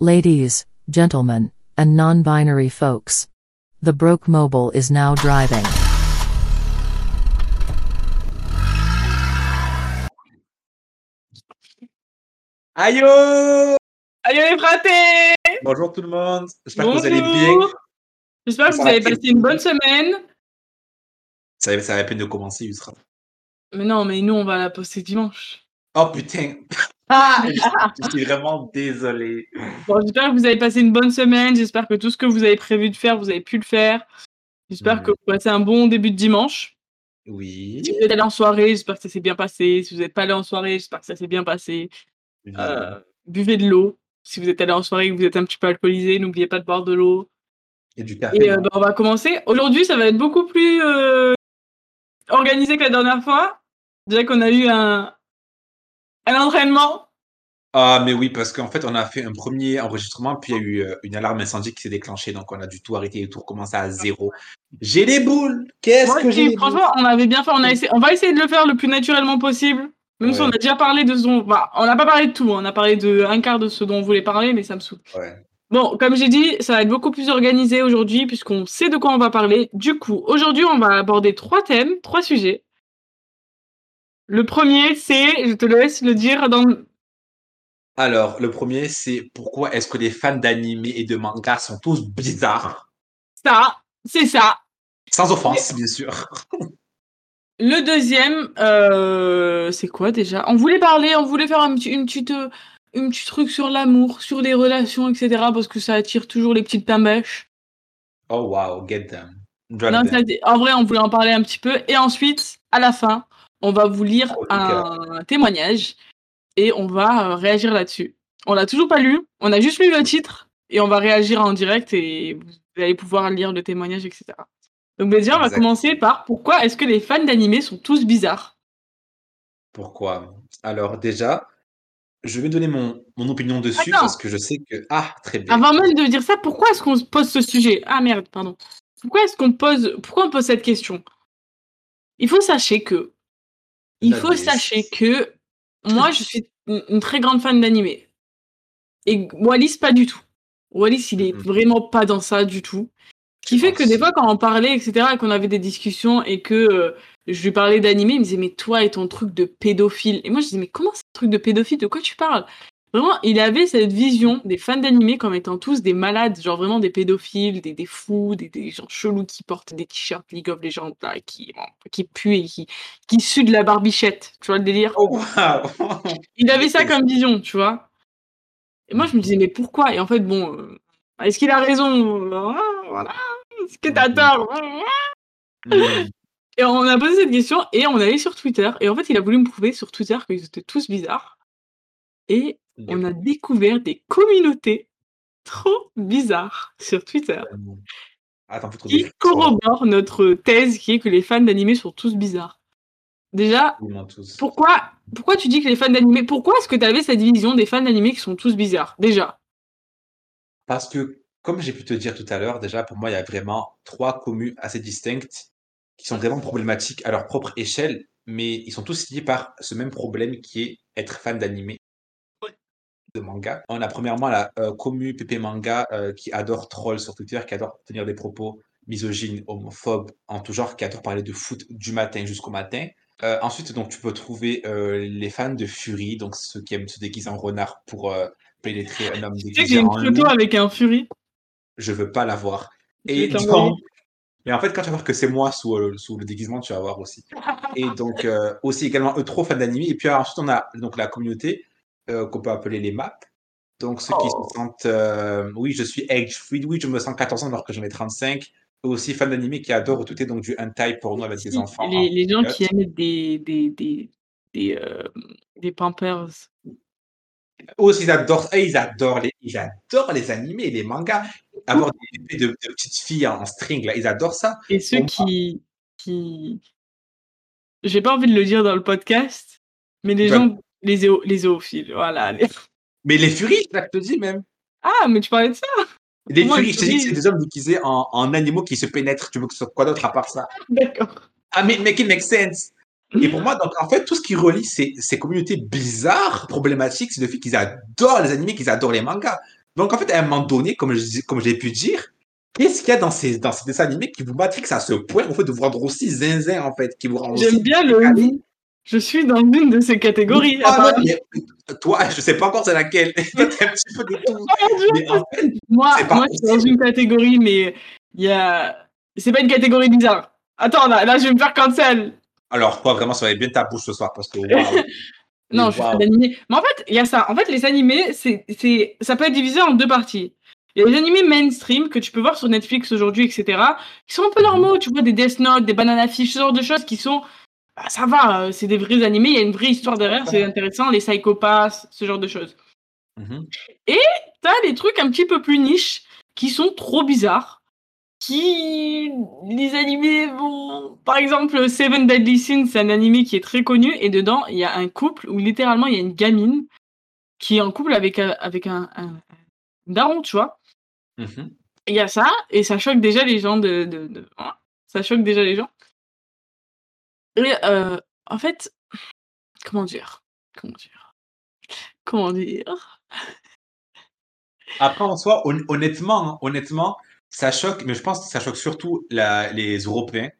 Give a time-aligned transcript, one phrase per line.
[0.00, 3.28] Ladies, gentlemen, and non binary folks.
[3.80, 5.64] The Broke Mobile is now driving.
[12.74, 13.00] Aïe
[14.24, 17.68] Allez les fratés Bonjour tout le monde, j'espère que vous allez bien.
[18.48, 20.26] J'espère que vous avez passé une bonne semaine.
[21.60, 22.94] Ça, ça va à peine de commencer, Yusra.
[23.72, 25.64] Mais non, mais nous, on va la poster dimanche.
[25.94, 26.56] Oh putain
[28.02, 29.48] Je suis vraiment désolé.
[29.86, 31.54] Bon, j'espère que vous avez passé une bonne semaine.
[31.56, 34.04] J'espère que tout ce que vous avez prévu de faire, vous avez pu le faire.
[34.70, 35.02] J'espère Mhm.
[35.02, 36.76] que vous passez un bon début de dimanche.
[37.26, 37.82] Oui.
[37.84, 39.82] Si vous êtes allé en soirée, j'espère que ça s'est bien passé.
[39.82, 41.88] Si vous n'êtes pas allé en soirée, j'espère que ça s'est bien passé.
[42.58, 43.98] Euh, buvez de l'eau.
[44.22, 46.46] Si vous êtes allé en soirée et que vous êtes un petit peu alcoolisé, n'oubliez
[46.46, 47.28] pas de boire de l'eau.
[47.96, 48.36] Et du café.
[48.42, 49.38] Et euh, bah, on va commencer.
[49.46, 51.34] Aujourd'hui, ça va être beaucoup plus euh,
[52.28, 53.60] organisé que la dernière fois.
[54.06, 55.14] Déjà qu'on a eu un,
[56.26, 57.03] un entraînement.
[57.76, 60.58] Ah mais oui, parce qu'en fait on a fait un premier enregistrement, puis il y
[60.58, 63.22] a eu euh, une alarme incendie qui s'est déclenchée, donc on a dû tout arrêter
[63.22, 64.32] et tout recommencer à zéro.
[64.80, 67.50] J'ai les boules Qu'est-ce que j'ai franchement, on avait bien fait.
[67.52, 69.90] On, a essayé, on va essayer de le faire le plus naturellement possible.
[70.20, 71.38] Même si on a déjà parlé de ce dont.
[71.38, 72.48] bah, on n'a pas parlé de tout.
[72.48, 74.80] On a parlé de un quart de ce dont on voulait parler, mais ça me
[74.80, 75.00] saoule.
[75.16, 75.34] Ouais.
[75.70, 79.12] Bon, comme j'ai dit, ça va être beaucoup plus organisé aujourd'hui puisqu'on sait de quoi
[79.12, 79.70] on va parler.
[79.72, 82.62] Du coup, aujourd'hui, on va aborder trois thèmes, trois sujets.
[84.26, 86.64] Le premier, c'est, je te laisse le dire dans.
[87.96, 92.04] Alors, le premier, c'est pourquoi est-ce que les fans d'anime et de manga sont tous
[92.04, 92.88] bizarres?
[93.44, 94.58] Ça, c'est ça.
[95.12, 96.28] Sans offense, bien sûr.
[97.60, 100.44] Le deuxième, euh, c'est quoi déjà?
[100.48, 102.48] On voulait parler, on voulait faire un petit, une petite, euh,
[102.94, 105.28] une petit truc sur l'amour, sur les relations, etc.
[105.54, 107.48] Parce que ça attire toujours les petites pimbèches.
[108.28, 109.36] Oh wow, get them.
[109.70, 110.26] Drop Non, them.
[110.26, 111.80] ça- en vrai, on voulait en parler un petit peu.
[111.86, 113.24] Et ensuite, à la fin,
[113.62, 115.94] on va vous lire Oh, un témoignage
[116.56, 118.16] et on va euh, réagir là-dessus.
[118.46, 121.40] On l'a toujours pas lu, on a juste lu le titre et on va réagir
[121.40, 124.24] en direct et vous allez pouvoir lire le témoignage, etc.
[124.98, 128.56] Donc déjà, on va commencer par pourquoi est-ce que les fans d'animé sont tous bizarres?
[129.72, 130.34] Pourquoi?
[130.62, 131.48] Alors déjà,
[132.22, 134.00] je vais donner mon, mon opinion dessus Attends.
[134.00, 134.86] parce que je sais que...
[134.90, 135.52] Ah, très bien.
[135.54, 137.82] Avant même de dire ça, pourquoi est-ce qu'on se pose ce sujet?
[137.86, 138.56] Ah merde, pardon.
[139.00, 141.02] Pourquoi est-ce qu'on pose pourquoi on pose cette question?
[142.18, 143.12] Il faut sachez que
[144.00, 145.34] il La faut sachez que
[145.86, 148.08] moi je suis une, très grande fan d'animé.
[149.06, 150.20] Et Wallis pas du tout.
[150.70, 151.42] Wallis il est Mhm.
[151.42, 152.88] vraiment pas dans ça du tout.
[153.44, 156.22] Ce qui fait que des fois quand on parlait etc et qu'on avait des discussions
[156.22, 156.96] et que euh,
[157.26, 160.20] je lui parlais d'animé, il me disait mais toi et ton truc de pédophile.
[160.24, 162.46] Et moi je disais mais comment c'est un truc de pédophile De quoi tu parles?
[162.94, 166.78] Vraiment, il avait cette vision des fans d'animé comme étant tous des malades, genre vraiment
[166.78, 170.62] des pédophiles, des, des fous, des, des gens chelous qui portent des t-shirts League of
[170.62, 171.52] Legends là, qui,
[171.92, 172.68] qui puent et qui,
[173.08, 174.34] qui suent de la barbichette.
[174.40, 174.92] Tu vois le délire?
[174.96, 175.22] Oh wow
[176.36, 177.90] Il avait ça comme vision, tu vois.
[178.88, 179.94] Et moi je me disais mais pourquoi?
[179.94, 180.78] Et en fait, bon, euh,
[181.22, 182.30] est-ce qu'il a raison?
[182.32, 183.12] Ah, Voilà.
[183.66, 184.14] Est-ce que t'as Mhm.
[184.14, 184.48] tort?
[185.66, 185.70] Hmm.
[186.56, 188.70] Et on a posé cette question et on allait sur Twitter.
[188.80, 191.36] Et en fait, il a voulu me prouver sur Twitter qu'ils étaient tous bizarres.
[192.28, 194.88] Et on a découvert des communautés
[195.44, 197.40] trop bizarres sur Twitter
[198.48, 199.12] Attends, faut qui trouver.
[199.18, 202.60] corroborent notre thèse qui est que les fans d'animé sont tous bizarres.
[203.32, 203.76] Déjà,
[204.08, 204.36] tous.
[204.36, 206.22] pourquoi, pourquoi tu dis que les fans d'animé.
[206.22, 209.40] Pourquoi est-ce que tu avais cette division des fans d'animé qui sont tous bizarres Déjà?
[210.66, 213.16] Parce que, comme j'ai pu te dire tout à l'heure, déjà, pour moi, il y
[213.16, 215.50] a vraiment trois communes assez distinctes
[215.96, 219.74] qui sont vraiment problématiques à leur propre échelle, mais ils sont tous liés par ce
[219.74, 221.78] même problème qui est être fan d'animé,
[223.14, 223.62] de manga.
[223.68, 227.54] On a premièrement la euh, commu PP Manga euh, qui adore troll sur Twitter, qui
[227.54, 231.92] adore tenir des propos misogynes, homophobes, en tout genre, qui adore parler de foot du
[231.92, 232.88] matin jusqu'au matin.
[233.22, 236.88] Euh, ensuite, donc, tu peux trouver euh, les fans de Fury, donc ceux qui aiment
[236.88, 238.26] se déguiser en renard pour euh,
[238.62, 241.08] pénétrer un homme Tu sais que déguisé j'ai une photo avec un Fury?
[241.76, 242.70] je veux pas la voir.
[243.06, 243.48] Et donc,
[244.46, 246.60] mais en fait, quand tu vas voir que c'est moi sous, euh, sous le déguisement,
[246.60, 247.24] tu vas voir aussi.
[247.76, 249.84] Et donc, euh, aussi également, eux, trop fans d'anime.
[249.86, 251.64] Et puis ensuite, on a donc la communauté
[252.10, 253.18] euh, qu'on peut appeler les maps.
[253.80, 254.48] Donc, ceux qui Oh.
[254.48, 257.64] se sentent, euh, oui, je suis age free, oui, je me sens 14 ans alors
[257.64, 258.44] que j'en ai 35.
[258.84, 261.56] Eux aussi fans d'anime qui adorent tout est donc du hentai pour nous avec des
[261.56, 261.88] enfants.
[261.88, 264.10] les, en les gens qui aiment des, des, des,
[264.52, 265.02] des, euh,
[265.60, 266.28] des Pampers.
[267.78, 271.24] Aussi, ils adorent, eux, ils adorent les, ils adorent les animés, les mangas.
[271.66, 274.58] Avoir des bébés de, de petites filles en string, là, ils adorent ça.
[274.68, 275.62] Et ceux qui,
[275.96, 276.60] qui.
[277.82, 279.62] J'ai pas envie de le dire dans le podcast,
[280.04, 280.58] mais les gens.
[280.84, 282.32] Les, zéo- les zoophiles, voilà.
[282.32, 282.46] les-
[283.04, 284.42] Mais les furies, je te dis même.
[284.82, 285.66] Ah, mais tu parlais de ça
[286.28, 288.76] Les Moi, furies, je te dis que c'est des hommes déguisés en, en animaux qui
[288.76, 289.30] se pénètrent.
[289.30, 290.46] Tu veux que ce soit quoi d'autre à part ça?
[290.68, 291.30] D'accord.
[291.52, 292.70] Ah, mais make it make sense.
[293.20, 297.12] Et pour moi, donc, en fait, tout ce qui relie ces, ces communautés bizarres, problématiques,
[297.12, 299.38] c'est le fait qu'ils adorent les animés, qu'ils adorent les mangas.
[299.76, 302.12] Donc, en fait, à un moment donné, comme je dis- comme j'ai pu dire,
[302.54, 304.94] qu'est-ce qu'il y a dans ces, dans ces dessins animés qui vous matrixent à ce
[304.94, 307.60] point, en fait, de vous rendre aussi zinzin, en fait, qui vous rend aussi J'aime
[307.60, 308.00] bien le.
[308.84, 310.60] Je suis dans une de ces catégories.
[310.64, 311.04] Ah, non, apparemment.
[311.06, 313.12] mais toi, je sais pas encore c'est laquelle.
[313.34, 314.36] Toi, t'es un petit peu de tout.
[314.38, 314.88] Oh mon Dieu.
[314.94, 317.74] Mais en fait, Moi, pas je suis dans une catégorie, mais
[318.14, 318.76] il y a.
[319.16, 320.32] C'est pas une catégorie bizarre.
[320.58, 322.12] Attends, là, là, je vais me faire cancel.
[322.50, 324.38] alors, toi, vraiment, ça va être bien ta bouche ce soir, parce que.
[325.52, 326.36] Non, je suis fan d'animé.
[326.50, 327.30] Mais en fait, il y a ça.
[327.30, 328.44] En fait, les animés, c'est,
[329.00, 330.32] ça peut être divisé en deux parties.
[330.74, 333.44] Il y a les animés mainstream que tu peux voir sur Netflix aujourd'hui, etc.
[334.08, 334.48] qui sont un peu Mhm.
[334.48, 334.78] normaux.
[334.78, 337.22] Tu vois, des Death Note, des Banana Fish, ce genre de choses qui sont.
[337.76, 339.30] Bah, ça va, euh, c'est des vrais animés.
[339.30, 340.90] Il y a une vraie histoire derrière, c'est intéressant.
[340.90, 342.56] Les psychopathes, ce genre de choses.
[343.18, 343.46] Mhm.
[344.42, 346.02] T'as des trucs un petit peu plus niches
[346.34, 347.62] qui sont trop bizarres.
[348.20, 349.10] Qui.
[349.48, 350.96] Les animés vont.
[351.04, 353.94] Par exemple, Seven Deadly Sins, c'est un animé qui est très connu.
[354.00, 356.66] Et dedans, il y a un couple où littéralement, il y a une gamine
[357.38, 359.20] qui est en couple avec, un- avec un, un, un
[359.86, 360.58] daron, tu vois.
[361.18, 361.50] Mhm.
[361.86, 363.84] Et Il y a ça, et ça choque déjà les gens de.
[363.84, 364.54] de, de- hein,
[364.86, 365.68] ça choque déjà les gens.
[367.36, 367.96] Et euh,
[368.26, 368.72] en fait,
[369.64, 370.22] comment dire?
[370.56, 371.14] Comment dire?
[372.04, 373.00] Comment dire?
[374.80, 376.96] Après, en soi, hon- honnêtement, hein, honnêtement,
[377.30, 380.30] ça choque, mais je pense que ça choque surtout la- les Européens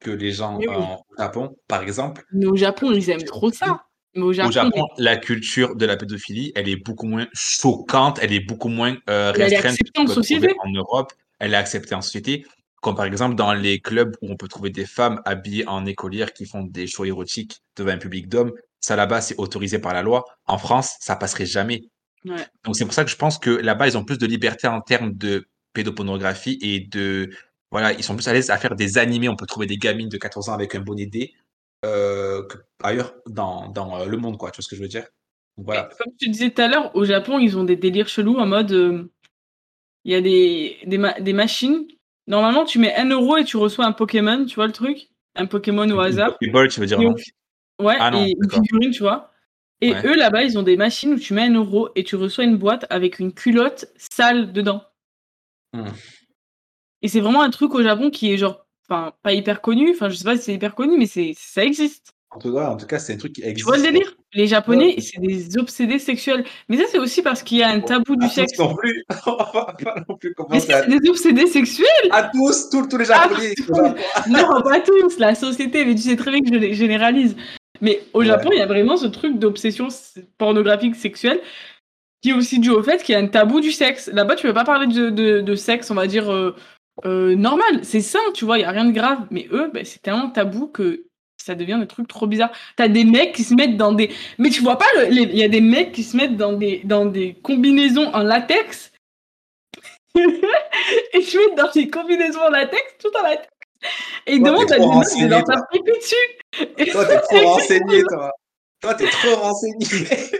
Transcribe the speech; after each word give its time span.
que 0.00 0.10
les 0.10 0.32
gens 0.32 0.56
oui. 0.58 0.66
euh, 0.68 0.78
au 0.78 1.16
Japon, 1.18 1.56
par 1.68 1.82
exemple. 1.82 2.24
Mais 2.32 2.46
au 2.46 2.56
Japon, 2.56 2.92
ils 2.92 3.10
aiment 3.10 3.24
trop 3.24 3.50
ça. 3.52 3.84
Mais 4.14 4.22
au 4.22 4.32
Japon, 4.32 4.48
Au 4.48 4.52
Japon, 4.52 4.86
la 4.98 5.16
culture 5.16 5.76
de 5.76 5.86
la 5.86 5.96
pédophilie, 5.96 6.52
elle 6.56 6.68
est 6.68 6.76
beaucoup 6.76 7.06
moins 7.06 7.28
choquante, 7.32 8.18
elle 8.20 8.32
est 8.32 8.40
beaucoup 8.40 8.68
moins 8.68 8.96
euh, 9.08 9.32
Elle 9.34 9.42
est 9.42 9.44
restreinte 9.44 9.72
acceptée 9.72 10.00
en 10.00 10.06
société. 10.06 10.48
en 10.64 10.70
Europe. 10.72 11.12
Elle 11.38 11.54
est 11.54 11.56
acceptée 11.56 11.94
en 11.94 12.02
société. 12.02 12.44
Comme 12.80 12.94
par 12.96 13.04
exemple 13.04 13.34
dans 13.34 13.52
les 13.52 13.80
clubs 13.80 14.16
où 14.22 14.30
on 14.30 14.36
peut 14.36 14.48
trouver 14.48 14.70
des 14.70 14.86
femmes 14.86 15.20
habillées 15.26 15.66
en 15.68 15.84
écolière 15.86 16.32
qui 16.32 16.46
font 16.46 16.62
des 16.64 16.86
shows 16.86 17.04
érotiques 17.04 17.60
devant 17.76 17.90
un 17.92 17.98
public 17.98 18.28
d'hommes. 18.28 18.52
Ça 18.80 18.96
là-bas, 18.96 19.20
c'est 19.20 19.36
autorisé 19.38 19.78
par 19.78 19.92
la 19.92 20.02
loi. 20.02 20.24
En 20.46 20.56
France, 20.56 20.96
ça 21.00 21.14
passerait 21.16 21.44
jamais. 21.46 21.82
Ouais. 22.24 22.46
Donc 22.64 22.76
c'est 22.76 22.84
pour 22.86 22.94
ça 22.94 23.04
que 23.04 23.10
je 23.10 23.16
pense 23.16 23.38
que 23.38 23.50
là-bas, 23.50 23.86
ils 23.88 23.98
ont 23.98 24.04
plus 24.04 24.16
de 24.18 24.26
liberté 24.26 24.66
en 24.68 24.80
termes 24.80 25.12
de 25.12 25.46
pédopornographie 25.74 26.58
et 26.62 26.80
de... 26.80 27.30
Voilà, 27.70 27.92
ils 27.92 28.02
sont 28.02 28.16
plus 28.16 28.26
à 28.28 28.32
l'aise 28.32 28.50
à 28.50 28.56
faire 28.58 28.74
des 28.74 28.98
animés. 28.98 29.28
On 29.28 29.36
peut 29.36 29.46
trouver 29.46 29.66
des 29.66 29.76
gamines 29.76 30.08
de 30.08 30.16
14 30.16 30.48
ans 30.48 30.54
avec 30.54 30.74
un 30.74 30.80
bonnet 30.80 31.06
D 31.06 31.34
euh, 31.84 32.42
que 32.48 32.58
ailleurs 32.82 33.14
dans, 33.26 33.68
dans 33.68 34.00
euh, 34.00 34.06
le 34.06 34.16
monde, 34.16 34.38
quoi. 34.38 34.50
Tu 34.50 34.56
vois 34.56 34.62
ce 34.64 34.68
que 34.68 34.76
je 34.76 34.82
veux 34.82 34.88
dire? 34.88 35.04
Donc, 35.56 35.66
voilà. 35.66 35.88
Comme 35.98 36.12
tu 36.18 36.28
disais 36.30 36.50
tout 36.50 36.62
à 36.62 36.68
l'heure, 36.68 36.94
au 36.96 37.04
Japon, 37.04 37.38
ils 37.38 37.56
ont 37.56 37.64
des 37.64 37.76
délires 37.76 38.08
chelous 38.08 38.36
en 38.38 38.46
mode. 38.46 38.72
euh, 38.72 39.04
Il 40.04 40.12
y 40.12 40.14
a 40.14 40.20
des, 40.20 40.78
des, 40.86 40.98
ma- 40.98 41.20
des 41.20 41.32
machines. 41.32 41.86
Normalement, 42.26 42.64
tu 42.64 42.78
mets 42.78 42.94
1 42.94 43.10
euro 43.10 43.36
et 43.36 43.44
tu 43.44 43.56
reçois 43.56 43.86
un 43.86 43.92
Pokémon, 43.92 44.44
tu 44.44 44.54
vois 44.56 44.66
le 44.66 44.72
truc? 44.72 45.08
Un 45.34 45.46
Pokémon 45.46 45.88
au 45.90 46.00
hasard. 46.00 46.38
Pokéball, 46.38 46.68
tu 46.68 46.80
veux 46.80 46.86
dire, 46.86 47.00
non? 47.00 47.14
Ouais, 47.80 47.96
Ah 47.98 48.10
non, 48.10 48.24
et 48.24 48.34
une 48.40 48.50
figurine, 48.50 48.90
tu 48.90 49.02
vois. 49.02 49.32
Et 49.80 49.92
Ouais. 49.92 50.06
eux, 50.06 50.16
là-bas, 50.16 50.42
ils 50.42 50.58
ont 50.58 50.62
des 50.62 50.76
machines 50.76 51.14
où 51.14 51.18
tu 51.18 51.32
mets 51.32 51.42
1 51.42 51.54
euro 51.54 51.88
et 51.96 52.04
tu 52.04 52.16
reçois 52.16 52.44
une 52.44 52.56
boîte 52.56 52.86
avec 52.90 53.18
une 53.18 53.32
culotte 53.32 53.86
sale 53.96 54.52
dedans. 54.52 54.82
Hmm. 55.72 55.88
Et 57.02 57.08
c'est 57.08 57.20
vraiment 57.20 57.42
un 57.42 57.50
truc 57.50 57.74
au 57.74 57.82
Japon 57.82 58.10
qui 58.10 58.32
est 58.32 58.36
genre. 58.36 58.66
Enfin, 58.88 59.14
pas 59.22 59.32
hyper 59.32 59.62
connu. 59.62 59.92
Enfin, 59.92 60.08
je 60.08 60.16
sais 60.16 60.24
pas 60.24 60.36
si 60.36 60.42
c'est 60.42 60.54
hyper 60.54 60.74
connu, 60.74 60.98
mais 60.98 61.06
c'est 61.06 61.32
ça 61.36 61.64
existe. 61.64 62.12
En 62.32 62.38
tout 62.38 62.86
cas, 62.86 62.98
c'est 63.00 63.14
un 63.14 63.16
truc 63.16 63.32
qui 63.32 63.40
Tu 63.42 63.48
existe. 63.48 63.66
vois 63.66 63.76
le 63.76 63.82
délire? 63.82 64.14
Les 64.34 64.46
Japonais, 64.46 64.94
Ouais. 64.94 65.00
c'est 65.00 65.20
des 65.20 65.58
obsédés 65.58 65.98
sexuels. 65.98 66.44
Mais 66.68 66.76
ça, 66.76 66.84
c'est 66.88 66.98
aussi 67.00 67.22
parce 67.22 67.42
qu'il 67.42 67.58
y 67.58 67.62
a 67.64 67.68
un 67.70 67.80
tabou 67.80 68.14
du 68.14 68.24
À 68.26 68.28
tous 68.28 68.34
sexe. 68.34 68.58
non 68.58 68.76
plus. 68.76 69.04
On 69.26 69.36
va 69.36 69.74
pas 69.82 69.94
non 70.08 70.16
plus 70.16 70.28
Mais 70.28 70.34
commencer 70.34 70.66
si, 70.66 70.72
à... 70.72 70.82
c'est 70.84 70.98
des 71.00 71.08
obsédés 71.08 71.46
sexuels 71.48 71.86
À 72.12 72.30
tous, 72.32 72.70
tous, 72.70 72.86
tous 72.86 72.96
les 72.98 73.04
Japonais. 73.06 73.54
Non, 74.28 74.62
pas 74.62 74.78
tous, 74.80 75.18
la 75.18 75.34
société, 75.34 75.84
mais 75.84 75.94
tu 75.96 76.02
sais 76.02 76.16
très 76.16 76.30
bien 76.30 76.40
que 76.40 76.48
je 76.54 76.54
les 76.58 76.74
généralise. 76.74 77.34
Mais 77.80 78.00
au 78.12 78.20
Ouais. 78.20 78.26
Japon, 78.26 78.50
il 78.52 78.58
y 78.58 78.62
a 78.62 78.66
vraiment 78.66 78.96
ce 78.96 79.06
truc 79.06 79.38
d'obsession 79.38 79.88
pornographique 80.38 80.94
sexuelle 80.96 81.40
qui 82.22 82.30
est 82.30 82.34
aussi 82.34 82.58
dû 82.60 82.70
au 82.70 82.82
fait 82.82 83.02
qu'il 83.02 83.14
y 83.14 83.16
a 83.16 83.18
un 83.18 83.26
tabou 83.26 83.60
du 83.60 83.72
sexe. 83.72 84.08
Là-bas, 84.12 84.36
tu 84.36 84.46
peux 84.46 84.52
pas 84.54 84.64
parler 84.64 84.86
de, 84.86 85.08
de- 85.10 85.40
de 85.40 85.54
sexe, 85.54 85.90
on 85.90 85.94
va 85.94 86.06
dire, 86.06 86.30
euh, 86.30 86.54
euh, 87.06 87.34
normal. 87.34 87.80
C'est 87.82 88.02
sain, 88.02 88.18
tu 88.34 88.44
vois, 88.44 88.58
il 88.58 88.60
y 88.60 88.64
a 88.64 88.70
rien 88.70 88.84
de 88.84 88.92
grave. 88.92 89.20
Mais 89.30 89.48
eux, 89.50 89.70
ben, 89.72 89.84
c'est 89.86 90.02
tellement 90.02 90.28
tabou 90.30 90.66
que 90.68 91.06
ça 91.44 91.54
devient 91.54 91.78
des 91.80 91.86
trucs 91.86 92.08
trop 92.08 92.26
bizarres. 92.26 92.52
T'as 92.76 92.88
des 92.88 93.04
mecs 93.04 93.32
qui 93.34 93.44
se 93.44 93.54
mettent 93.54 93.76
dans 93.76 93.92
des... 93.92 94.10
Mais 94.38 94.50
tu 94.50 94.60
vois 94.62 94.78
pas, 94.78 94.86
le- 94.96 95.12
il 95.12 95.36
y 95.36 95.42
a 95.42 95.48
des 95.48 95.60
mecs 95.60 95.92
qui 95.92 96.02
se 96.02 96.16
mettent 96.16 96.36
dans 96.36 96.52
des, 96.52 96.80
dans 96.84 97.06
des 97.06 97.34
combinaisons 97.42 98.12
en 98.14 98.22
latex. 98.22 98.92
et 100.14 101.20
tu 101.20 101.38
mets 101.38 101.54
dans 101.56 101.70
des 101.70 101.88
combinaisons 101.88 102.40
en 102.40 102.50
latex, 102.50 102.82
tout 102.98 103.10
en 103.18 103.22
latex. 103.22 103.48
Et 104.26 104.34
ils 104.34 104.42
demandent 104.42 104.70
à 104.72 104.78
des 104.78 104.86
meufs 104.86 105.18
de 105.22 105.26
leur 105.28 105.44
taper 105.44 105.78
dessus. 105.86 106.68
Et 106.78 106.90
Toi, 106.90 107.04
t'es 107.06 107.20
trop 107.22 107.46
renseigné, 107.54 108.02
toi. 108.08 108.32
Toi, 108.82 108.94
t'es 108.94 109.08
trop 109.08 109.34
renseigné. 109.36 109.84
C'est 109.86 110.38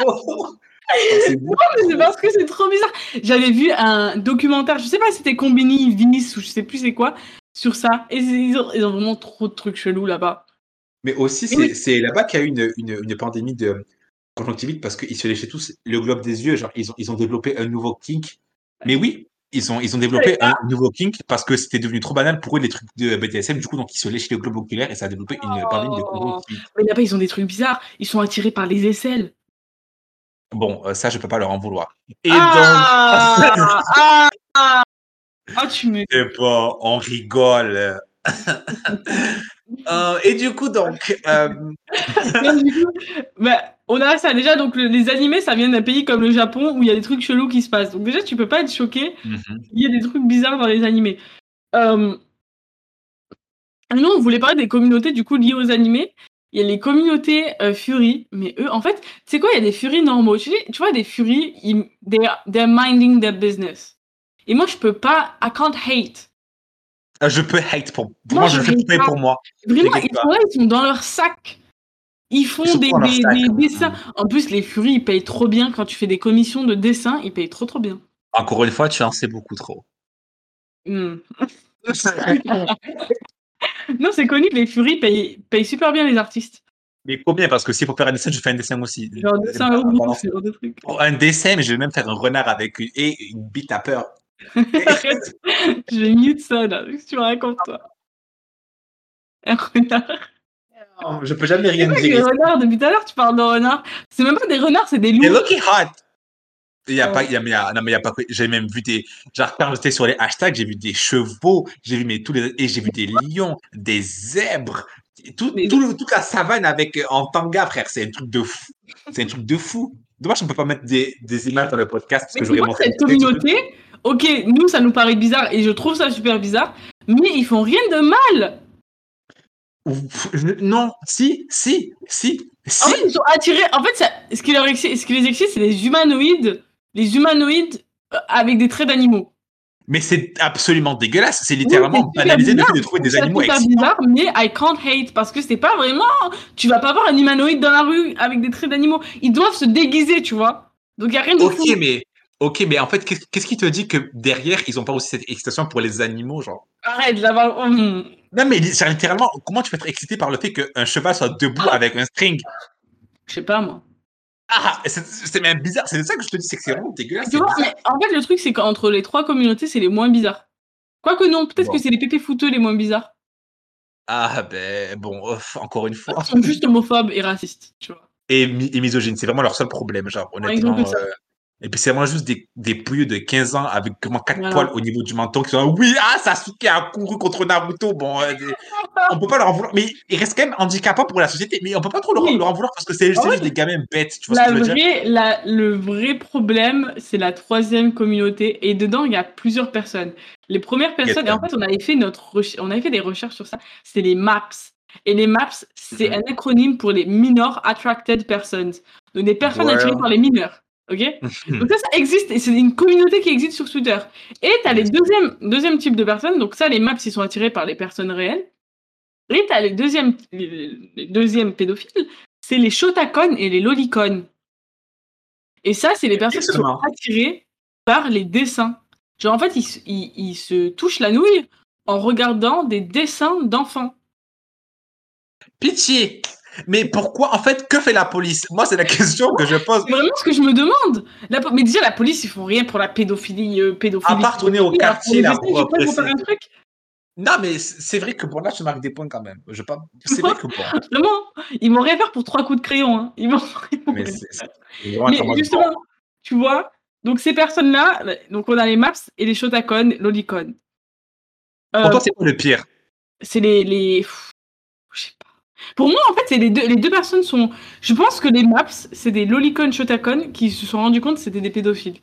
trop... 0.00 0.46
Toi, 0.86 1.66
C'est 1.88 1.96
parce 1.96 2.16
que 2.16 2.30
c'est 2.30 2.44
trop 2.44 2.68
bizarre. 2.68 2.92
J'avais 3.22 3.50
vu 3.50 3.70
un 3.72 4.16
documentaire, 4.18 4.78
je 4.78 4.84
sais 4.86 4.98
pas 4.98 5.06
si 5.10 5.18
c'était 5.18 5.34
Combini, 5.34 5.94
Vice 5.94 6.36
ou 6.36 6.40
je 6.42 6.46
sais 6.46 6.62
plus 6.62 6.76
c'est 6.78 6.92
quoi, 6.92 7.14
sur 7.54 7.74
ça. 7.76 8.06
Et 8.10 8.18
ils 8.18 8.56
ont, 8.58 8.72
ils 8.74 8.84
ont 8.84 8.90
vraiment 8.92 9.16
trop 9.16 9.48
de 9.48 9.54
trucs 9.54 9.76
chelous 9.76 10.06
là-bas. 10.06 10.44
Mais 11.04 11.14
aussi, 11.14 11.48
c'est 11.48 11.56
Oui. 11.94 12.00
là-bas 12.00 12.24
qu'il 12.24 12.40
y 12.40 12.42
a 12.42 12.46
eu 12.46 12.48
une, 12.48 12.72
une, 12.76 12.98
une 13.08 13.16
pandémie 13.16 13.54
de 13.54 13.86
conjonctivite 14.34 14.80
parce 14.80 14.96
qu'ils 14.96 15.16
se 15.16 15.28
léchaient 15.28 15.46
tous 15.48 15.72
le 15.84 16.00
globe 16.00 16.20
des 16.22 16.44
yeux. 16.46 16.56
Genre, 16.56 16.70
ils 16.74 16.90
ont, 16.90 16.94
ils 16.98 17.10
ont 17.10 17.14
développé 17.14 17.56
un 17.56 17.66
nouveau 17.66 17.94
kink. 17.94 18.38
Mais 18.84 18.96
oui, 18.96 19.28
ils 19.52 19.70
ont, 19.70 19.80
ils 19.80 19.94
ont 19.94 19.98
développé 19.98 20.36
un 20.40 20.54
nouveau 20.68 20.90
kink 20.90 21.16
parce 21.28 21.44
que 21.44 21.56
c'était 21.56 21.78
devenu 21.78 22.00
trop 22.00 22.14
banal 22.14 22.40
pour 22.40 22.56
eux 22.56 22.60
les 22.60 22.68
trucs 22.68 22.88
de 22.96 23.16
BDSM. 23.16 23.58
Du 23.58 23.66
coup, 23.66 23.76
donc 23.76 23.94
ils 23.94 23.98
se 23.98 24.08
léchaient 24.08 24.34
le 24.34 24.38
globe 24.40 24.56
oculaire 24.56 24.90
et 24.90 24.94
ça 24.94 25.04
a 25.04 25.08
développé 25.08 25.38
une 25.42 25.62
pandémie 25.70 25.96
de 25.96 26.02
Oh. 26.02 26.06
conjonctivite. 26.10 26.62
Mais 26.76 26.84
là-bas, 26.84 27.02
ils 27.02 27.14
ont 27.14 27.18
des 27.18 27.28
trucs 27.28 27.46
bizarres. 27.46 27.80
Ils 28.00 28.06
sont 28.06 28.20
attirés 28.20 28.50
par 28.50 28.66
les 28.66 28.86
aisselles. 28.86 29.32
Bon, 30.54 30.82
euh, 30.86 30.94
ça, 30.94 31.10
je 31.10 31.18
peux 31.18 31.28
pas 31.28 31.38
leur 31.38 31.50
en 31.50 31.58
vouloir. 31.58 31.96
Et 32.24 32.30
ah, 32.32 33.36
ah, 33.96 34.28
ah, 34.54 34.82
Ah, 35.56 35.66
tu 35.66 35.88
me. 35.90 36.04
sais 36.10 36.28
pas, 36.36 36.76
on 36.80 36.98
rigole. 36.98 38.00
Euh, 39.90 40.18
et 40.24 40.34
du 40.34 40.54
coup, 40.54 40.68
donc, 40.68 41.16
euh, 41.26 41.48
Non, 41.48 42.56
du 42.62 42.72
coup, 42.72 42.90
bah, 43.38 43.76
on 43.88 44.00
a 44.00 44.18
ça 44.18 44.34
déjà. 44.34 44.56
Donc, 44.56 44.76
le- 44.76 44.88
les 44.88 45.08
animés, 45.08 45.40
ça 45.40 45.54
vient 45.54 45.68
d'un 45.70 45.80
pays 45.82 46.04
comme 46.04 46.20
le 46.20 46.30
Japon 46.30 46.76
où 46.76 46.82
il 46.82 46.88
y 46.88 46.90
a 46.90 46.94
des 46.94 47.00
trucs 47.00 47.22
chelous 47.22 47.48
qui 47.48 47.62
se 47.62 47.70
passent. 47.70 47.92
Donc, 47.92 48.04
déjà, 48.04 48.22
tu 48.22 48.36
peux 48.36 48.46
pas 48.48 48.60
être 48.60 48.72
choqué. 48.72 49.14
mhm. 49.24 49.40
Il 49.72 49.82
y 49.82 49.86
a 49.86 49.88
des 49.98 50.06
trucs 50.06 50.22
bizarres 50.26 50.58
dans 50.58 50.66
les 50.66 50.84
animés. 50.84 51.18
Euh... 51.74 52.16
Nous, 53.94 54.08
on 54.08 54.20
voulait 54.20 54.38
parler 54.38 54.56
des 54.56 54.68
communautés 54.68 55.12
du 55.12 55.24
coup 55.24 55.36
liées 55.36 55.54
aux 55.54 55.70
animés. 55.70 56.14
Il 56.52 56.60
y 56.60 56.64
a 56.64 56.66
les 56.66 56.78
communautés 56.78 57.54
euh, 57.62 57.74
Fury, 57.74 58.28
mais 58.32 58.54
eux, 58.58 58.70
en 58.70 58.80
fait, 58.82 59.00
tu 59.00 59.06
sais 59.26 59.40
quoi, 59.40 59.48
il 59.52 59.58
y 59.58 59.62
a 59.62 59.64
des 59.64 59.72
Fury 59.72 60.02
normaux. 60.02 60.36
Tu, 60.36 60.50
sais- 60.50 60.64
tu 60.72 60.78
vois, 60.78 60.92
des 60.92 61.04
Fury, 61.04 61.54
ils, 61.62 61.84
they're, 62.08 62.42
they're 62.50 62.68
minding 62.68 63.20
their 63.20 63.32
business. 63.32 63.93
Et 64.46 64.54
moi, 64.54 64.66
je 64.66 64.76
peux 64.76 64.92
pas, 64.92 65.34
I 65.42 65.50
can't 65.54 65.74
hate. 65.74 66.30
Euh, 67.22 67.28
je 67.28 67.40
peux 67.40 67.58
hate 67.58 67.92
pour, 67.92 68.06
Moi, 68.30 68.40
moi, 68.40 68.48
je 68.48 68.60
je 68.60 68.72
fais 68.88 68.98
pour, 68.98 69.16
moi. 69.18 69.36
Vraiment, 69.66 69.94
ils 69.96 70.14
sont 70.14 70.28
là, 70.28 70.38
ils 70.48 70.52
sont 70.60 70.66
dans 70.66 70.82
leur 70.82 71.02
sac. 71.02 71.58
Ils 72.30 72.44
font 72.46 72.64
Ils 72.64 72.78
des, 72.80 72.90
dans 72.90 72.98
leur 72.98 73.08
des- 73.08 73.22
sac. 73.22 73.34
des 73.34 73.48
dessins. 73.68 73.92
En 74.16 74.26
plus, 74.26 74.50
les 74.50 74.62
Fury, 74.62 74.94
ils 74.94 75.04
payent 75.04 75.22
trop 75.24 75.46
bien. 75.48 75.70
Quand 75.72 75.84
tu 75.86 75.94
fais 75.96 76.06
des 76.06 76.18
commissions 76.18 76.64
de 76.64 76.74
dessin, 76.74 77.20
ils 77.22 77.32
payent 77.32 77.48
trop, 77.50 77.64
trop 77.66 77.78
bien. 77.78 78.00
Encore 78.32 78.64
une 78.64 78.70
fois, 78.72 78.88
tu 78.88 79.02
en 79.02 79.12
sais 79.12 79.28
beaucoup 79.28 79.54
trop. 79.54 79.84
Hmm. 80.86 81.16
Non, 83.98 84.10
c'est 84.12 84.26
connu 84.26 84.48
que 84.48 84.54
les 84.56 84.66
Fury 84.66 84.96
payent, 84.98 85.38
payent 85.50 85.64
super 85.64 85.92
bien 85.92 86.04
les 86.06 86.16
artistes. 86.16 86.62
Mais 87.04 87.22
combien? 87.22 87.48
Parce 87.48 87.64
que 87.64 87.72
si 87.72 87.84
pour 87.86 87.96
faire 87.96 88.08
un 88.08 88.12
dessin, 88.12 88.30
je 88.30 88.40
fais 88.40 88.50
un 88.50 88.54
dessin 88.54 88.80
aussi. 88.80 89.10
Genre 89.14 89.38
200 89.38 89.72
Euh, 89.72 89.76
euros, 89.76 89.90
pendant- 89.96 90.14
ce 90.14 90.28
genre 90.28 90.40
de 90.42 90.50
truc. 90.50 90.80
Pour 90.80 91.00
un 91.02 91.12
dessin, 91.12 91.56
mais 91.56 91.62
je 91.62 91.72
vais 91.72 91.78
même 91.78 91.92
faire 91.92 92.08
un 92.08 92.14
renard 92.14 92.48
avec 92.48 92.78
une, 92.78 92.88
et 92.94 93.22
une 93.30 93.42
bite 93.48 93.70
à 93.72 93.78
peur. 93.78 94.06
Arrête, 94.86 95.36
je 95.90 95.98
vais 95.98 96.14
mute 96.14 96.40
ça 96.40 96.66
là. 96.66 96.84
Que 96.84 97.04
tu 97.06 97.16
me 97.16 97.20
racontes 97.22 97.58
toi? 97.64 97.80
Un 99.46 99.56
renard. 99.56 100.30
Non, 101.02 101.20
je 101.24 101.34
peux 101.34 101.46
jamais 101.46 101.70
rien 101.70 101.88
dire. 101.92 102.24
renards, 102.24 102.58
depuis 102.58 102.78
tout 102.78 102.84
à 102.84 102.90
l'heure, 102.90 103.04
tu 103.04 103.14
parles 103.14 103.36
de 103.36 103.42
renards. 103.42 103.82
C'est 104.10 104.22
même 104.22 104.38
pas 104.38 104.46
des 104.46 104.58
renards, 104.58 104.88
c'est 104.88 104.98
des 104.98 105.12
loups. 105.12 105.22
looking 105.32 105.60
hot. 105.60 105.90
Il 106.86 106.94
y 106.96 107.00
a 107.00 107.06
Ouais. 107.08 107.12
pas, 107.12 107.24
il 107.24 107.32
y 107.32 107.36
a, 107.36 107.40
il 107.40 107.48
y 107.48 107.54
a- 107.54 107.72
non, 107.72 107.80
mais 107.82 107.92
il 107.92 107.94
y 107.94 107.96
a 107.96 108.00
pas, 108.00 108.12
j'ai 108.28 108.46
même 108.46 108.66
vu 108.72 108.82
des, 108.82 109.04
genre, 109.32 109.56
quand 109.56 109.74
j'étais 109.74 109.90
sur 109.90 110.06
les 110.06 110.14
hashtags, 110.18 110.54
j'ai 110.54 110.66
vu 110.66 110.76
des 110.76 110.92
chevaux, 110.92 111.66
j'ai 111.82 111.96
vu, 111.96 112.04
mais 112.04 112.22
tous 112.22 112.34
les, 112.34 112.52
et 112.58 112.68
j'ai 112.68 112.80
vu 112.82 112.90
des 112.90 113.06
lions, 113.06 113.56
des 113.72 114.02
zèbres, 114.02 114.86
tout, 115.36 115.52
Mais- 115.56 115.66
tout 115.66 115.80
le- 115.80 115.96
toute 115.96 116.10
la 116.10 116.20
savane 116.20 116.64
avec, 116.66 116.96
euh, 116.98 117.04
en 117.08 117.26
tanga, 117.26 117.64
frère, 117.66 117.88
c'est 117.88 118.04
un 118.06 118.10
truc 118.10 118.28
de 118.28 118.42
fou. 118.42 118.72
C'est 119.12 119.22
un 119.22 119.26
truc 119.26 119.46
de 119.46 119.56
fou. 119.56 119.96
Dommage 120.20 120.40
qu'on 120.40 120.46
peut 120.46 120.54
pas 120.54 120.66
mettre 120.66 120.84
des, 120.84 121.16
des 121.22 121.48
images 121.48 121.70
dans 121.70 121.76
le 121.78 121.88
podcast 121.88 122.26
parce 122.26 122.34
Mais 122.34 122.40
que 122.40 122.46
j'aurais 122.46 122.60
montré 122.60 122.84
cette 122.84 122.98
des 122.98 123.04
communauté, 123.16 123.74
ok, 124.04 124.44
nous, 124.46 124.68
ça 124.68 124.80
nous 124.80 124.92
paraît 124.92 125.16
bizarre 125.16 125.52
et 125.52 125.62
je 125.62 125.70
trouve 125.70 125.94
ça 125.96 126.10
super 126.10 126.38
bizarre, 126.38 126.74
mais 127.08 127.30
ils 127.34 127.44
font 127.44 127.62
rien 127.62 127.80
de 127.90 128.00
mal. 128.00 128.60
Non, 130.60 130.92
si, 131.06 131.46
si, 131.50 131.92
si, 132.06 132.40
En 132.66 132.70
si. 132.70 132.90
fait, 132.90 133.02
ils 133.06 133.10
sont 133.12 133.20
attirés. 133.34 133.62
En 133.72 133.82
fait, 133.82 133.94
ça, 133.96 134.08
ce, 134.32 134.42
qui 134.42 134.52
leur 134.52 134.66
excite- 134.66 134.96
ce 134.96 135.04
qui 135.04 135.12
les 135.20 135.28
excite, 135.28 135.48
c'est 135.52 135.60
les 135.60 135.86
humanoïdes, 135.86 136.62
les 136.94 137.16
humanoïdes 137.16 137.82
euh, 138.14 138.18
avec 138.28 138.56
des 138.56 138.68
traits 138.68 138.88
d'animaux. 138.88 139.32
Mais 139.86 140.00
c'est 140.00 140.32
absolument 140.40 140.94
dégueulasse. 140.94 141.42
C'est 141.44 141.56
littéralement 141.56 142.10
Oui, 142.16 142.22
c'est 142.24 142.46
fait 142.46 142.54
de 142.54 142.80
trouver 142.80 143.02
des 143.02 143.10
C'est 143.10 143.20
animaux 143.20 143.42
excitants. 143.42 143.66
bizarre, 143.68 143.96
mais 144.08 144.32
I 144.34 144.50
can't 144.54 144.78
hate 144.82 145.12
parce 145.12 145.30
que 145.30 145.42
c'est 145.42 145.58
pas 145.58 145.76
vraiment. 145.76 146.04
Tu 146.56 146.68
vas 146.68 146.78
pas 146.78 146.94
voir 146.94 147.06
un 147.08 147.16
humanoïde 147.18 147.60
dans 147.60 147.70
la 147.70 147.82
rue 147.82 148.14
avec 148.16 148.40
des 148.40 148.48
traits 148.48 148.70
d'animaux. 148.70 149.02
Ils 149.20 149.32
doivent 149.32 149.52
se 149.54 149.66
déguiser, 149.66 150.22
tu 150.22 150.34
vois. 150.34 150.70
Donc 150.96 151.12
y 151.12 151.18
a 151.18 151.22
rien 151.22 151.36
de 151.36 151.42
Ok, 151.42 151.52
fou. 151.56 151.64
mais, 151.76 152.02
ok, 152.44 152.64
mais 152.68 152.78
en 152.78 152.86
fait, 152.86 153.04
qu'est- 153.04 153.28
qu'est-ce 153.30 153.46
qui 153.46 153.56
te 153.56 153.66
dit 153.66 153.88
que 153.88 154.10
derrière, 154.14 154.60
ils 154.68 154.78
ont 154.78 154.84
pas 154.84 154.92
aussi 154.92 155.08
cette 155.08 155.28
excitation 155.28 155.66
pour 155.66 155.80
les 155.80 156.00
animaux, 156.00 156.42
genre? 156.42 156.66
Arrête 156.82 157.20
d'avoir. 157.20 157.58
Hum. 157.58 158.04
Non, 158.32 158.44
mais 158.46 158.62
genre, 158.62 158.88
littéralement, 158.88 159.30
comment 159.44 159.62
tu 159.62 159.70
peux 159.70 159.76
être 159.76 159.86
excité 159.88 160.16
par 160.16 160.30
le 160.30 160.38
fait 160.38 160.52
qu'un 160.52 160.84
cheval 160.84 161.14
soit 161.14 161.30
debout 161.40 161.68
avec 161.70 161.96
un 161.96 162.04
string? 162.04 162.40
Je 163.26 163.34
sais 163.34 163.42
pas 163.42 163.60
moi. 163.60 163.82
Ah, 164.48 164.82
c'est 164.84 165.40
même 165.40 165.60
bizarre. 165.60 165.88
C'est 165.88 166.02
ça 166.04 166.16
que 166.16 166.22
je 166.22 166.28
te 166.28 166.36
dis, 166.36 166.46
c'est 166.46 166.56
que 166.56 166.62
c'est 166.62 166.72
vraiment 166.72 166.90
dégueulasse. 166.90 167.30
Tu 167.30 167.38
vois, 167.38 167.46
mais 167.58 167.74
en 167.86 167.98
fait, 167.98 168.14
le 168.14 168.22
truc, 168.22 168.38
c'est 168.38 168.52
qu'entre 168.52 168.90
les 168.90 169.02
trois 169.02 169.24
communautés, 169.24 169.66
c'est 169.66 169.80
les 169.80 169.88
moins 169.88 170.10
bizarres. 170.10 170.44
Quoique 171.00 171.24
non, 171.24 171.46
peut-être 171.46 171.68
Bon. 171.68 171.72
que 171.72 171.78
c'est 171.78 171.88
les 171.90 171.98
pépés 171.98 172.18
fouteux 172.18 172.50
les 172.50 172.58
moins 172.58 172.74
bizarres. 172.74 173.10
Ah, 174.06 174.42
ben, 174.42 174.96
bon, 174.98 175.22
encore 175.54 175.86
une 175.86 175.94
fois. 175.94 176.14
Ils 176.18 176.24
sont 176.26 176.42
juste 176.42 176.64
homophobes 176.64 177.10
et 177.10 177.22
racistes, 177.22 177.74
tu 177.80 177.92
vois. 177.92 178.02
Et, 178.28 178.46
mi- 178.46 178.70
et 178.72 178.80
misogyne, 178.80 179.16
c'est 179.16 179.26
vraiment 179.26 179.42
leur 179.42 179.54
seul 179.54 179.68
problème, 179.68 180.08
genre, 180.10 180.28
honnêtement. 180.34 180.76
Et 181.62 181.68
puis 181.68 181.80
c'est 181.80 181.90
vraiment 181.90 182.04
juste 182.04 182.26
des, 182.26 182.48
des 182.56 182.74
de 182.74 183.16
15 183.18 183.54
ans 183.54 183.64
avec 183.64 183.94
comment 184.00 184.18
quatre 184.18 184.38
Voilà. 184.38 184.52
poils 184.54 184.70
au 184.74 184.80
niveau 184.80 185.02
du 185.02 185.14
menton 185.14 185.42
qui 185.42 185.50
sont 185.50 185.74
oui, 185.78 185.94
ah, 185.98 186.18
Sasuke 186.18 186.64
a 186.66 186.90
couru 186.92 187.16
contre 187.16 187.44
Naruto. 187.44 187.92
Bon, 187.94 188.20
euh, 188.20 188.34
on 189.10 189.18
peut 189.18 189.28
pas 189.28 189.38
leur 189.38 189.48
en 189.48 189.52
vouloir. 189.52 189.72
Mais 189.74 189.86
ils 190.08 190.18
restent 190.18 190.36
quand 190.36 190.44
même 190.44 190.54
handicapants 190.58 191.04
pour 191.06 191.20
la 191.20 191.28
société. 191.28 191.60
Mais 191.62 191.74
on 191.76 191.80
peut 191.80 191.88
pas 191.88 192.00
trop 192.00 192.12
leur, 192.12 192.24
Oui. 192.24 192.36
leur 192.36 192.48
en 192.48 192.52
vouloir 192.52 192.72
parce 192.74 192.84
que 192.84 192.92
c'est 192.92 193.14
Ah 193.16 193.30
juste 193.30 193.42
des 193.42 193.50
gamins 193.52 193.82
bêtes. 193.90 194.18
Tu 194.20 194.30
vois 194.30 194.40
La 194.40 194.48
ce 194.48 194.52
que 194.52 194.58
je 194.58 194.64
veux 194.64 194.74
dire? 194.74 195.02
la- 195.04 195.40
le 195.46 195.74
vrai 195.74 196.14
problème, 196.14 196.92
c'est 196.98 197.18
la 197.18 197.32
troisième 197.32 197.94
communauté. 197.94 198.68
Et 198.68 198.74
dedans, 198.74 199.04
il 199.04 199.12
y 199.12 199.16
a 199.16 199.24
plusieurs 199.24 199.70
personnes. 199.72 200.12
Les 200.48 200.58
premières 200.58 200.96
personnes, 200.96 201.26
et 201.26 201.30
en 201.30 201.40
fait, 201.40 201.54
on 201.56 201.62
avait 201.62 201.80
fait, 201.80 201.94
notre 201.94 202.32
on 202.58 202.70
avait 202.70 202.82
fait 202.82 202.90
des 202.90 203.00
recherches 203.00 203.36
sur 203.36 203.46
ça, 203.46 203.58
c'est 203.84 204.02
les 204.02 204.16
MAPS. 204.16 204.72
Et 205.06 205.14
les 205.14 205.26
MAPS, 205.26 205.66
c'est 205.74 206.08
Mhm. 206.08 206.14
un 206.14 206.32
acronyme 206.32 206.78
pour 206.78 206.92
les 206.92 207.06
Minor 207.06 207.60
Attracted 207.64 208.26
Persons. 208.26 208.72
Donc 209.14 209.24
des 209.24 209.34
personnes 209.34 209.66
Ouais. 209.66 209.74
attirées 209.74 209.96
par 209.96 210.08
les 210.08 210.18
mineurs. 210.18 210.60
Ok 210.90 210.98
Donc 211.48 211.70
ça, 211.70 211.78
ça 211.78 211.98
existe 211.98 212.30
et 212.30 212.38
c'est 212.38 212.52
une 212.52 212.74
communauté 212.74 213.20
qui 213.20 213.30
existe 213.30 213.52
sur 213.52 213.70
Twitter. 213.70 213.98
Et 214.42 214.52
tu 214.62 214.68
as 214.68 214.72
les 214.72 214.84
deuxièmes, 214.84 215.36
deuxième 215.40 215.78
type 215.78 215.96
de 215.96 216.04
personnes. 216.04 216.38
Donc 216.38 216.54
ça, 216.54 216.68
les 216.68 216.80
maps, 216.80 216.96
ils 217.04 217.12
sont 217.12 217.22
attirés 217.22 217.50
par 217.50 217.64
les 217.64 217.74
personnes 217.74 218.10
réelles. 218.10 218.46
Et 219.30 219.44
tu 219.46 219.52
as 219.52 219.60
les 219.62 219.70
deuxièmes, 219.70 220.16
les 220.32 220.90
les 220.94 221.06
deuxièmes 221.06 221.54
pédophiles, 221.54 222.08
c'est 222.42 222.58
les 222.58 222.70
shotakon 222.70 223.36
et 223.36 223.48
les 223.48 223.60
lolicon. 223.60 224.26
Et 225.64 225.72
ça, 225.72 225.92
c'est 225.94 226.08
les 226.08 226.18
personnes 226.18 226.42
qui 226.42 226.46
sont 226.46 226.78
attirées 226.86 227.46
par 227.86 228.10
les 228.10 228.24
dessins. 228.24 228.78
Genre, 229.18 229.32
en 229.32 229.38
fait, 229.38 229.56
ils, 229.56 229.82
ils, 229.86 230.12
ils 230.16 230.34
se 230.34 230.68
touchent 230.68 231.00
la 231.00 231.10
nouille 231.10 231.48
en 231.86 231.98
regardant 231.98 232.64
des 232.64 232.80
dessins 232.80 233.42
d'enfants. 233.42 233.94
Pitié. 235.58 236.20
Mais 236.66 236.84
pourquoi, 236.84 237.34
en 237.34 237.38
fait, 237.38 237.68
que 237.68 237.80
fait 237.80 237.92
la 237.92 238.04
police? 238.04 238.48
Moi, 238.50 238.66
c'est 238.66 238.76
la 238.76 238.84
question 238.84 239.34
que 239.34 239.44
je 239.46 239.56
pose. 239.56 239.84
C'est 239.86 239.92
vraiment 239.92 240.14
ce 240.16 240.24
que 240.24 240.32
je 240.32 240.40
me 240.40 240.52
demande. 240.52 241.04
La 241.30 241.40
mais 241.52 241.62
déjà, 241.64 241.80
la 241.80 241.92
police, 241.92 242.24
ils 242.24 242.30
font 242.30 242.44
rien 242.44 242.64
pour 242.64 242.78
la 242.78 242.88
pédophilie. 242.88 243.60
euh, 243.60 243.74
pédophilie 243.74 244.18
À 244.18 244.20
part 244.20 244.36
tourner 244.36 244.60
au 244.60 244.70
quartier, 244.70 245.22
pour 245.22 245.30
là, 245.30 245.66
pour 245.66 245.98
un 246.00 246.14
truc. 246.16 246.38
Non, 247.16 247.32
mais 247.40 247.58
c- 247.58 247.76
c'est 247.78 248.00
vrai 248.00 248.14
que 248.14 248.26
bon, 248.26 248.40
là, 248.40 248.50
tu 248.50 248.62
marques 248.64 248.80
des 248.80 248.90
points 248.90 249.08
quand 249.08 249.22
même. 249.22 249.40
Je 249.48 249.62
pas... 249.62 249.78
C'est 250.04 250.20
vrai 250.20 250.34
que 250.34 250.46
bon. 250.48 250.52
Vraiment, 250.92 251.22
ils 251.60 251.72
vont 251.72 251.80
rien 251.80 251.96
faire 251.96 252.10
pour 252.10 252.24
trois 252.24 252.44
coups 252.44 252.60
de 252.60 252.64
crayon. 252.66 252.96
Hein. 252.98 253.12
Ils 253.16 253.30
vont 253.30 253.38
Mais 253.86 254.02
rien 254.02 254.06
c'est 254.06 254.34
faire. 254.36 254.48
c'est 254.82 254.88
vraiment 254.96 255.08
Mais 255.10 255.36
justement, 255.36 255.68
bon. 255.72 255.80
tu 256.22 256.34
vois, 256.34 256.72
donc 257.04 257.20
ces 257.20 257.32
personnes-là, 257.32 258.02
donc 258.30 258.48
on 258.48 258.58
a 258.58 258.66
les 258.66 258.76
maps 258.76 258.92
et 259.16 259.26
les 259.26 259.34
shotakon, 259.34 259.92
lolicon. 260.00 260.54
Euh, 261.76 261.82
Pour 261.82 261.90
toi, 261.92 262.00
c'est 262.00 262.10
quoi 262.10 262.26
le 262.26 262.36
pire? 262.36 262.64
c'est 263.20 263.40
les, 263.40 263.62
les... 263.62 264.00
pff, 264.00 264.32
Je 264.92 265.00
sais 265.02 265.12
pas. 265.18 265.30
Pour 265.76 265.88
moi, 265.88 266.00
en 266.10 266.14
fait, 266.14 266.22
c'est 266.28 266.36
les 266.38 266.50
deux, 266.50 266.66
les 266.66 266.76
deux 266.76 266.90
personnes 266.90 267.22
sont... 267.22 267.50
Je 267.80 267.94
pense 267.94 268.20
que 268.20 268.28
les 268.28 268.42
maps, 268.44 268.66
c'est 268.68 269.10
des 269.10 269.24
lolicon, 269.24 269.70
shotakon 269.70 270.30
qui 270.32 270.50
se 270.50 270.66
sont 270.66 270.78
rendus 270.78 271.00
compte 271.00 271.14
que 271.14 271.20
c'était 271.20 271.40
des 271.40 271.50
pédophiles. 271.50 272.00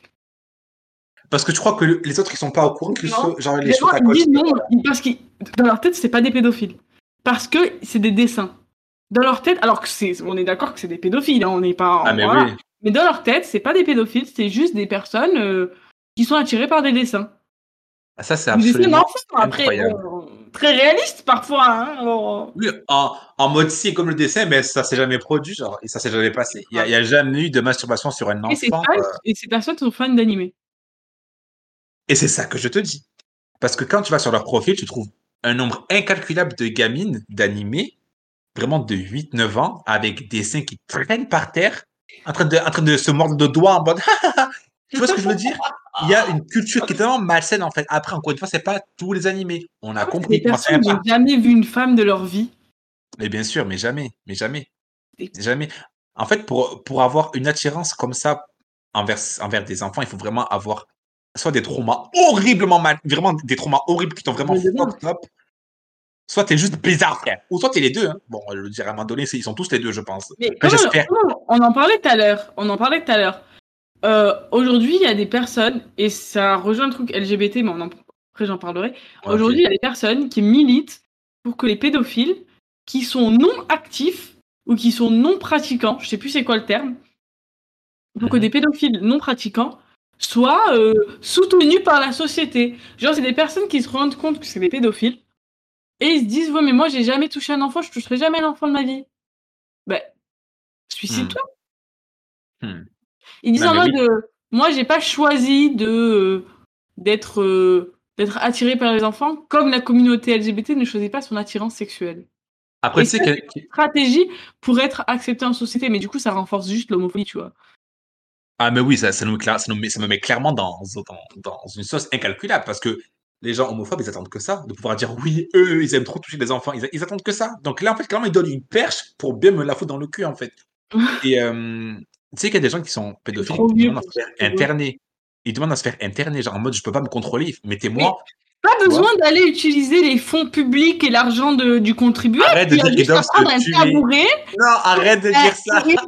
Parce 1.30 1.44
que 1.44 1.52
tu 1.52 1.58
crois 1.60 1.74
que 1.74 1.84
le- 1.84 2.00
les 2.04 2.18
autres, 2.20 2.32
ils 2.32 2.36
sont 2.38 2.50
pas 2.50 2.66
au 2.66 2.74
courant 2.74 2.92
que 2.92 3.06
Non. 3.06 3.34
ce- 3.36 3.42
genre 3.42 3.56
les 3.56 3.66
Les 3.66 3.72
gens, 3.72 3.86
choses 3.88 3.94
à 3.94 3.98
ils 4.04 4.12
disent 4.12 4.28
non, 4.28 4.42
parce 4.84 5.00
que 5.00 5.10
dans 5.56 5.64
leur 5.64 5.80
tête, 5.80 5.94
c'est 5.94 6.08
pas 6.10 6.20
des 6.20 6.30
pédophiles. 6.30 6.76
Parce 7.24 7.46
que 7.46 7.58
c'est 7.82 7.98
des 8.00 8.10
dessins. 8.10 8.54
Dans 9.10 9.22
leur 9.22 9.42
tête, 9.42 9.58
alors 9.62 9.80
que 9.80 9.88
c'est, 9.88 10.20
on 10.22 10.36
est 10.36 10.44
d'accord 10.44 10.74
que 10.74 10.80
c'est 10.80 10.88
des 10.88 10.98
pédophiles, 10.98 11.44
hein, 11.44 11.48
on 11.50 11.60
n'est 11.60 11.74
pas. 11.74 12.02
Ah, 12.06 12.12
mais 12.12 12.24
voilà. 12.24 12.44
oui. 12.44 12.50
Mais 12.82 12.90
dans 12.90 13.04
leur 13.04 13.22
tête, 13.22 13.44
c'est 13.44 13.60
pas 13.60 13.72
des 13.72 13.84
pédophiles, 13.84 14.26
c'est 14.26 14.48
juste 14.48 14.74
des 14.74 14.86
personnes 14.86 15.36
euh, 15.38 15.72
qui 16.16 16.24
sont 16.24 16.34
attirées 16.34 16.66
par 16.68 16.82
des 16.82 16.92
dessins. 16.92 17.30
Ah, 18.16 18.22
Ça, 18.22 18.36
c'est 18.36 18.50
Des 18.56 18.62
dessins 18.62 18.70
absolument. 18.78 18.96
d'enfants, 18.98 19.36
après, 19.36 19.62
incroyable. 19.62 20.02
bon, 20.02 20.21
très 20.52 20.72
réalistes 20.76 21.22
parfois. 21.24 21.64
Hein, 21.66 21.96
alors, 22.00 22.52
Oui, 22.56 22.68
en, 22.88 23.16
en 23.38 23.48
mode 23.48 23.70
si 23.70 23.94
comme 23.94 24.08
le 24.08 24.14
dessin, 24.14 24.44
mais 24.46 24.62
ça 24.62 24.84
s'est 24.84 24.96
jamais 24.96 25.18
produit, 25.18 25.54
genre, 25.54 25.78
et 25.82 25.88
ça 25.88 25.98
s'est 25.98 26.10
jamais 26.10 26.30
passé. 26.30 26.64
Il 26.70 26.76
y 26.76 26.94
a, 26.94 27.02
jamais 27.02 27.42
eu 27.44 27.50
de 27.50 27.60
masturbation 27.60 28.10
sur 28.10 28.30
un 28.30 28.48
et, 28.50 28.56
ces 28.56 28.68
enfant. 28.72 28.82
fans- 28.84 28.98
euh, 29.00 29.12
et 29.24 29.34
ces 29.34 29.48
personnes 29.48 29.78
sont 29.78 29.90
fans 29.90 30.08
d'animé. 30.12 30.54
et 32.08 32.14
c'est 32.14 32.28
ça 32.28 32.44
que 32.46 32.58
je 32.58 32.68
te 32.68 32.78
dis. 32.78 33.04
Parce 33.60 33.76
que 33.76 33.84
quand 33.84 34.02
tu 34.02 34.10
vas 34.12 34.18
sur 34.18 34.32
leur 34.32 34.44
profil, 34.44 34.74
tu 34.76 34.86
trouves 34.86 35.08
un 35.44 35.54
nombre 35.54 35.86
incalculable 35.90 36.54
de 36.56 36.66
gamines 36.68 37.24
d'animés, 37.28 37.96
vraiment 38.56 38.78
de 38.80 38.94
8-9 38.94 39.56
ans, 39.58 39.82
avec 39.86 40.28
des 40.28 40.42
seins 40.44 40.62
qui 40.62 40.78
traînent 40.86 41.28
par 41.28 41.52
terre, 41.52 41.84
en 42.26 42.32
train 42.32 42.44
de, 42.44 42.56
en 42.58 42.70
train 42.70 42.82
de 42.82 42.96
se 42.96 43.10
mordre 43.10 43.36
le 43.42 43.48
doigt 43.48 43.74
en 43.80 43.84
mode. 43.84 44.00
tu 44.92 44.98
vois 44.98 45.06
ce 45.08 45.12
que 45.14 45.20
je 45.20 45.28
veux 45.28 45.34
dire? 45.34 45.56
Il 46.02 46.08
y 46.08 46.14
a 46.14 46.26
une 46.28 46.44
culture 46.46 46.86
qui 46.86 46.92
est 46.92 46.96
tellement 46.96 47.18
malsaine 47.18 47.62
en 47.62 47.70
fait. 47.70 47.84
Après, 47.88 48.14
encore 48.14 48.32
une 48.32 48.38
fois, 48.38 48.48
c'est 48.48 48.60
pas 48.62 48.80
tous 48.96 49.12
les 49.12 49.26
animés. 49.26 49.66
On 49.82 49.96
a 49.96 50.06
compris 50.06 50.38
vient 50.38 50.50
personnes 50.52 50.80
n'ont 50.82 51.00
jamais 51.04 51.36
vu 51.36 51.50
une 51.50 51.64
femme 51.64 51.94
de 51.96 52.02
leur 52.02 52.24
vie. 52.24 52.50
Mais 53.18 53.28
bien 53.28 53.44
sûr, 53.44 53.66
mais 53.66 53.76
jamais, 53.76 54.10
mais 54.26 54.34
jamais, 54.34 54.68
jamais. 55.38 55.68
En 56.14 56.26
fait, 56.26 56.46
pour, 56.46 56.82
pour 56.84 57.02
avoir 57.02 57.30
une 57.34 57.46
attirance 57.46 57.92
comme 57.94 58.12
ça 58.14 58.46
envers, 58.94 59.18
envers 59.40 59.64
des 59.64 59.82
enfants, 59.82 60.02
il 60.02 60.08
faut 60.08 60.16
vraiment 60.16 60.46
avoir 60.46 60.86
soit 61.36 61.52
des 61.52 61.62
traumas 61.62 62.04
horriblement 62.14 62.78
mal, 62.78 62.98
vraiment 63.04 63.32
des 63.32 63.56
traumas 63.56 63.80
horribles 63.86 64.14
qui 64.14 64.22
t'ont 64.22 64.32
vraiment 64.32 64.52
Mais 64.54 64.60
fucked 64.60 65.04
up, 65.08 65.16
soit 66.30 66.44
t'es 66.44 66.56
juste 66.58 66.76
bizarre, 66.78 67.18
frère. 67.20 67.40
Ou 67.50 67.58
soit 67.58 67.70
t'es 67.70 67.80
les 67.80 67.90
deux. 67.90 68.08
hein. 68.08 68.16
Bon, 68.28 68.40
je 68.52 68.58
veux 68.58 68.70
dire, 68.70 68.86
à 68.86 68.90
un 68.90 68.92
moment 68.92 69.04
donné, 69.06 69.24
ils 69.32 69.42
sont 69.42 69.54
tous 69.54 69.70
les 69.72 69.78
deux, 69.78 69.92
je 69.92 70.00
pense. 70.00 70.32
Mais 70.38 70.48
Enfin, 70.48 70.56
comment- 70.60 70.70
j'espère. 70.70 71.06
comment- 71.06 71.44
on 71.48 71.58
en 71.58 71.72
parlait 71.72 71.98
tout 71.98 72.08
à 72.08 72.16
l'heure. 72.16 72.52
On 72.56 72.68
en 72.68 72.76
parlait 72.76 73.04
tout 73.04 73.10
à 73.12 73.16
l'heure. 73.18 73.42
Euh, 74.04 74.34
Aujourd'hui, 74.50 74.96
il 74.96 75.02
y 75.02 75.06
a 75.06 75.14
des 75.14 75.26
personnes, 75.26 75.82
et 75.96 76.08
ça 76.10 76.56
rejoint 76.56 76.86
le 76.86 76.92
truc 76.92 77.10
LGBT, 77.10 77.62
mais 77.62 77.70
on 77.70 77.80
en- 77.80 77.90
après 78.34 78.46
j'en 78.46 78.58
parlerai. 78.58 78.94
Aujourd'hui, 79.24 79.60
il 79.60 79.62
y 79.64 79.66
a 79.66 79.70
des 79.70 79.78
personnes 79.78 80.28
qui 80.28 80.42
militent 80.42 81.02
pour 81.42 81.56
que 81.56 81.66
les 81.66 81.76
pédophiles 81.76 82.44
qui 82.86 83.02
sont 83.02 83.30
non 83.30 83.52
actifs 83.68 84.36
ou 84.66 84.74
qui 84.74 84.90
sont 84.92 85.10
non 85.10 85.38
pratiquants, 85.38 85.98
je 86.00 86.08
sais 86.08 86.18
plus 86.18 86.30
c'est 86.30 86.44
quoi 86.44 86.56
le 86.56 86.64
terme, 86.66 86.96
pour 88.18 88.28
que 88.28 88.36
des 88.36 88.50
pédophiles 88.50 88.98
non 89.02 89.18
pratiquants 89.18 89.78
soient 90.18 90.72
euh, 90.74 90.94
soutenus 91.20 91.82
par 91.84 92.00
la 92.00 92.12
société. 92.12 92.76
Genre, 92.98 93.14
c'est 93.14 93.22
des 93.22 93.32
personnes 93.32 93.68
qui 93.68 93.82
se 93.82 93.88
rendent 93.88 94.16
compte 94.16 94.38
que 94.40 94.46
c'est 94.46 94.60
des 94.60 94.68
pédophiles 94.68 95.18
et 96.00 96.06
ils 96.06 96.20
se 96.20 96.24
disent 96.26 96.50
Ouais, 96.50 96.62
mais 96.62 96.72
moi 96.72 96.88
j'ai 96.88 97.04
jamais 97.04 97.28
touché 97.28 97.52
un 97.52 97.60
enfant, 97.62 97.82
je 97.82 97.90
toucherai 97.90 98.16
jamais 98.16 98.40
un 98.40 98.48
enfant 98.50 98.66
de 98.68 98.72
ma 98.72 98.82
vie. 98.82 99.04
Ben, 99.86 100.00
suicide-toi. 100.92 101.42
Hmm. 102.62 102.84
Ils 103.42 103.52
disent 103.52 103.64
en 103.64 103.74
mode 103.74 103.94
euh, 103.94 104.20
Moi 104.50 104.70
j'ai 104.70 104.84
pas 104.84 105.00
choisi 105.00 105.74
de 105.74 105.88
euh, 105.88 106.46
d'être 106.96 107.42
euh, 107.42 107.94
d'être 108.18 108.38
attiré 108.38 108.76
par 108.76 108.92
les 108.92 109.04
enfants 109.04 109.36
comme 109.48 109.70
la 109.70 109.80
communauté 109.80 110.36
LGBT 110.36 110.70
ne 110.70 110.84
choisit 110.84 111.10
pas 111.10 111.22
son 111.22 111.36
attirance 111.36 111.74
sexuelle. 111.74 112.26
Après, 112.82 113.02
Et 113.02 113.04
tu 113.04 113.10
sais 113.10 113.24
ça, 113.24 113.36
que. 113.36 113.60
Stratégie 113.66 114.28
pour 114.60 114.80
être 114.80 115.04
accepté 115.06 115.44
en 115.44 115.52
société, 115.52 115.88
mais 115.88 115.98
du 115.98 116.08
coup 116.08 116.18
ça 116.18 116.32
renforce 116.32 116.68
juste 116.68 116.90
l'homophobie, 116.90 117.24
tu 117.24 117.38
vois. 117.38 117.52
Ah, 118.58 118.70
mais 118.70 118.80
oui, 118.80 118.96
ça, 118.96 119.10
ça, 119.10 119.24
nous, 119.24 119.40
ça, 119.40 119.56
nous 119.68 119.88
ça 119.88 120.00
me 120.00 120.06
met 120.06 120.20
clairement 120.20 120.52
dans, 120.52 120.80
dans, 120.94 121.18
dans 121.36 121.58
une 121.74 121.82
sauce 121.82 122.08
incalculable 122.12 122.64
parce 122.64 122.78
que 122.78 122.98
les 123.42 123.54
gens 123.54 123.68
homophobes, 123.68 124.00
ils 124.00 124.08
attendent 124.08 124.28
que 124.28 124.38
ça, 124.38 124.64
de 124.66 124.72
pouvoir 124.72 124.96
dire 124.96 125.14
oui, 125.22 125.48
eux, 125.54 125.82
ils 125.82 125.94
aiment 125.94 126.04
trop 126.04 126.20
toucher 126.20 126.38
les 126.38 126.52
enfants, 126.52 126.72
ils, 126.72 126.88
ils 126.92 127.02
attendent 127.02 127.22
que 127.22 127.32
ça. 127.32 127.56
Donc 127.62 127.82
là, 127.82 127.92
en 127.92 127.96
fait, 127.96 128.06
clairement, 128.06 128.26
ils 128.26 128.32
donnent 128.32 128.50
une 128.50 128.62
perche 128.62 129.14
pour 129.18 129.34
bien 129.34 129.50
me 129.50 129.64
la 129.64 129.74
foutre 129.74 129.88
dans 129.88 129.98
le 129.98 130.06
cul, 130.06 130.24
en 130.24 130.34
fait. 130.34 130.52
Et, 131.24 131.40
euh, 131.42 131.94
Tu 132.34 132.40
sais 132.40 132.46
qu'il 132.48 132.54
y 132.54 132.58
a 132.58 132.60
des 132.60 132.70
gens 132.70 132.82
qui 132.82 132.90
sont 132.90 133.14
pédophiles, 133.24 133.56
qui 133.56 133.86
demandent 133.86 133.98
à 133.98 134.02
se 134.02 134.18
faire 134.18 134.28
interner. 134.40 134.98
Ils 135.44 135.52
demandent 135.52 135.72
à 135.72 135.76
se 135.76 135.82
faire 135.82 135.96
interner, 136.00 136.42
genre 136.42 136.54
en 136.54 136.60
mode: 136.60 136.72
«Je 136.72 136.82
peux 136.82 136.92
pas 136.92 137.00
me 137.00 137.08
contrôler, 137.08 137.54
mettez-moi» 137.64 138.18
Pas 138.62 138.86
besoin 138.86 139.10
d'aller 139.18 139.42
utiliser 139.42 140.02
les 140.02 140.18
fonds 140.18 140.46
publics 140.48 141.02
et 141.02 141.10
l'argent 141.10 141.52
de 141.52 141.78
du 141.78 141.96
contribuable, 141.96 142.48
Arrête 142.48 142.70
de 142.70 142.76
dire 142.76 142.96
juste 142.96 143.28
prendre 143.32 143.50
un 143.50 143.58
tabouret 143.58 144.28
Non, 144.56 144.76
arrête 144.84 145.20
de 145.20 145.30
dire 145.30 145.56
ça, 145.66 145.78
arrête. 145.78 145.98